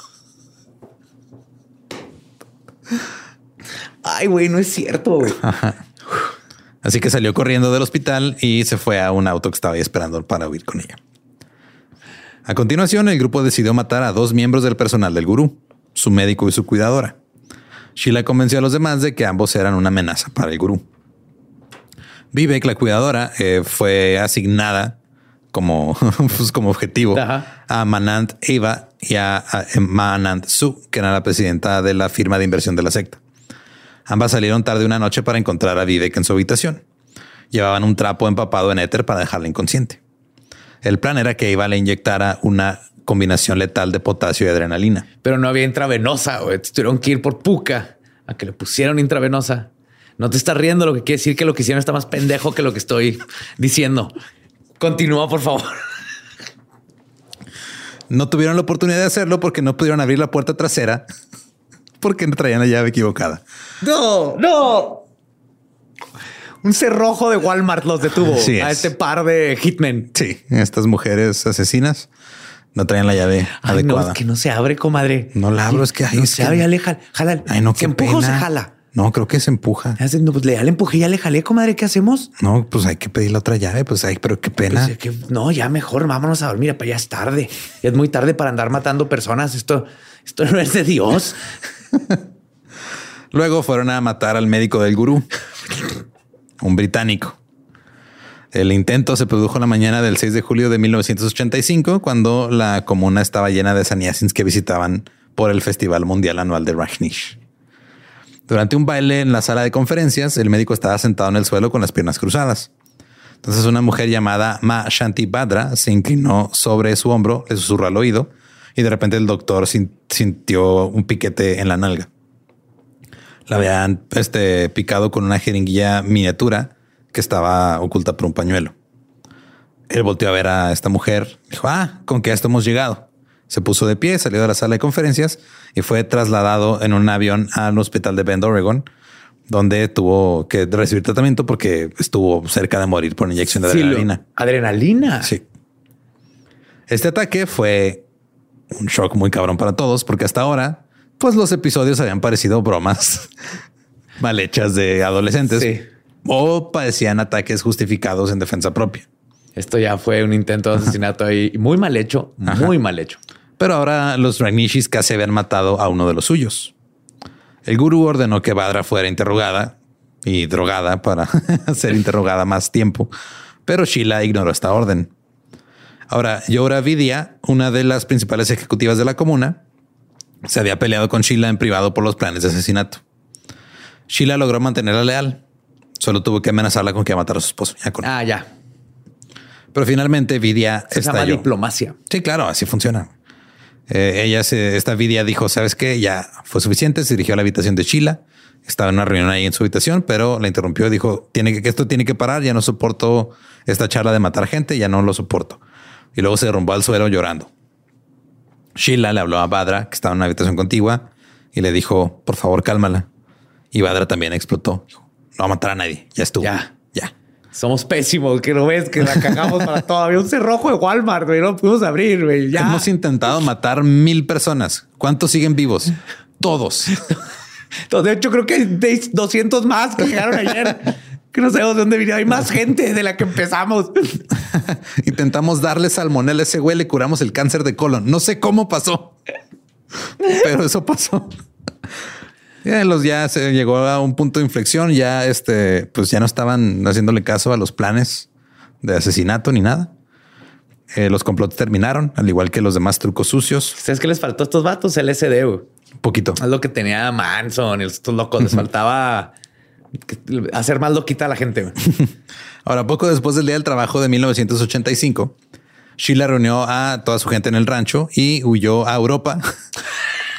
Ay, 4.03 4.26
güey, 4.26 4.49
no 4.49 4.59
es 4.59 4.72
cierto. 4.72 5.16
güey. 5.16 5.32
Así 6.82 7.01
que 7.01 7.11
salió 7.11 7.34
corriendo 7.34 7.72
del 7.72 7.82
hospital 7.82 8.37
y 8.41 8.64
se 8.64 8.78
fue 8.78 9.01
a 9.03 9.11
un 9.11 9.26
auto 9.26 9.51
que 9.51 9.57
estaba 9.57 9.74
ahí 9.74 9.80
esperando 9.80 10.24
para 10.26 10.49
huir 10.49 10.64
con 10.64 10.80
ella. 10.80 10.97
A 12.45 12.55
continuación, 12.55 13.09
el 13.09 13.18
grupo 13.18 13.43
decidió 13.43 13.74
matar 13.74 14.05
a 14.05 14.12
dos 14.12 14.32
miembros 14.32 14.62
del 14.62 14.76
personal 14.76 15.12
del 15.12 15.26
gurú, 15.26 15.59
su 15.95 16.12
médico 16.12 16.49
y 16.49 16.53
su 16.53 16.64
cuidadora. 16.64 17.16
Sheila 17.97 18.22
convenció 18.22 18.61
a 18.61 18.62
los 18.62 18.72
demás 18.72 19.03
de 19.03 19.16
que 19.16 19.26
ambos 19.26 19.57
eran 19.57 19.74
una 19.74 19.89
amenaza 19.89 20.28
para 20.32 20.53
el 20.53 20.59
gurú. 20.59 20.80
Vivek, 22.30 22.64
la 22.64 22.76
cuidadora, 22.76 23.32
eh, 23.41 23.62
fue 23.64 24.18
asignada 24.20 25.01
como, 25.51 25.97
pues, 26.37 26.53
como 26.53 26.70
objetivo 26.70 27.18
Ajá. 27.18 27.64
a 27.66 27.84
Manant 27.84 28.34
Eva 28.43 28.91
y 29.09 29.16
a, 29.16 29.38
a 29.38 29.66
Manant 29.80 30.46
Su, 30.46 30.82
que 30.90 30.98
era 30.98 31.12
la 31.12 31.22
presidenta 31.22 31.82
de 31.82 31.94
la 31.94 32.09
firma 32.09 32.38
de 32.38 32.44
inversión 32.44 32.76
de 32.76 32.82
la 32.82 32.90
secta. 32.90 33.18
Ambas 34.04 34.32
salieron 34.32 34.62
tarde 34.62 34.84
una 34.84 34.98
noche 34.98 35.22
para 35.22 35.38
encontrar 35.38 35.78
a 35.78 35.84
Vivek 35.84 36.16
en 36.16 36.24
su 36.24 36.32
habitación. 36.32 36.84
Llevaban 37.50 37.84
un 37.84 37.96
trapo 37.96 38.28
empapado 38.28 38.70
en 38.72 38.78
éter 38.78 39.04
para 39.04 39.20
dejarla 39.20 39.48
inconsciente. 39.48 40.00
El 40.82 40.98
plan 40.98 41.18
era 41.18 41.36
que 41.36 41.50
Eva 41.50 41.66
le 41.68 41.76
inyectara 41.76 42.38
una 42.42 42.80
combinación 43.04 43.59
letal 43.59 43.92
de 43.92 44.00
potasio 44.00 44.46
y 44.46 44.50
adrenalina. 44.50 45.07
Pero 45.22 45.38
no 45.38 45.48
había 45.48 45.64
intravenosa, 45.64 46.40
Tuvieron 46.74 46.98
que 46.98 47.12
ir 47.12 47.22
por 47.22 47.40
puca 47.40 47.96
a 48.26 48.36
que 48.36 48.46
le 48.46 48.52
pusieron 48.52 48.98
intravenosa. 48.98 49.70
No 50.18 50.30
te 50.30 50.36
estás 50.36 50.57
riendo, 50.57 50.86
lo 50.86 50.94
que 50.94 51.02
quiere 51.02 51.18
decir 51.18 51.36
que 51.36 51.44
lo 51.44 51.54
que 51.54 51.62
hicieron 51.62 51.78
está 51.78 51.92
más 51.92 52.07
pendejo 52.07 52.54
que 52.54 52.62
lo 52.62 52.72
que 52.72 52.78
estoy 52.78 53.18
diciendo. 53.59 54.12
Continúa, 54.78 55.28
por 55.28 55.40
favor. 55.40 55.62
No 58.09 58.28
tuvieron 58.28 58.57
la 58.57 58.62
oportunidad 58.62 58.98
de 58.98 59.04
hacerlo 59.04 59.40
porque 59.40 59.62
no 59.62 59.76
pudieron 59.76 60.00
abrir 60.00 60.18
la 60.18 60.30
puerta 60.30 60.57
trasera 60.57 61.07
porque 62.00 62.26
traían 62.28 62.61
la 62.61 62.66
llave 62.66 62.90
equivocada. 62.90 63.42
No, 63.82 64.36
no. 64.38 65.02
Un 66.62 66.74
cerrojo 66.74 67.30
de 67.30 67.36
Walmart 67.36 67.84
los 67.84 68.00
detuvo 68.02 68.34
Así 68.34 68.61
a 68.61 68.70
es. 68.70 68.78
este 68.84 68.90
par 68.90 69.24
de 69.24 69.57
hitmen. 69.61 70.11
Sí, 70.14 70.40
estas 70.50 70.86
mujeres 70.86 71.46
asesinas 71.46 72.09
no 72.74 72.86
traían 72.86 73.07
la 73.07 73.14
llave 73.14 73.48
Ay, 73.62 73.84
no, 73.84 74.00
es 74.00 74.12
que 74.14 74.24
no 74.24 74.36
se 74.36 74.50
abre, 74.50 74.76
comadre. 74.76 75.30
No 75.34 75.50
la 75.50 75.68
abro, 75.68 75.82
es 75.84 75.92
que 75.92 76.04
ay, 76.04 76.18
no 76.18 76.24
es 76.24 76.30
se 76.30 76.36
que- 76.42 76.42
abre, 76.44 76.78
jala. 76.78 76.98
jala. 77.12 77.44
Ay, 77.48 77.61
no, 77.61 77.72
¿Se 77.72 77.78
qué 77.80 77.84
empuja 77.86 78.16
o 78.16 78.22
se 78.22 78.32
jala? 78.32 78.74
No, 78.97 79.12
creo 79.12 79.28
que 79.28 79.40
se 79.40 79.51
empuja. 79.51 79.94
No, 80.20 80.32
pues 80.32 80.47
le, 80.47 80.55
ya 80.55 80.62
le 80.62 80.70
empujé, 80.70 80.97
ya 80.97 81.09
le 81.09 81.18
jalé, 81.18 81.42
comadre. 81.42 81.76
¿Qué 81.76 81.84
hacemos? 81.84 82.30
No, 82.40 82.66
pues 82.66 82.86
hay 82.86 82.97
que 82.97 83.11
pedir 83.11 83.30
la 83.30 83.40
otra 83.40 83.57
llave. 83.57 83.84
Pues 83.84 84.07
ay, 84.07 84.16
pero 84.18 84.40
qué 84.40 84.51
pena. 84.51 84.88
Pues, 84.99 85.30
no, 85.30 85.51
ya 85.51 85.68
mejor 85.68 86.07
vámonos 86.07 86.40
a 86.40 86.47
dormir. 86.47 86.78
Para 86.78 86.88
ya 86.88 86.97
es 86.97 87.11
tarde. 87.11 87.51
Ya 87.82 87.90
es 87.90 87.94
muy 87.94 88.09
tarde 88.09 88.32
para 88.32 88.49
andar 88.49 88.70
matando 88.70 89.11
personas. 89.11 89.55
Esto, 89.55 89.84
esto 90.24 90.47
no 90.47 90.59
es 90.59 90.72
de 90.72 90.82
Dios. 90.82 91.34
Luego 93.32 93.62
fueron 93.62 93.90
a 93.90 94.01
matar 94.01 94.34
al 94.34 94.47
médico 94.47 94.82
del 94.82 94.97
gurú, 94.97 95.22
un 96.62 96.74
británico. 96.74 97.36
El 98.51 98.72
intento 98.72 99.14
se 99.16 99.26
produjo 99.26 99.59
la 99.59 99.66
mañana 99.66 100.01
del 100.01 100.16
6 100.16 100.32
de 100.32 100.40
julio 100.40 100.70
de 100.70 100.78
1985, 100.78 102.01
cuando 102.01 102.49
la 102.51 102.86
comuna 102.86 103.20
estaba 103.20 103.51
llena 103.51 103.74
de 103.74 103.84
saniasins 103.84 104.32
que 104.32 104.42
visitaban 104.42 105.05
por 105.34 105.51
el 105.51 105.61
Festival 105.61 106.07
Mundial 106.07 106.38
Anual 106.38 106.64
de 106.64 106.72
Rajnish. 106.72 107.38
Durante 108.47 108.76
un 108.76 108.86
baile 108.86 109.20
en 109.22 109.32
la 109.32 109.42
sala 109.42 109.62
de 109.62 109.70
conferencias, 109.70 110.36
el 110.36 110.51
médico 110.51 110.72
estaba 110.72 110.97
sentado 110.99 111.30
en 111.30 111.36
el 111.36 111.44
suelo 111.44 111.70
con 111.70 111.80
las 111.80 111.90
piernas 111.90 112.18
cruzadas. 112.18 112.70
Entonces 113.34 113.64
una 113.64 113.82
mujer 113.82 114.09
llamada 114.09 114.59
Ma 114.62 114.86
Shanti 114.88 115.26
Badra 115.26 115.76
se 115.76 115.92
inclinó 115.92 116.51
sobre 116.53 116.94
su 116.97 117.11
hombro, 117.11 117.44
le 117.49 117.57
susurró 117.57 117.86
al 117.86 117.97
oído 117.97 118.30
y 118.74 118.82
de 118.82 118.90
repente 118.90 119.16
el 119.16 119.26
doctor 119.26 119.66
sintió 119.66 120.86
un 120.86 121.05
piquete 121.05 121.61
en 121.61 121.68
la 121.68 121.76
nalga. 121.76 122.09
La 123.47 123.57
habían 123.57 124.03
este, 124.11 124.68
picado 124.68 125.11
con 125.11 125.24
una 125.24 125.38
jeringuilla 125.38 126.03
miniatura 126.03 126.76
que 127.12 127.20
estaba 127.20 127.80
oculta 127.80 128.16
por 128.16 128.26
un 128.26 128.32
pañuelo. 128.32 128.74
Él 129.88 130.03
volteó 130.03 130.28
a 130.28 130.32
ver 130.32 130.49
a 130.49 130.72
esta 130.72 130.88
mujer. 130.88 131.38
Dijo, 131.51 131.68
ah, 131.68 132.01
con 132.05 132.22
que 132.22 132.32
esto 132.32 132.49
hemos 132.49 132.64
llegado. 132.64 133.05
Se 133.49 133.61
puso 133.61 133.86
de 133.86 133.97
pie, 133.97 134.18
salió 134.18 134.40
de 134.40 134.49
la 134.49 134.55
sala 134.55 134.74
de 134.74 134.78
conferencias 134.78 135.38
y 135.74 135.82
fue 135.82 136.03
trasladado 136.05 136.82
en 136.82 136.92
un 136.92 137.09
avión 137.09 137.49
al 137.53 137.78
hospital 137.78 138.16
de 138.16 138.22
Bend, 138.24 138.44
Oregon, 138.44 138.84
donde 139.49 139.88
tuvo 139.88 140.49
que 140.49 140.66
recibir 140.66 141.03
tratamiento 141.03 141.47
porque 141.47 141.90
estuvo 141.99 142.47
cerca 142.49 142.80
de 142.80 142.86
morir 142.86 143.14
por 143.14 143.30
inyección 143.30 143.62
de 143.62 143.68
adrenalina. 143.68 144.26
Adrenalina. 144.34 145.22
Sí. 145.22 145.44
Este 146.88 147.09
ataque 147.09 147.47
fue 147.47 148.07
un 148.80 148.86
shock 148.86 149.14
muy 149.14 149.30
cabrón 149.30 149.57
para 149.57 149.74
todos 149.74 150.05
porque 150.05 150.24
hasta 150.24 150.40
ahora, 150.40 150.84
pues 151.18 151.34
los 151.34 151.53
episodios 151.53 152.01
habían 152.01 152.20
parecido 152.20 152.62
bromas 152.62 153.28
mal 154.20 154.38
hechas 154.40 154.74
de 154.74 155.05
adolescentes 155.05 155.88
o 156.26 156.72
parecían 156.72 157.20
ataques 157.20 157.62
justificados 157.62 158.32
en 158.32 158.38
defensa 158.38 158.74
propia. 158.74 159.09
Esto 159.55 159.78
ya 159.78 159.97
fue 159.97 160.22
un 160.22 160.32
intento 160.32 160.70
de 160.70 160.76
asesinato 160.76 161.24
ahí 161.24 161.53
muy 161.59 161.78
mal 161.78 161.97
hecho, 161.97 162.34
muy 162.36 162.78
mal 162.78 162.99
hecho. 162.99 163.18
Pero 163.59 163.74
ahora 163.74 164.16
los 164.16 164.38
Ragnishis 164.38 164.88
casi 164.88 165.14
habían 165.14 165.30
matado 165.30 165.80
a 165.80 165.88
uno 165.88 166.07
de 166.07 166.14
los 166.14 166.26
suyos. 166.26 166.74
El 167.64 167.78
gurú 167.78 168.04
ordenó 168.04 168.42
que 168.42 168.52
Badra 168.52 168.84
fuera 168.84 169.09
interrogada 169.09 169.78
y 170.24 170.46
drogada 170.46 171.02
para 171.02 171.28
ser 171.74 171.94
interrogada 171.94 172.44
más 172.44 172.70
tiempo, 172.70 173.11
pero 173.64 173.84
Sheila 173.84 174.24
ignoró 174.24 174.50
esta 174.50 174.72
orden. 174.72 175.11
Ahora, 176.09 176.42
Yora 176.46 176.80
Vidya, 176.80 177.38
una 177.46 177.70
de 177.70 177.82
las 177.82 178.07
principales 178.07 178.50
ejecutivas 178.50 178.98
de 178.98 179.04
la 179.04 179.14
comuna, 179.14 179.64
se 180.44 180.61
había 180.61 180.78
peleado 180.78 181.09
con 181.09 181.22
Sheila 181.22 181.48
en 181.48 181.59
privado 181.59 181.94
por 181.94 182.04
los 182.04 182.14
planes 182.16 182.42
de 182.42 182.50
asesinato. 182.50 182.98
Sheila 184.09 184.36
logró 184.36 184.61
mantenerla 184.61 185.04
leal. 185.04 185.44
Solo 185.98 186.22
tuvo 186.22 186.42
que 186.42 186.50
amenazarla 186.50 186.92
con 186.92 187.04
que 187.04 187.12
iba 187.12 187.20
a 187.20 187.22
matar 187.22 187.38
a 187.38 187.40
su 187.40 187.48
esposo. 187.48 187.74
Ah, 188.04 188.22
ya. 188.22 188.46
Pero 189.72 189.86
finalmente 189.86 190.38
Vidya 190.38 190.86
se 190.90 191.00
llama 191.00 191.24
diplomacia. 191.24 191.96
Sí, 192.09 192.20
claro, 192.20 192.46
así 192.46 192.66
funciona. 192.66 193.15
Eh, 193.89 194.22
ella, 194.24 194.43
se, 194.43 194.76
esta 194.76 194.95
Vidia 194.95 195.24
dijo, 195.24 195.49
sabes 195.49 195.74
qué, 195.74 196.01
ya 196.01 196.28
fue 196.45 196.61
suficiente. 196.61 197.05
Se 197.05 197.14
dirigió 197.14 197.34
a 197.34 197.37
la 197.37 197.43
habitación 197.43 197.74
de 197.74 197.82
Sheila. 197.82 198.22
Estaba 198.66 198.91
en 198.91 198.97
una 198.97 199.05
reunión 199.05 199.30
ahí 199.30 199.47
en 199.47 199.53
su 199.53 199.62
habitación, 199.62 200.03
pero 200.03 200.41
la 200.41 200.49
interrumpió. 200.49 200.91
Dijo, 200.91 201.28
tiene 201.32 201.61
que, 201.61 201.68
esto 201.68 201.87
tiene 201.87 202.05
que 202.05 202.14
parar. 202.14 202.43
Ya 202.43 202.55
no 202.55 202.62
soporto 202.62 203.30
esta 203.66 203.89
charla 203.89 204.12
de 204.12 204.18
matar 204.18 204.47
gente. 204.47 204.76
Ya 204.78 204.89
no 204.89 205.03
lo 205.03 205.14
soporto. 205.14 205.61
Y 206.14 206.22
luego 206.22 206.37
se 206.37 206.47
derrumbó 206.47 206.72
al 206.72 206.82
suelo 206.82 207.09
llorando. 207.09 207.51
Sheila 208.74 209.12
le 209.12 209.20
habló 209.20 209.39
a 209.39 209.47
Badra, 209.47 209.89
que 209.89 209.95
estaba 209.95 210.12
en 210.12 210.18
una 210.18 210.26
habitación 210.26 210.57
contigua, 210.57 211.11
y 211.53 211.61
le 211.62 211.72
dijo, 211.72 212.22
por 212.24 212.37
favor, 212.37 212.62
cálmala. 212.62 213.09
Y 213.70 213.82
Badra 213.82 214.07
también 214.07 214.32
explotó. 214.32 214.84
Dijo, 214.87 215.09
no 215.32 215.39
va 215.41 215.45
a 215.45 215.49
matar 215.49 215.70
a 215.70 215.74
nadie. 215.74 216.09
Ya 216.14 216.22
estuvo. 216.22 216.45
Ya. 216.45 216.74
Ya. 216.93 217.14
Somos 217.57 217.86
pésimos, 217.86 218.42
que 218.42 218.52
no 218.52 218.66
ves 218.66 218.90
que 218.90 219.02
la 219.02 219.14
cagamos 219.14 219.64
para 219.64 219.80
todo. 219.80 219.96
Había 219.96 220.18
un 220.18 220.28
cerrojo 220.28 220.68
de 220.68 220.74
Walmart, 220.74 221.26
güey. 221.26 221.40
No 221.40 221.57
pudimos 221.57 221.82
abrir, 221.82 222.22
güey. 222.22 222.50
Ya. 222.50 222.61
Hemos 222.61 222.86
intentado 222.86 223.40
matar 223.40 223.82
mil 223.82 224.26
personas. 224.26 224.86
¿Cuántos 224.98 225.30
siguen 225.30 225.57
vivos? 225.57 225.90
Todos. 226.38 226.84
De 227.90 228.12
hecho, 228.12 228.30
creo 228.30 228.44
que 228.44 228.54
hay 228.54 229.11
200 229.11 229.64
más 229.64 229.96
que 229.96 230.07
llegaron 230.07 230.34
ayer. 230.34 230.96
que 231.32 231.40
no 231.40 231.50
sabemos 231.50 231.76
de 231.76 231.80
dónde 231.80 231.96
vinieron. 231.96 232.18
Hay 232.18 232.26
más 232.26 232.50
gente 232.50 232.92
de 232.92 233.02
la 233.02 233.16
que 233.16 233.24
empezamos. 233.24 233.90
Intentamos 235.07 235.62
darle 235.62 235.88
salmonella 235.88 236.40
a 236.40 236.42
ese 236.42 236.59
güey, 236.59 236.76
le 236.76 236.86
curamos 236.86 237.22
el 237.22 237.32
cáncer 237.32 237.64
de 237.64 237.74
colon. 237.74 238.11
No 238.11 238.20
sé 238.20 238.38
cómo 238.38 238.68
pasó, 238.68 239.14
pero 240.44 240.62
eso 240.62 240.84
pasó. 240.84 241.26
Ya 242.66 242.84
los 242.84 243.04
ya 243.04 243.28
se 243.28 243.52
llegó 243.52 243.76
a 243.76 244.00
un 244.00 244.16
punto 244.16 244.40
de 244.40 244.44
inflexión. 244.44 244.90
Ya 244.90 245.24
este, 245.24 245.86
pues 245.86 246.10
ya 246.10 246.18
no 246.18 246.26
estaban 246.26 246.84
haciéndole 246.84 247.22
caso 247.22 247.52
a 247.52 247.56
los 247.56 247.70
planes 247.70 248.28
de 248.82 248.96
asesinato 248.96 249.52
ni 249.52 249.60
nada. 249.60 249.92
Eh, 250.96 251.08
los 251.08 251.22
complots 251.22 251.54
terminaron, 251.54 252.12
al 252.16 252.28
igual 252.28 252.50
que 252.50 252.60
los 252.60 252.74
demás 252.74 252.98
trucos 252.98 253.28
sucios. 253.28 253.72
¿Sabes 253.78 254.00
qué 254.00 254.08
les 254.08 254.18
faltó 254.18 254.42
a 254.42 254.46
estos 254.46 254.64
vatos? 254.64 254.96
El 254.96 255.14
SD, 255.14 255.44
Un 255.44 255.62
poquito. 256.00 256.34
Es 256.34 256.48
lo 256.48 256.60
que 256.60 256.68
tenía 256.68 257.12
Manson 257.12 257.82
y 257.82 257.84
estos 257.84 258.12
locos. 258.12 258.42
Les 258.42 258.52
faltaba 258.56 259.34
hacer 260.52 260.80
más 260.80 260.90
loquita 260.90 261.26
a 261.26 261.28
la 261.28 261.36
gente. 261.36 261.72
Ahora, 262.64 262.84
poco 262.84 263.06
después 263.08 263.36
del 263.36 263.46
Día 263.46 263.54
del 263.54 263.64
Trabajo 263.64 264.00
de 264.00 264.08
1985, 264.08 265.36
Sheila 265.98 266.26
reunió 266.26 266.64
a 266.64 267.04
toda 267.04 267.20
su 267.20 267.28
gente 267.28 267.48
en 267.48 267.54
el 267.54 267.66
rancho 267.66 268.08
y 268.12 268.42
huyó 268.42 268.88
a 268.88 268.96
Europa 268.96 269.38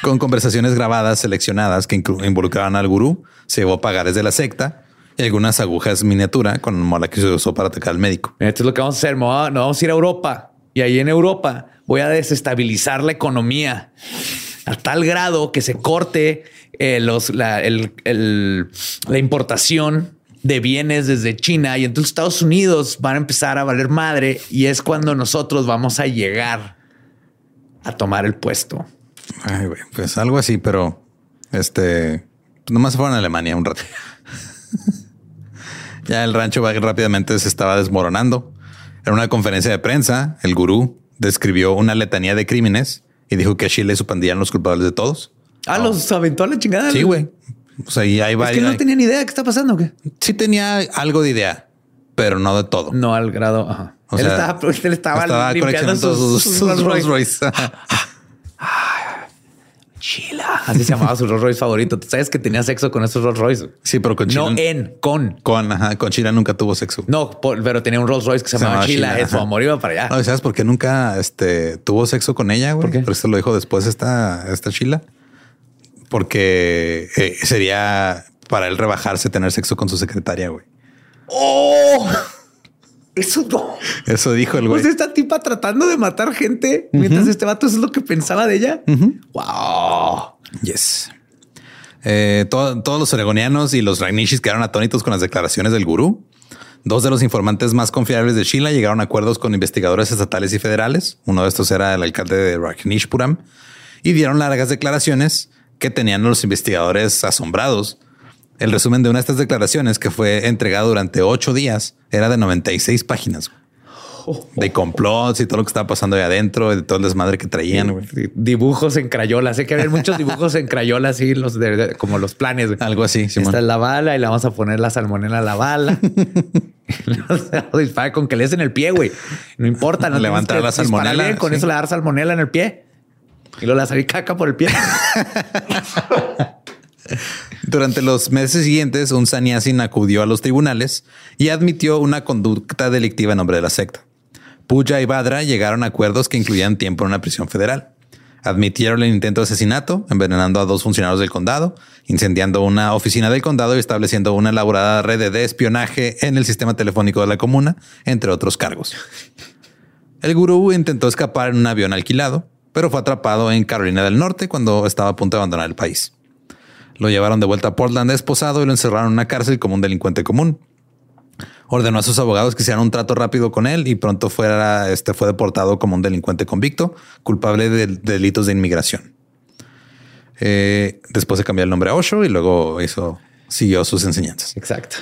con 0.02 0.18
conversaciones 0.18 0.74
grabadas 0.74 1.20
seleccionadas 1.20 1.86
que 1.86 1.96
involucraban 1.96 2.76
al 2.76 2.88
gurú, 2.88 3.24
se 3.46 3.62
llevó 3.62 3.80
pagares 3.80 4.14
de 4.14 4.22
la 4.22 4.32
secta 4.32 4.84
y 5.16 5.24
algunas 5.24 5.58
agujas 5.60 6.04
miniatura 6.04 6.58
con 6.58 6.80
mola 6.80 7.08
que 7.08 7.20
se 7.20 7.26
usó 7.26 7.54
para 7.54 7.68
atacar 7.68 7.90
al 7.90 7.98
médico. 7.98 8.36
Esto 8.38 8.62
es 8.62 8.66
lo 8.66 8.74
que 8.74 8.80
vamos 8.80 8.96
a 8.96 8.98
hacer. 8.98 9.16
No 9.16 9.26
vamos 9.26 9.80
a 9.80 9.84
ir 9.84 9.90
a 9.90 9.94
Europa 9.94 10.52
y 10.74 10.80
ahí 10.82 11.00
en 11.00 11.08
Europa 11.08 11.66
voy 11.86 12.00
a 12.02 12.08
desestabilizar 12.08 13.02
la 13.02 13.12
economía 13.12 13.92
a 14.66 14.76
tal 14.76 15.04
grado 15.04 15.50
que 15.50 15.62
se 15.62 15.74
corte 15.74 16.44
eh, 16.78 17.00
los, 17.00 17.30
la, 17.30 17.60
la 17.60 19.18
importación 19.18 20.18
de 20.42 20.60
bienes 20.60 21.06
desde 21.08 21.34
China 21.34 21.76
y 21.78 21.84
entonces 21.84 22.10
Estados 22.10 22.42
Unidos 22.42 22.98
van 23.00 23.14
a 23.14 23.18
empezar 23.18 23.58
a 23.58 23.64
valer 23.64 23.88
madre 23.88 24.40
y 24.50 24.66
es 24.66 24.82
cuando 24.82 25.14
nosotros 25.14 25.66
vamos 25.66 25.98
a 25.98 26.06
llegar 26.06 26.76
a 27.82 27.92
tomar 27.96 28.24
el 28.24 28.34
puesto. 28.34 28.86
Ay, 29.44 29.68
pues 29.94 30.18
algo 30.18 30.38
así, 30.38 30.58
pero 30.58 31.02
este 31.52 32.26
nomás 32.70 32.96
fueron 32.96 33.14
a 33.14 33.18
Alemania 33.18 33.56
un 33.56 33.64
rato. 33.64 33.82
ya 36.06 36.24
el 36.24 36.34
rancho 36.34 36.62
rápidamente 36.80 37.38
se 37.38 37.48
estaba 37.48 37.76
desmoronando. 37.76 38.52
En 39.06 39.12
una 39.14 39.28
conferencia 39.28 39.70
de 39.70 39.78
prensa, 39.78 40.38
el 40.42 40.54
gurú 40.54 40.98
describió 41.18 41.72
una 41.72 41.94
letanía 41.94 42.34
de 42.34 42.46
crímenes 42.46 43.04
y 43.30 43.36
dijo 43.36 43.56
que 43.56 43.68
Chile 43.68 43.92
y 43.92 43.96
su 43.96 44.06
pandilla 44.06 44.32
eran 44.32 44.40
los 44.40 44.50
culpables 44.50 44.84
de 44.84 44.92
todos. 44.92 45.32
Ah, 45.66 45.78
los 45.78 46.10
aventó 46.12 46.44
a 46.44 46.46
la 46.46 46.58
chingada. 46.58 46.90
Sí, 46.90 47.02
güey. 47.02 47.30
O 47.86 47.90
sea, 47.90 48.04
y 48.04 48.20
ahí 48.20 48.34
va. 48.34 48.50
Es 48.50 48.56
que 48.56 48.62
no 48.62 48.76
tenía 48.76 48.96
ni 48.96 49.04
idea 49.04 49.18
de 49.18 49.24
qué 49.24 49.30
está 49.30 49.44
pasando. 49.44 49.76
¿qué? 49.76 49.92
Sí 50.20 50.34
tenía 50.34 50.78
algo 50.78 51.22
de 51.22 51.30
idea, 51.30 51.68
pero 52.14 52.38
no 52.38 52.56
de 52.56 52.64
todo. 52.64 52.92
No 52.92 53.14
al 53.14 53.30
grado. 53.30 53.68
Ajá. 53.70 53.96
él, 54.12 54.26
estaba, 54.26 54.58
él 54.82 54.92
estaba, 54.92 55.20
estaba 55.22 55.52
limpiando 55.52 55.96
sus, 55.96 56.42
sus, 56.42 56.54
sus, 56.54 56.82
Rolls 56.82 57.04
Royce. 57.04 57.46
Chila. 59.98 60.62
Así 60.66 60.84
se 60.84 60.92
llamaba 60.92 61.14
su 61.16 61.26
Rolls 61.26 61.42
Royce 61.42 61.58
favorito. 61.58 61.98
Tú 61.98 62.08
sabes 62.08 62.30
que 62.30 62.38
tenía 62.38 62.62
sexo 62.62 62.90
con 62.90 63.04
esos 63.04 63.22
Rolls 63.22 63.38
Royce. 63.38 63.70
Sí, 63.82 63.98
pero 63.98 64.16
con 64.16 64.28
Chila. 64.28 64.50
No 64.50 64.58
en, 64.58 64.94
con. 65.00 65.40
Con, 65.42 65.70
ajá, 65.72 65.96
con 65.96 66.10
Chila 66.10 66.32
nunca 66.32 66.54
tuvo 66.54 66.74
sexo. 66.74 67.04
No, 67.06 67.30
pero 67.40 67.82
tenía 67.82 68.00
un 68.00 68.08
Rolls 68.08 68.24
Royce 68.24 68.44
que 68.44 68.50
se, 68.50 68.58
llamaba 68.58 68.86
Chila. 68.86 69.18
Eso, 69.18 69.40
amor 69.40 69.62
iba 69.62 69.78
para 69.78 70.04
allá. 70.04 70.16
No, 70.16 70.22
¿sabes 70.22 70.40
por 70.40 70.54
qué 70.54 70.64
nunca 70.64 71.18
este, 71.18 71.76
tuvo 71.78 72.06
sexo 72.06 72.34
con 72.34 72.50
ella? 72.50 72.72
Güey? 72.72 72.82
¿Por 72.82 72.90
qué? 72.92 73.00
Pero 73.00 73.12
esto 73.12 73.28
lo 73.28 73.36
dijo 73.36 73.54
después 73.54 73.86
esta, 73.86 74.52
esta 74.52 74.70
Chila. 74.70 75.02
Porque 76.08 77.08
eh, 77.16 77.36
sería 77.42 78.24
para 78.48 78.68
él 78.68 78.78
rebajarse 78.78 79.28
tener 79.30 79.52
sexo 79.52 79.76
con 79.76 79.88
su 79.88 79.96
secretaria, 79.96 80.48
güey. 80.48 80.64
¡Oh! 81.26 82.10
Eso 83.18 83.46
no. 83.50 83.76
Eso 84.06 84.32
dijo 84.32 84.58
el 84.58 84.68
güey. 84.68 84.82
Pues 84.82 84.90
esta 84.90 85.12
tipa 85.12 85.40
tratando 85.40 85.86
de 85.86 85.96
matar 85.96 86.32
gente 86.34 86.88
mientras 86.92 87.26
este 87.26 87.44
vato 87.44 87.66
es 87.66 87.74
lo 87.74 87.90
que 87.90 88.00
pensaba 88.00 88.46
de 88.46 88.56
ella. 88.56 88.82
Wow. 89.32 90.34
Yes. 90.62 91.10
Eh, 92.04 92.46
todos 92.48 93.00
los 93.00 93.12
oregonianos 93.12 93.74
y 93.74 93.82
los 93.82 94.00
Ragnishis 94.00 94.40
quedaron 94.40 94.62
atónitos 94.62 95.02
con 95.02 95.10
las 95.10 95.20
declaraciones 95.20 95.72
del 95.72 95.84
gurú. 95.84 96.24
Dos 96.84 97.02
de 97.02 97.10
los 97.10 97.22
informantes 97.22 97.74
más 97.74 97.90
confiables 97.90 98.34
de 98.34 98.44
Sheila 98.44 98.70
llegaron 98.70 99.00
a 99.00 99.04
acuerdos 99.04 99.38
con 99.38 99.52
investigadores 99.52 100.12
estatales 100.12 100.52
y 100.52 100.58
federales. 100.58 101.18
Uno 101.24 101.42
de 101.42 101.48
estos 101.48 101.70
era 101.70 101.94
el 101.94 102.02
alcalde 102.02 102.36
de 102.36 102.56
Rajnishpuram 102.56 103.38
y 104.02 104.12
dieron 104.12 104.38
largas 104.38 104.68
declaraciones 104.68 105.50
que 105.78 105.90
tenían 105.90 106.22
los 106.22 106.44
investigadores 106.44 107.24
asombrados 107.24 107.98
el 108.58 108.72
resumen 108.72 109.02
de 109.02 109.10
una 109.10 109.18
de 109.18 109.20
estas 109.20 109.36
declaraciones 109.38 109.98
que 109.98 110.10
fue 110.10 110.46
entregado 110.48 110.88
durante 110.88 111.22
ocho 111.22 111.52
días 111.54 111.94
era 112.10 112.28
de 112.28 112.36
96 112.36 113.04
páginas. 113.04 113.50
de 114.56 114.70
complots 114.72 115.40
y 115.40 115.46
todo 115.46 115.56
lo 115.58 115.64
que 115.64 115.68
estaba 115.70 115.86
pasando 115.86 116.14
ahí 116.16 116.22
adentro, 116.22 116.74
de 116.76 116.82
todo 116.82 116.98
el 116.98 117.04
desmadre 117.04 117.38
que 117.38 117.46
traían. 117.46 117.94
Dibujos 118.34 118.98
en 118.98 119.08
crayola. 119.08 119.54
Sé 119.54 119.64
que 119.64 119.72
había 119.72 119.88
muchos 119.88 120.18
dibujos 120.18 120.54
en 120.54 120.66
crayola, 120.66 121.08
así 121.10 121.34
los 121.34 121.54
de, 121.58 121.76
de- 121.76 121.94
como 121.94 122.18
los 122.18 122.34
planes. 122.34 122.70
Algo 122.80 123.04
así, 123.04 123.30
Simón. 123.30 123.48
Esta 123.48 123.58
es 123.60 123.64
la 123.64 123.78
bala 123.78 124.14
y 124.14 124.18
le 124.18 124.26
vamos 124.26 124.44
a 124.44 124.50
poner 124.50 124.80
la 124.80 124.90
salmonela 124.90 125.38
a 125.38 125.42
la 125.42 125.54
bala. 125.54 125.98
Lo 127.72 127.78
dispara 127.78 128.12
con 128.12 128.28
que 128.28 128.36
le 128.36 128.44
des 128.44 128.52
en 128.52 128.60
el 128.60 128.72
pie, 128.72 128.90
güey. 128.90 129.12
No 129.56 129.66
importa, 129.66 130.10
no 130.10 130.18
Levantar 130.18 130.60
la 130.62 130.72
salmonela, 130.72 131.36
Con 131.36 131.50
sí. 131.50 131.56
eso 131.56 131.66
le 131.66 131.72
dar 131.74 131.86
salmonela 131.86 132.32
en 132.34 132.40
el 132.40 132.48
pie. 132.50 132.84
Y 133.60 133.66
luego 133.66 133.80
le 133.80 133.86
salir 133.86 134.06
caca 134.06 134.36
por 134.36 134.48
el 134.48 134.56
pie. 134.56 134.68
Durante 137.68 138.00
los 138.00 138.30
meses 138.30 138.64
siguientes, 138.64 139.12
un 139.12 139.26
sannyasin 139.26 139.82
acudió 139.82 140.22
a 140.22 140.26
los 140.26 140.40
tribunales 140.40 141.04
y 141.36 141.50
admitió 141.50 141.98
una 141.98 142.24
conducta 142.24 142.88
delictiva 142.88 143.32
en 143.32 143.36
nombre 143.36 143.58
de 143.58 143.62
la 143.62 143.68
secta. 143.68 144.06
Puja 144.66 145.02
y 145.02 145.04
Badra 145.04 145.42
llegaron 145.42 145.82
a 145.82 145.88
acuerdos 145.88 146.30
que 146.30 146.38
incluían 146.38 146.78
tiempo 146.78 147.04
en 147.04 147.08
una 147.08 147.20
prisión 147.20 147.46
federal. 147.46 147.90
Admitieron 148.42 149.02
el 149.02 149.12
intento 149.12 149.42
de 149.42 149.44
asesinato, 149.44 150.06
envenenando 150.08 150.60
a 150.60 150.64
dos 150.64 150.82
funcionarios 150.82 151.20
del 151.20 151.28
condado, 151.28 151.74
incendiando 152.06 152.62
una 152.62 152.94
oficina 152.94 153.28
del 153.28 153.42
condado 153.42 153.76
y 153.76 153.80
estableciendo 153.80 154.32
una 154.32 154.48
elaborada 154.48 155.02
red 155.02 155.30
de 155.30 155.44
espionaje 155.44 156.26
en 156.26 156.38
el 156.38 156.46
sistema 156.46 156.74
telefónico 156.74 157.20
de 157.20 157.26
la 157.26 157.36
comuna, 157.36 157.76
entre 158.06 158.30
otros 158.30 158.56
cargos. 158.56 158.94
El 160.22 160.34
gurú 160.34 160.72
intentó 160.72 161.06
escapar 161.06 161.50
en 161.50 161.58
un 161.58 161.66
avión 161.66 161.92
alquilado, 161.92 162.48
pero 162.72 162.88
fue 162.88 163.00
atrapado 163.00 163.52
en 163.52 163.64
Carolina 163.64 164.04
del 164.04 164.18
Norte 164.18 164.48
cuando 164.48 164.86
estaba 164.86 165.10
a 165.10 165.16
punto 165.16 165.36
de 165.36 165.40
abandonar 165.42 165.68
el 165.68 165.74
país. 165.74 166.14
Lo 166.98 167.08
llevaron 167.08 167.40
de 167.40 167.46
vuelta 167.46 167.68
a 167.68 167.76
Portland 167.76 168.10
esposado 168.10 168.62
y 168.62 168.66
lo 168.66 168.72
encerraron 168.72 169.06
en 169.08 169.12
una 169.14 169.28
cárcel 169.28 169.58
como 169.58 169.74
un 169.74 169.80
delincuente 169.80 170.24
común. 170.24 170.60
Ordenó 171.68 171.98
a 171.98 172.02
sus 172.02 172.18
abogados 172.18 172.54
que 172.54 172.62
hicieran 172.62 172.82
un 172.82 172.90
trato 172.90 173.14
rápido 173.14 173.52
con 173.52 173.66
él 173.66 173.86
y 173.86 173.94
pronto 173.94 174.30
fuera, 174.30 174.90
este, 174.90 175.14
fue 175.14 175.26
deportado 175.26 175.78
como 175.78 175.94
un 175.94 176.02
delincuente 176.02 176.46
convicto, 176.46 176.94
culpable 177.22 177.68
de, 177.70 177.86
de 177.86 178.12
delitos 178.12 178.46
de 178.46 178.52
inmigración. 178.52 179.14
Eh, 180.40 181.00
después 181.10 181.38
se 181.38 181.44
cambió 181.44 181.64
el 181.64 181.70
nombre 181.70 181.90
a 181.90 181.94
Osho 181.94 182.24
y 182.24 182.28
luego 182.28 182.80
hizo, 182.80 183.18
siguió 183.48 183.84
sus 183.84 184.04
enseñanzas. 184.04 184.56
Exacto. 184.56 184.96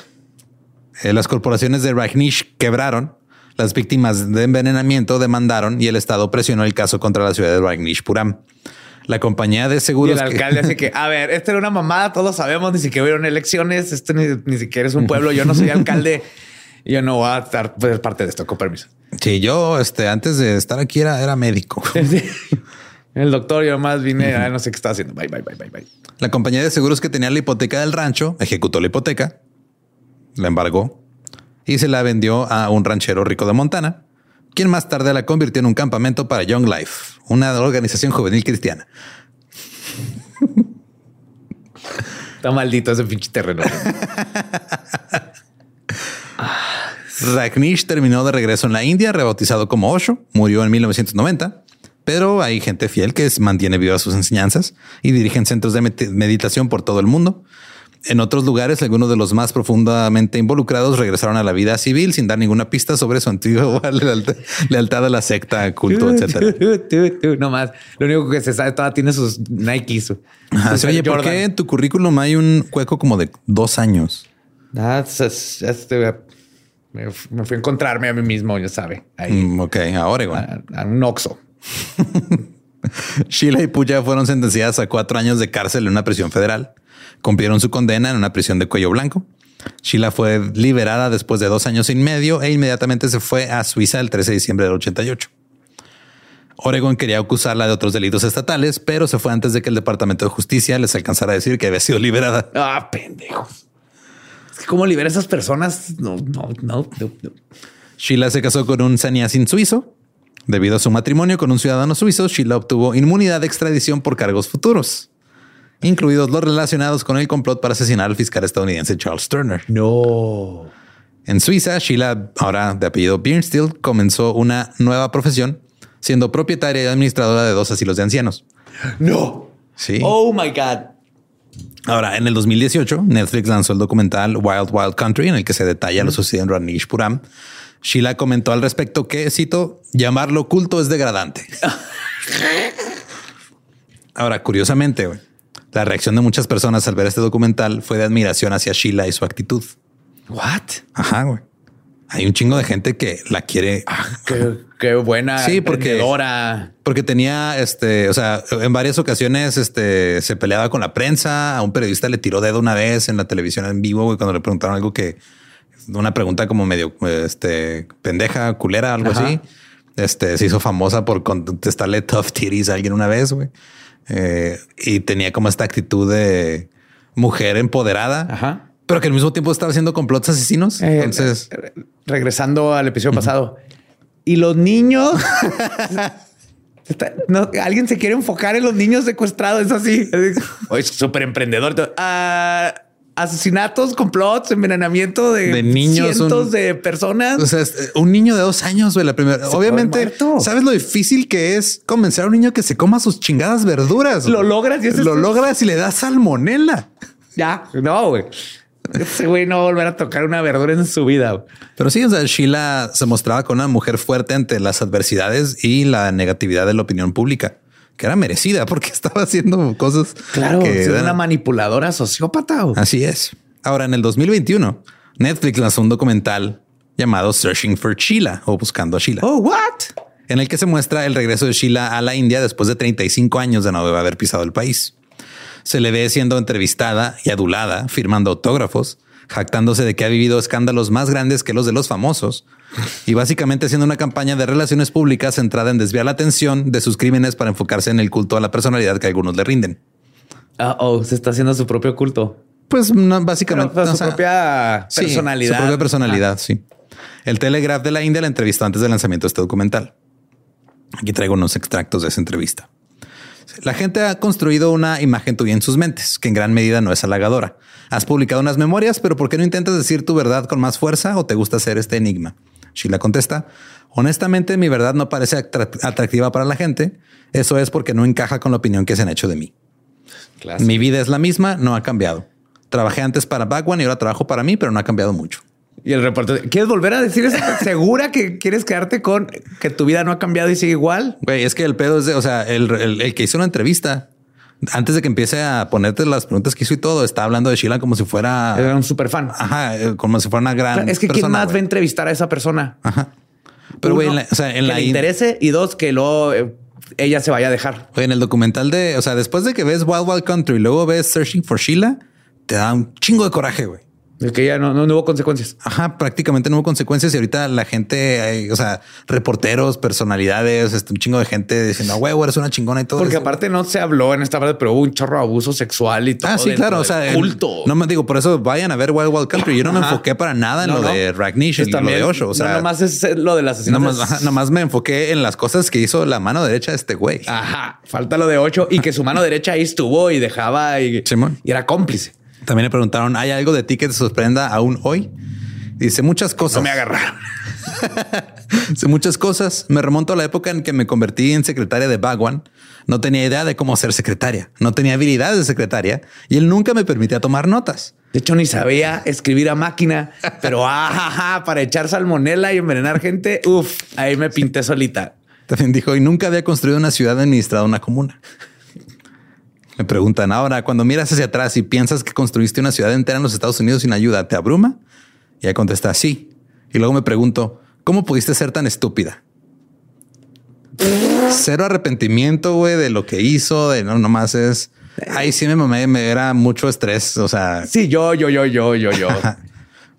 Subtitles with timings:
[1.02, 3.14] Eh, las corporaciones de Rajneesh quebraron,
[3.56, 7.60] las víctimas de envenenamiento demandaron y el Estado presionó el caso contra la ciudad de
[7.60, 8.40] Rajneesh Puram.
[9.06, 11.70] La compañía de Y seguros el que- alcalde hace que, a ver, esta era una
[11.70, 15.32] mamada, todos lo sabemos, ni siquiera hubieron elecciones, esto ni, ni siquiera es un pueblo,
[15.32, 16.22] yo no soy alcalde,
[16.84, 18.88] y yo no voy a estar pues, parte de esto, con permiso.
[19.20, 21.82] Sí, yo este, antes de estar aquí era, era médico.
[23.14, 25.14] El doctor, yo más vine, ah, no sé qué está haciendo.
[25.14, 25.86] Bye, bye, bye, bye, bye.
[26.18, 29.40] La compañía de seguros que tenía la hipoteca del rancho ejecutó la hipoteca,
[30.34, 31.02] la embargó
[31.64, 34.02] y se la vendió a un ranchero rico de Montana,
[34.56, 38.88] quien más tarde la convirtió en un campamento para Young Life, una organización juvenil cristiana.
[42.36, 43.62] Está maldito ese pinche terreno.
[47.34, 51.62] Rajneesh terminó de regreso en la India, rebautizado como Osho, murió en 1990,
[52.04, 56.68] pero hay gente fiel que mantiene vivas sus enseñanzas y dirigen centros de med- meditación
[56.68, 57.44] por todo el mundo.
[58.08, 62.26] En otros lugares, algunos de los más profundamente involucrados regresaron a la vida civil sin
[62.26, 63.80] dar ninguna pista sobre su antigua
[64.70, 66.54] lealtad, a la secta, culto, etcétera.
[67.38, 67.72] no más.
[67.98, 70.12] Lo único que se sabe, todavía tiene sus Nikes.
[70.50, 74.26] Ajá, sí, Oye, ¿por qué en tu currículum hay un hueco como de dos años?
[74.76, 76.14] Ah, es- es- este,
[76.92, 79.04] me, fui a encontrarme a mí mismo, ya sabe.
[79.16, 80.38] Ahí, Mm, ok, a Oregon.
[80.38, 81.38] a, a un Oxxo.
[83.28, 86.72] Sheila y Puya fueron sentenciadas a cuatro años de cárcel en una prisión federal.
[87.26, 89.26] Cumplieron su condena en una prisión de cuello blanco.
[89.82, 93.98] Sheila fue liberada después de dos años y medio e inmediatamente se fue a Suiza
[93.98, 95.28] el 13 de diciembre del 88.
[96.54, 100.24] Oregon quería acusarla de otros delitos estatales, pero se fue antes de que el Departamento
[100.24, 102.48] de Justicia les alcanzara a decir que había sido liberada.
[102.54, 103.66] Ah, pendejos.
[104.52, 105.98] Es que cómo libera a esas personas.
[105.98, 107.30] No, no, no, no, no.
[107.98, 109.96] Sheila se casó con un sannyasin suizo.
[110.46, 114.46] Debido a su matrimonio con un ciudadano suizo, Sheila obtuvo inmunidad de extradición por cargos
[114.48, 115.10] futuros,
[115.82, 119.62] incluidos los relacionados con el complot para asesinar al fiscal estadounidense Charles Turner.
[119.68, 120.66] No.
[121.26, 125.60] En Suiza, Sheila, ahora de apellido Birnstiel, comenzó una nueva profesión,
[126.00, 128.44] siendo propietaria y administradora de dos asilos de ancianos.
[128.98, 129.48] No.
[129.74, 130.00] Sí.
[130.02, 130.96] Oh my God.
[131.86, 135.64] Ahora, en el 2018, Netflix lanzó el documental Wild Wild Country, en el que se
[135.64, 137.20] detalla lo sucedido en Rajneesh Puram.
[137.82, 141.46] Sheila comentó al respecto que, cito, llamarlo culto es degradante.
[144.14, 145.20] Ahora, curiosamente, güey,
[145.76, 149.12] la reacción de muchas personas al ver este documental fue de admiración hacia Sheila y
[149.12, 149.62] su actitud.
[150.28, 150.62] What?
[150.94, 151.40] Ajá, güey.
[152.08, 153.84] Hay un chingo de gente que la quiere
[154.24, 155.38] Qué, qué buena.
[155.40, 156.00] Sí, porque-.
[156.82, 161.58] Porque tenía, este, o sea, en varias ocasiones, este, se peleaba con la prensa.
[161.58, 164.32] A un periodista le tiró dedo una vez en la televisión en vivo, güey, cuando
[164.32, 165.18] le preguntaron algo que,
[165.88, 169.26] una pregunta como medio, este, pendeja, culera, algo Ajá.
[169.26, 169.40] así.
[169.96, 173.50] Este, se hizo famosa por contestarle tough titties a alguien una vez, güey.
[174.08, 176.68] Eh, y tenía como esta actitud de
[177.14, 178.70] mujer empoderada, Ajá.
[178.86, 180.80] pero que al mismo tiempo estaba haciendo complots asesinos.
[180.82, 181.72] Eh, Entonces, eh,
[182.06, 183.56] regresando al episodio pasado.
[184.24, 185.12] Y los niños.
[186.88, 189.66] Está- no, alguien se quiere enfocar en los niños secuestrados.
[189.66, 190.08] Es así.
[190.68, 191.94] Oye, es súper emprendedor.
[191.96, 192.74] Ah,
[193.16, 197.42] asesinatos, complots, envenenamiento de, De niños, cientos un- de personas.
[197.42, 199.48] O sea, es- un niño de dos años, güey, la primera.
[199.50, 200.14] Se Obviamente.
[200.40, 204.26] ¿sabes lo difícil que es convencer a un niño que se coma sus chingadas verduras?
[204.26, 204.48] Lo güey?
[204.48, 206.90] logras y Lo es- logras y le das salmonela.
[207.36, 208.24] ya, no, güey.
[208.92, 211.32] Ese güey no va a volver a tocar una verdura en su vida.
[211.32, 211.44] güey.
[211.76, 215.84] Pero sí, o sea, Sheila se mostraba con una mujer fuerte ante las adversidades y
[215.84, 217.56] la negatividad de la opinión pública,
[217.96, 222.66] que era merecida porque estaba haciendo cosas Claro, que es una manipuladora sociópata.
[222.76, 223.36] Así es.
[223.62, 224.82] Ahora, en el 2021,
[225.18, 226.62] Netflix lanzó un documental
[226.96, 229.20] llamado Searching for Sheila o Buscando a Sheila.
[229.24, 230.06] Oh, what?
[230.28, 233.38] en el que se muestra el regreso de Sheila a la India después de 35
[233.38, 234.94] años de no haber pisado el país.
[235.62, 240.90] Se le ve siendo entrevistada y adulada, firmando autógrafos, jactándose de que ha vivido escándalos
[240.90, 242.44] más grandes que los de los famosos
[243.06, 246.96] y básicamente haciendo una campaña de relaciones públicas centrada en desviar la atención de sus
[246.96, 249.80] crímenes para enfocarse en el culto a la personalidad que algunos le rinden.
[250.58, 252.42] Ah, oh, se está haciendo su propio culto.
[252.68, 255.54] Pues no, básicamente Pero, su sea, propia sí, personalidad.
[255.56, 256.64] su propia personalidad, sí.
[257.24, 259.94] El Telegraph de la India la entrevistó antes del lanzamiento de este documental.
[260.98, 262.70] Aquí traigo unos extractos de esa entrevista.
[263.62, 266.92] La gente ha construido una imagen tuya en sus mentes, que en gran medida no
[266.92, 267.56] es halagadora.
[267.90, 271.16] Has publicado unas memorias, pero ¿por qué no intentas decir tu verdad con más fuerza
[271.16, 272.34] o te gusta hacer este enigma?
[272.76, 273.46] Sheila contesta,
[273.90, 276.98] honestamente mi verdad no parece atra- atractiva para la gente.
[277.32, 279.52] Eso es porque no encaja con la opinión que se han hecho de mí.
[280.40, 280.66] Clásico.
[280.66, 282.26] Mi vida es la misma, no ha cambiado.
[282.68, 285.40] Trabajé antes para Bagwan y ahora trabajo para mí, pero no ha cambiado mucho.
[285.84, 287.36] Y el reportero, ¿quieres volver a decir eso?
[287.62, 289.28] ¿Segura que quieres quedarte con
[289.60, 291.16] que tu vida no ha cambiado y sigue igual?
[291.22, 293.44] Güey, es que el pedo es de, o sea, el, el- el que hizo una
[293.44, 294.10] entrevista
[294.72, 297.56] antes de que empiece a ponerte las preguntas que hizo y todo, está hablando de
[297.56, 299.30] Sheila como si fuera, Era un super fan.
[299.30, 300.88] ajá, eh, como si fuera una gran.
[300.88, 302.78] es que quién persona, más va a entrevistar a esa persona.
[302.82, 303.08] Ajá.
[303.80, 305.76] Pero güey, Uno, en la- o sea, en que la le in- interese y dos
[305.76, 306.54] que luego eh,
[306.96, 307.90] ella se vaya a dejar.
[307.94, 310.58] güey, en el documental de, o sea, después de que ves Wild Wild Country y
[310.60, 311.98] luego ves Searching for Sheila,
[312.46, 313.80] te da un chingo de coraje, güey.
[314.18, 315.56] Es que ya no, no, no hubo consecuencias.
[315.62, 320.92] Ajá, prácticamente no hubo consecuencias y ahorita la gente, eh, o sea, reporteros, personalidades, este,
[320.94, 323.00] un chingo de gente diciendo, güey, eres una chingona y todo.
[323.00, 323.20] Porque eso.
[323.20, 326.14] aparte no se habló en esta parte, pero hubo un chorro de abuso sexual y
[326.14, 326.32] todo.
[326.32, 326.80] Ah, sí, claro.
[326.80, 327.64] O sea, el- culto.
[327.66, 329.58] no me digo, por eso vayan a ver Wild Wild Country.
[329.58, 330.94] Yo no me enfoqué para nada en No, lo no.
[330.94, 332.30] de Ragnish y lo de Osho.
[332.30, 333.84] O sea, no, nomás es eh, lo del asesinato.
[333.84, 337.20] nomás, nomás me enfoqué en las cosas que hizo la mano derecha de este güey.
[337.26, 341.02] Ajá, falta lo de ocho y que su mano derecha ahí estuvo y dejaba y,
[341.04, 341.38] Simón.
[341.44, 342.12] y era cómplice.
[342.46, 345.10] También le preguntaron, ¿hay algo de ti que te sorprenda aún hoy?
[345.74, 346.56] Dice muchas cosas.
[346.56, 347.16] No me agarraron.
[348.70, 349.66] Dice muchas cosas.
[349.68, 352.44] Me remonto a la época en que me convertí en secretaria de Bagwan.
[352.86, 354.50] No tenía idea de cómo ser secretaria.
[354.60, 357.94] No tenía habilidades de secretaria y él nunca me permitía tomar notas.
[358.12, 363.42] De hecho, ni sabía escribir a máquina, pero ajaja, para echar salmonela y envenenar gente.
[363.44, 365.16] Uf, ahí me pinté solita.
[365.46, 368.20] También dijo, y nunca había construido una ciudad administrada una comuna.
[369.78, 373.22] Me preguntan ahora, cuando miras hacia atrás y piensas que construiste una ciudad entera en
[373.22, 374.78] los Estados Unidos sin ayuda, ¿te abruma?
[375.40, 376.30] Y ella contesta, sí.
[376.72, 379.22] Y luego me pregunto, ¿cómo pudiste ser tan estúpida?
[381.30, 384.70] Cero arrepentimiento, güey, de lo que hizo, de no, nomás es...
[385.14, 387.66] Ahí sí me mamé, me era mucho estrés, o sea...
[387.66, 389.08] Sí, yo, yo, yo, yo, yo, yo.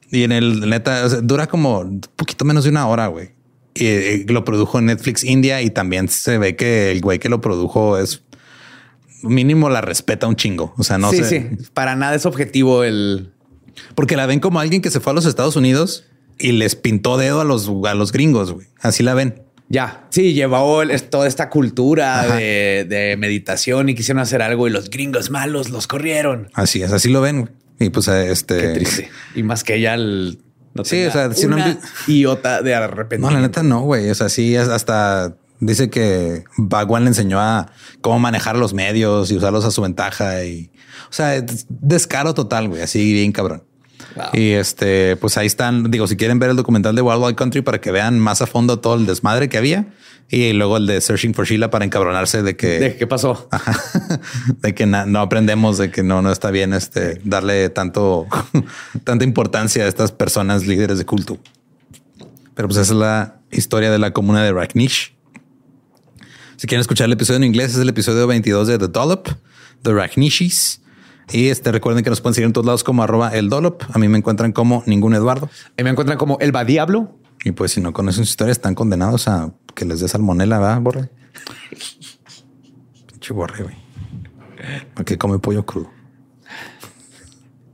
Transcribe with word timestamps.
Y 0.10 0.24
en 0.24 0.32
el 0.32 0.70
neta, 0.70 1.06
o 1.06 1.10
sea, 1.10 1.22
dura 1.22 1.48
como 1.48 1.80
un 1.80 2.02
poquito 2.16 2.46
menos 2.46 2.64
de 2.64 2.70
una 2.70 2.88
hora, 2.88 3.08
güey. 3.08 3.32
Y 3.74 3.86
eh, 3.86 4.26
lo 4.30 4.44
produjo 4.46 4.80
Netflix 4.82 5.24
India 5.24 5.62
y 5.62 5.70
también 5.70 6.08
se 6.08 6.38
ve 6.38 6.56
que 6.56 6.92
el 6.92 7.02
güey 7.02 7.20
que 7.20 7.30
lo 7.30 7.42
produjo 7.42 7.98
es 7.98 8.24
mínimo 9.24 9.70
la 9.70 9.82
respeta 9.82 10.28
un 10.28 10.36
chingo. 10.36 10.74
O 10.78 10.84
sea, 10.84 10.98
no 10.98 11.12
sí, 11.12 11.18
sé. 11.18 11.56
sí, 11.58 11.66
para 11.74 11.96
nada 11.96 12.16
es 12.16 12.26
objetivo 12.26 12.84
el. 12.84 13.32
Porque 13.96 14.16
la 14.16 14.26
ven 14.26 14.40
como 14.40 14.60
alguien 14.60 14.82
que 14.82 14.90
se 14.90 15.00
fue 15.00 15.12
a 15.12 15.14
los 15.14 15.26
Estados 15.26 15.56
Unidos 15.56 16.06
y 16.40 16.52
les 16.54 16.76
pintó 16.76 17.18
dedo 17.18 17.42
a 17.42 17.44
los, 17.44 17.70
a 17.88 17.94
los 17.94 18.12
gringos, 18.12 18.52
güey. 18.52 18.68
Así 18.82 19.04
la 19.04 19.14
ven. 19.14 19.44
Ya, 19.70 20.08
sí, 20.12 20.34
llevó 20.34 20.82
toda 21.10 21.28
esta 21.28 21.50
cultura 21.50 22.38
de, 22.38 22.86
de 22.88 23.18
meditación 23.18 23.90
y 23.90 23.96
quisieron 23.96 24.22
hacer 24.22 24.42
algo 24.42 24.68
y 24.68 24.72
los 24.72 24.90
gringos 24.90 25.30
malos 25.30 25.70
los 25.70 25.88
corrieron. 25.88 26.50
Así 26.54 26.82
es, 26.82 26.94
así 26.94 27.10
lo 27.10 27.20
ven. 27.20 27.52
Y 27.80 27.90
pues 27.90 28.08
este... 28.08 28.60
Qué 28.60 28.68
triste. 28.70 29.10
Y 29.36 29.44
más 29.44 29.66
que 29.66 29.76
ella 29.76 29.94
el, 29.94 30.40
no 30.74 30.86
Sí, 30.86 31.06
o 31.06 31.12
sea, 31.12 31.34
si 31.34 31.48
no 31.48 31.56
una 31.56 31.66
han 31.66 31.80
iota 32.08 32.62
de 32.62 32.72
No, 32.72 32.78
arrepentimiento. 32.78 33.36
la 33.36 33.42
neta 33.42 33.64
no, 33.64 33.82
güey. 33.82 34.10
O 34.10 34.16
sea, 34.16 34.30
sí, 34.30 34.56
hasta 34.56 35.36
dice 35.60 35.90
que 35.90 36.44
Bagwan 36.58 37.04
le 37.04 37.10
enseñó 37.10 37.40
a 37.40 37.72
cómo 38.02 38.20
manejar 38.20 38.58
los 38.58 38.74
medios 38.74 39.32
y 39.32 39.38
usarlos 39.38 39.66
a 39.66 39.72
su 39.72 39.82
ventaja. 39.82 40.44
Y 40.44 40.72
o 41.10 41.14
sea, 41.14 41.36
es 41.36 41.66
descaro 41.70 42.34
total, 42.34 42.68
güey. 42.68 42.82
Así 42.82 43.14
bien 43.14 43.32
cabrón. 43.32 43.64
Wow. 44.16 44.26
Y 44.34 44.52
este, 44.52 45.16
pues 45.18 45.38
ahí 45.38 45.48
están. 45.48 45.92
Digo, 45.92 46.08
si 46.08 46.16
quieren 46.18 46.40
ver 46.40 46.50
el 46.50 46.56
documental 46.56 46.96
de 46.96 47.02
Wild 47.02 47.24
Wild 47.24 47.36
Country 47.36 47.62
para 47.62 47.80
que 47.82 47.92
vean 47.92 48.20
más 48.20 48.42
a 48.42 48.48
fondo 48.48 48.80
todo 48.80 48.96
el 48.96 49.06
desmadre 49.06 49.50
que 49.50 49.58
había 49.58 49.88
y 50.30 50.52
luego 50.54 50.78
el 50.78 50.88
de 50.88 51.00
Searching 51.00 51.34
for 51.34 51.46
Sheila 51.46 51.70
para 51.70 51.86
encabronarse 51.86 52.44
de 52.44 52.58
que 52.58 52.80
¿De 52.80 52.96
qué 52.98 53.08
pasó? 53.08 53.48
Ajá. 53.52 54.20
de 54.62 54.76
que 54.76 54.86
no 54.86 55.20
aprendemos, 55.20 55.78
de 55.78 55.90
que 55.90 56.04
no, 56.04 56.22
no 56.22 56.32
está 56.32 56.52
bien 56.52 56.74
este 56.74 57.22
darle 57.24 57.70
tanto, 57.70 58.28
tanta 59.04 59.24
importancia 59.24 59.84
a 59.84 59.88
estas 59.88 60.12
personas 60.12 60.68
líderes 60.68 60.98
de 60.98 61.06
culto. 61.06 61.38
Pero 62.56 62.68
pues 62.68 62.80
esa 62.80 62.94
es 62.94 63.00
la 63.00 63.36
historia 63.52 63.92
de 63.92 64.00
la 64.00 64.12
comuna 64.12 64.44
de 64.44 64.52
Ragnish. 64.52 65.17
Si 66.58 66.66
quieren 66.66 66.82
escuchar 66.82 67.06
el 67.06 67.12
episodio 67.12 67.38
en 67.38 67.44
inglés, 67.44 67.76
es 67.76 67.78
el 67.78 67.90
episodio 67.90 68.26
22 68.26 68.68
de 68.68 68.80
The 68.80 68.88
Dollop, 68.88 69.28
The 69.84 69.94
Ragnishis. 69.94 70.82
Y 71.32 71.50
este 71.50 71.72
recuerden 71.72 72.04
que 72.04 72.10
nos 72.10 72.20
pueden 72.20 72.34
seguir 72.34 72.48
en 72.48 72.54
todos 72.54 72.66
lados 72.66 72.84
como 72.84 73.04
arroba 73.04 73.30
el 73.30 73.48
Dollop. 73.48 73.84
A 73.94 74.00
mí 74.00 74.08
me 74.08 74.18
encuentran 74.18 74.54
como 74.54 74.82
ningún 74.88 75.14
Eduardo. 75.14 75.52
Ahí 75.78 75.84
me 75.84 75.92
encuentran 75.92 76.18
como 76.18 76.40
el 76.40 76.52
Diablo. 76.66 77.16
Y 77.44 77.52
pues 77.52 77.74
si 77.74 77.80
no 77.80 77.94
conocen 77.94 78.26
su 78.26 78.32
historia, 78.32 78.52
están 78.52 78.74
condenados 78.74 79.28
a 79.28 79.54
que 79.76 79.86
les 79.86 80.00
dé 80.00 80.08
salmonela, 80.08 80.58
¿verdad, 80.58 80.82
Borre? 80.82 81.10
Pinche 83.06 83.34
Borre, 83.36 83.64
güey. 83.64 83.76
Porque 84.96 85.16
come 85.20 85.38
pollo 85.38 85.64
crudo. 85.64 85.92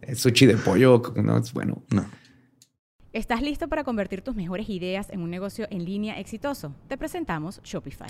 El 0.02 0.18
sushi 0.18 0.46
de 0.46 0.58
pollo 0.58 1.02
no 1.16 1.38
es 1.38 1.54
bueno. 1.54 1.82
No. 1.90 2.06
¿Estás 3.14 3.42
listo 3.42 3.70
para 3.70 3.86
convertir 3.86 4.24
tus 4.24 4.36
mejores 4.36 4.68
ideas 4.68 5.10
en 5.10 5.22
un 5.22 5.30
negocio 5.30 5.68
en 5.72 5.86
línea 5.86 6.20
exitoso? 6.20 6.76
Te 6.90 6.98
presentamos 6.98 7.62
Shopify. 7.64 8.10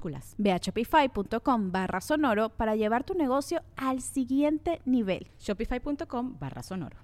Ve 0.37 0.51
a 0.51 0.59
shopify.com 0.59 1.71
barra 1.71 2.01
sonoro 2.01 2.49
para 2.49 2.75
llevar 2.75 3.03
tu 3.03 3.13
negocio 3.13 3.61
al 3.75 4.01
siguiente 4.01 4.81
nivel. 4.85 5.27
Shopify.com 5.37 6.37
barra 6.39 6.63
sonoro. 6.63 6.97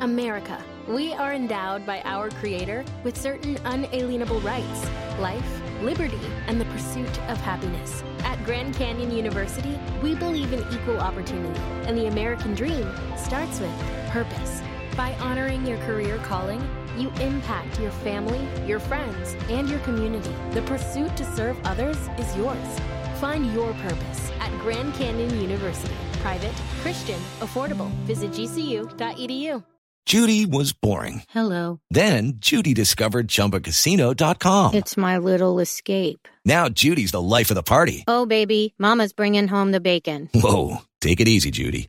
America, 0.00 0.58
we 0.88 1.12
are 1.12 1.34
endowed 1.34 1.84
by 1.84 2.00
our 2.04 2.30
Creator 2.30 2.84
with 3.02 3.16
certain 3.16 3.58
unalienable 3.64 4.40
rights 4.40 4.86
life, 5.18 5.62
liberty, 5.82 6.18
and 6.46 6.60
the 6.60 6.64
pursuit 6.66 7.18
of 7.28 7.38
happiness. 7.38 8.02
At 8.24 8.42
Grand 8.44 8.74
Canyon 8.74 9.10
University, 9.10 9.78
we 10.02 10.14
believe 10.14 10.52
in 10.52 10.60
equal 10.72 10.98
opportunity, 10.98 11.60
and 11.86 11.96
the 11.96 12.06
American 12.06 12.54
dream 12.54 12.90
starts 13.16 13.60
with 13.60 13.70
purpose. 14.08 14.60
By 14.96 15.14
honoring 15.20 15.66
your 15.66 15.78
career 15.78 16.18
calling, 16.18 16.62
you 16.98 17.10
impact 17.20 17.80
your 17.80 17.90
family, 17.90 18.46
your 18.66 18.80
friends, 18.80 19.36
and 19.48 19.68
your 19.68 19.80
community. 19.80 20.32
The 20.52 20.62
pursuit 20.62 21.16
to 21.16 21.24
serve 21.24 21.58
others 21.64 21.98
is 22.18 22.36
yours. 22.36 22.80
Find 23.16 23.52
your 23.52 23.72
purpose 23.74 24.30
at 24.40 24.50
Grand 24.60 24.92
Canyon 24.94 25.40
University. 25.40 25.94
Private, 26.20 26.54
Christian, 26.82 27.20
affordable. 27.40 27.90
Visit 28.06 28.30
gcu.edu. 28.32 29.64
Judy 30.06 30.44
was 30.44 30.74
boring. 30.74 31.22
Hello. 31.30 31.80
Then 31.90 32.34
Judy 32.36 32.74
discovered 32.74 33.26
ChumbaCasino.com. 33.28 34.74
It's 34.74 34.98
my 34.98 35.16
little 35.16 35.60
escape. 35.60 36.28
Now 36.44 36.68
Judy's 36.68 37.12
the 37.12 37.22
life 37.22 37.50
of 37.50 37.54
the 37.54 37.62
party. 37.62 38.04
Oh, 38.06 38.26
baby, 38.26 38.74
Mama's 38.78 39.14
bringing 39.14 39.48
home 39.48 39.72
the 39.72 39.80
bacon. 39.80 40.28
Whoa, 40.34 40.82
take 41.00 41.20
it 41.20 41.28
easy, 41.28 41.50
Judy. 41.50 41.88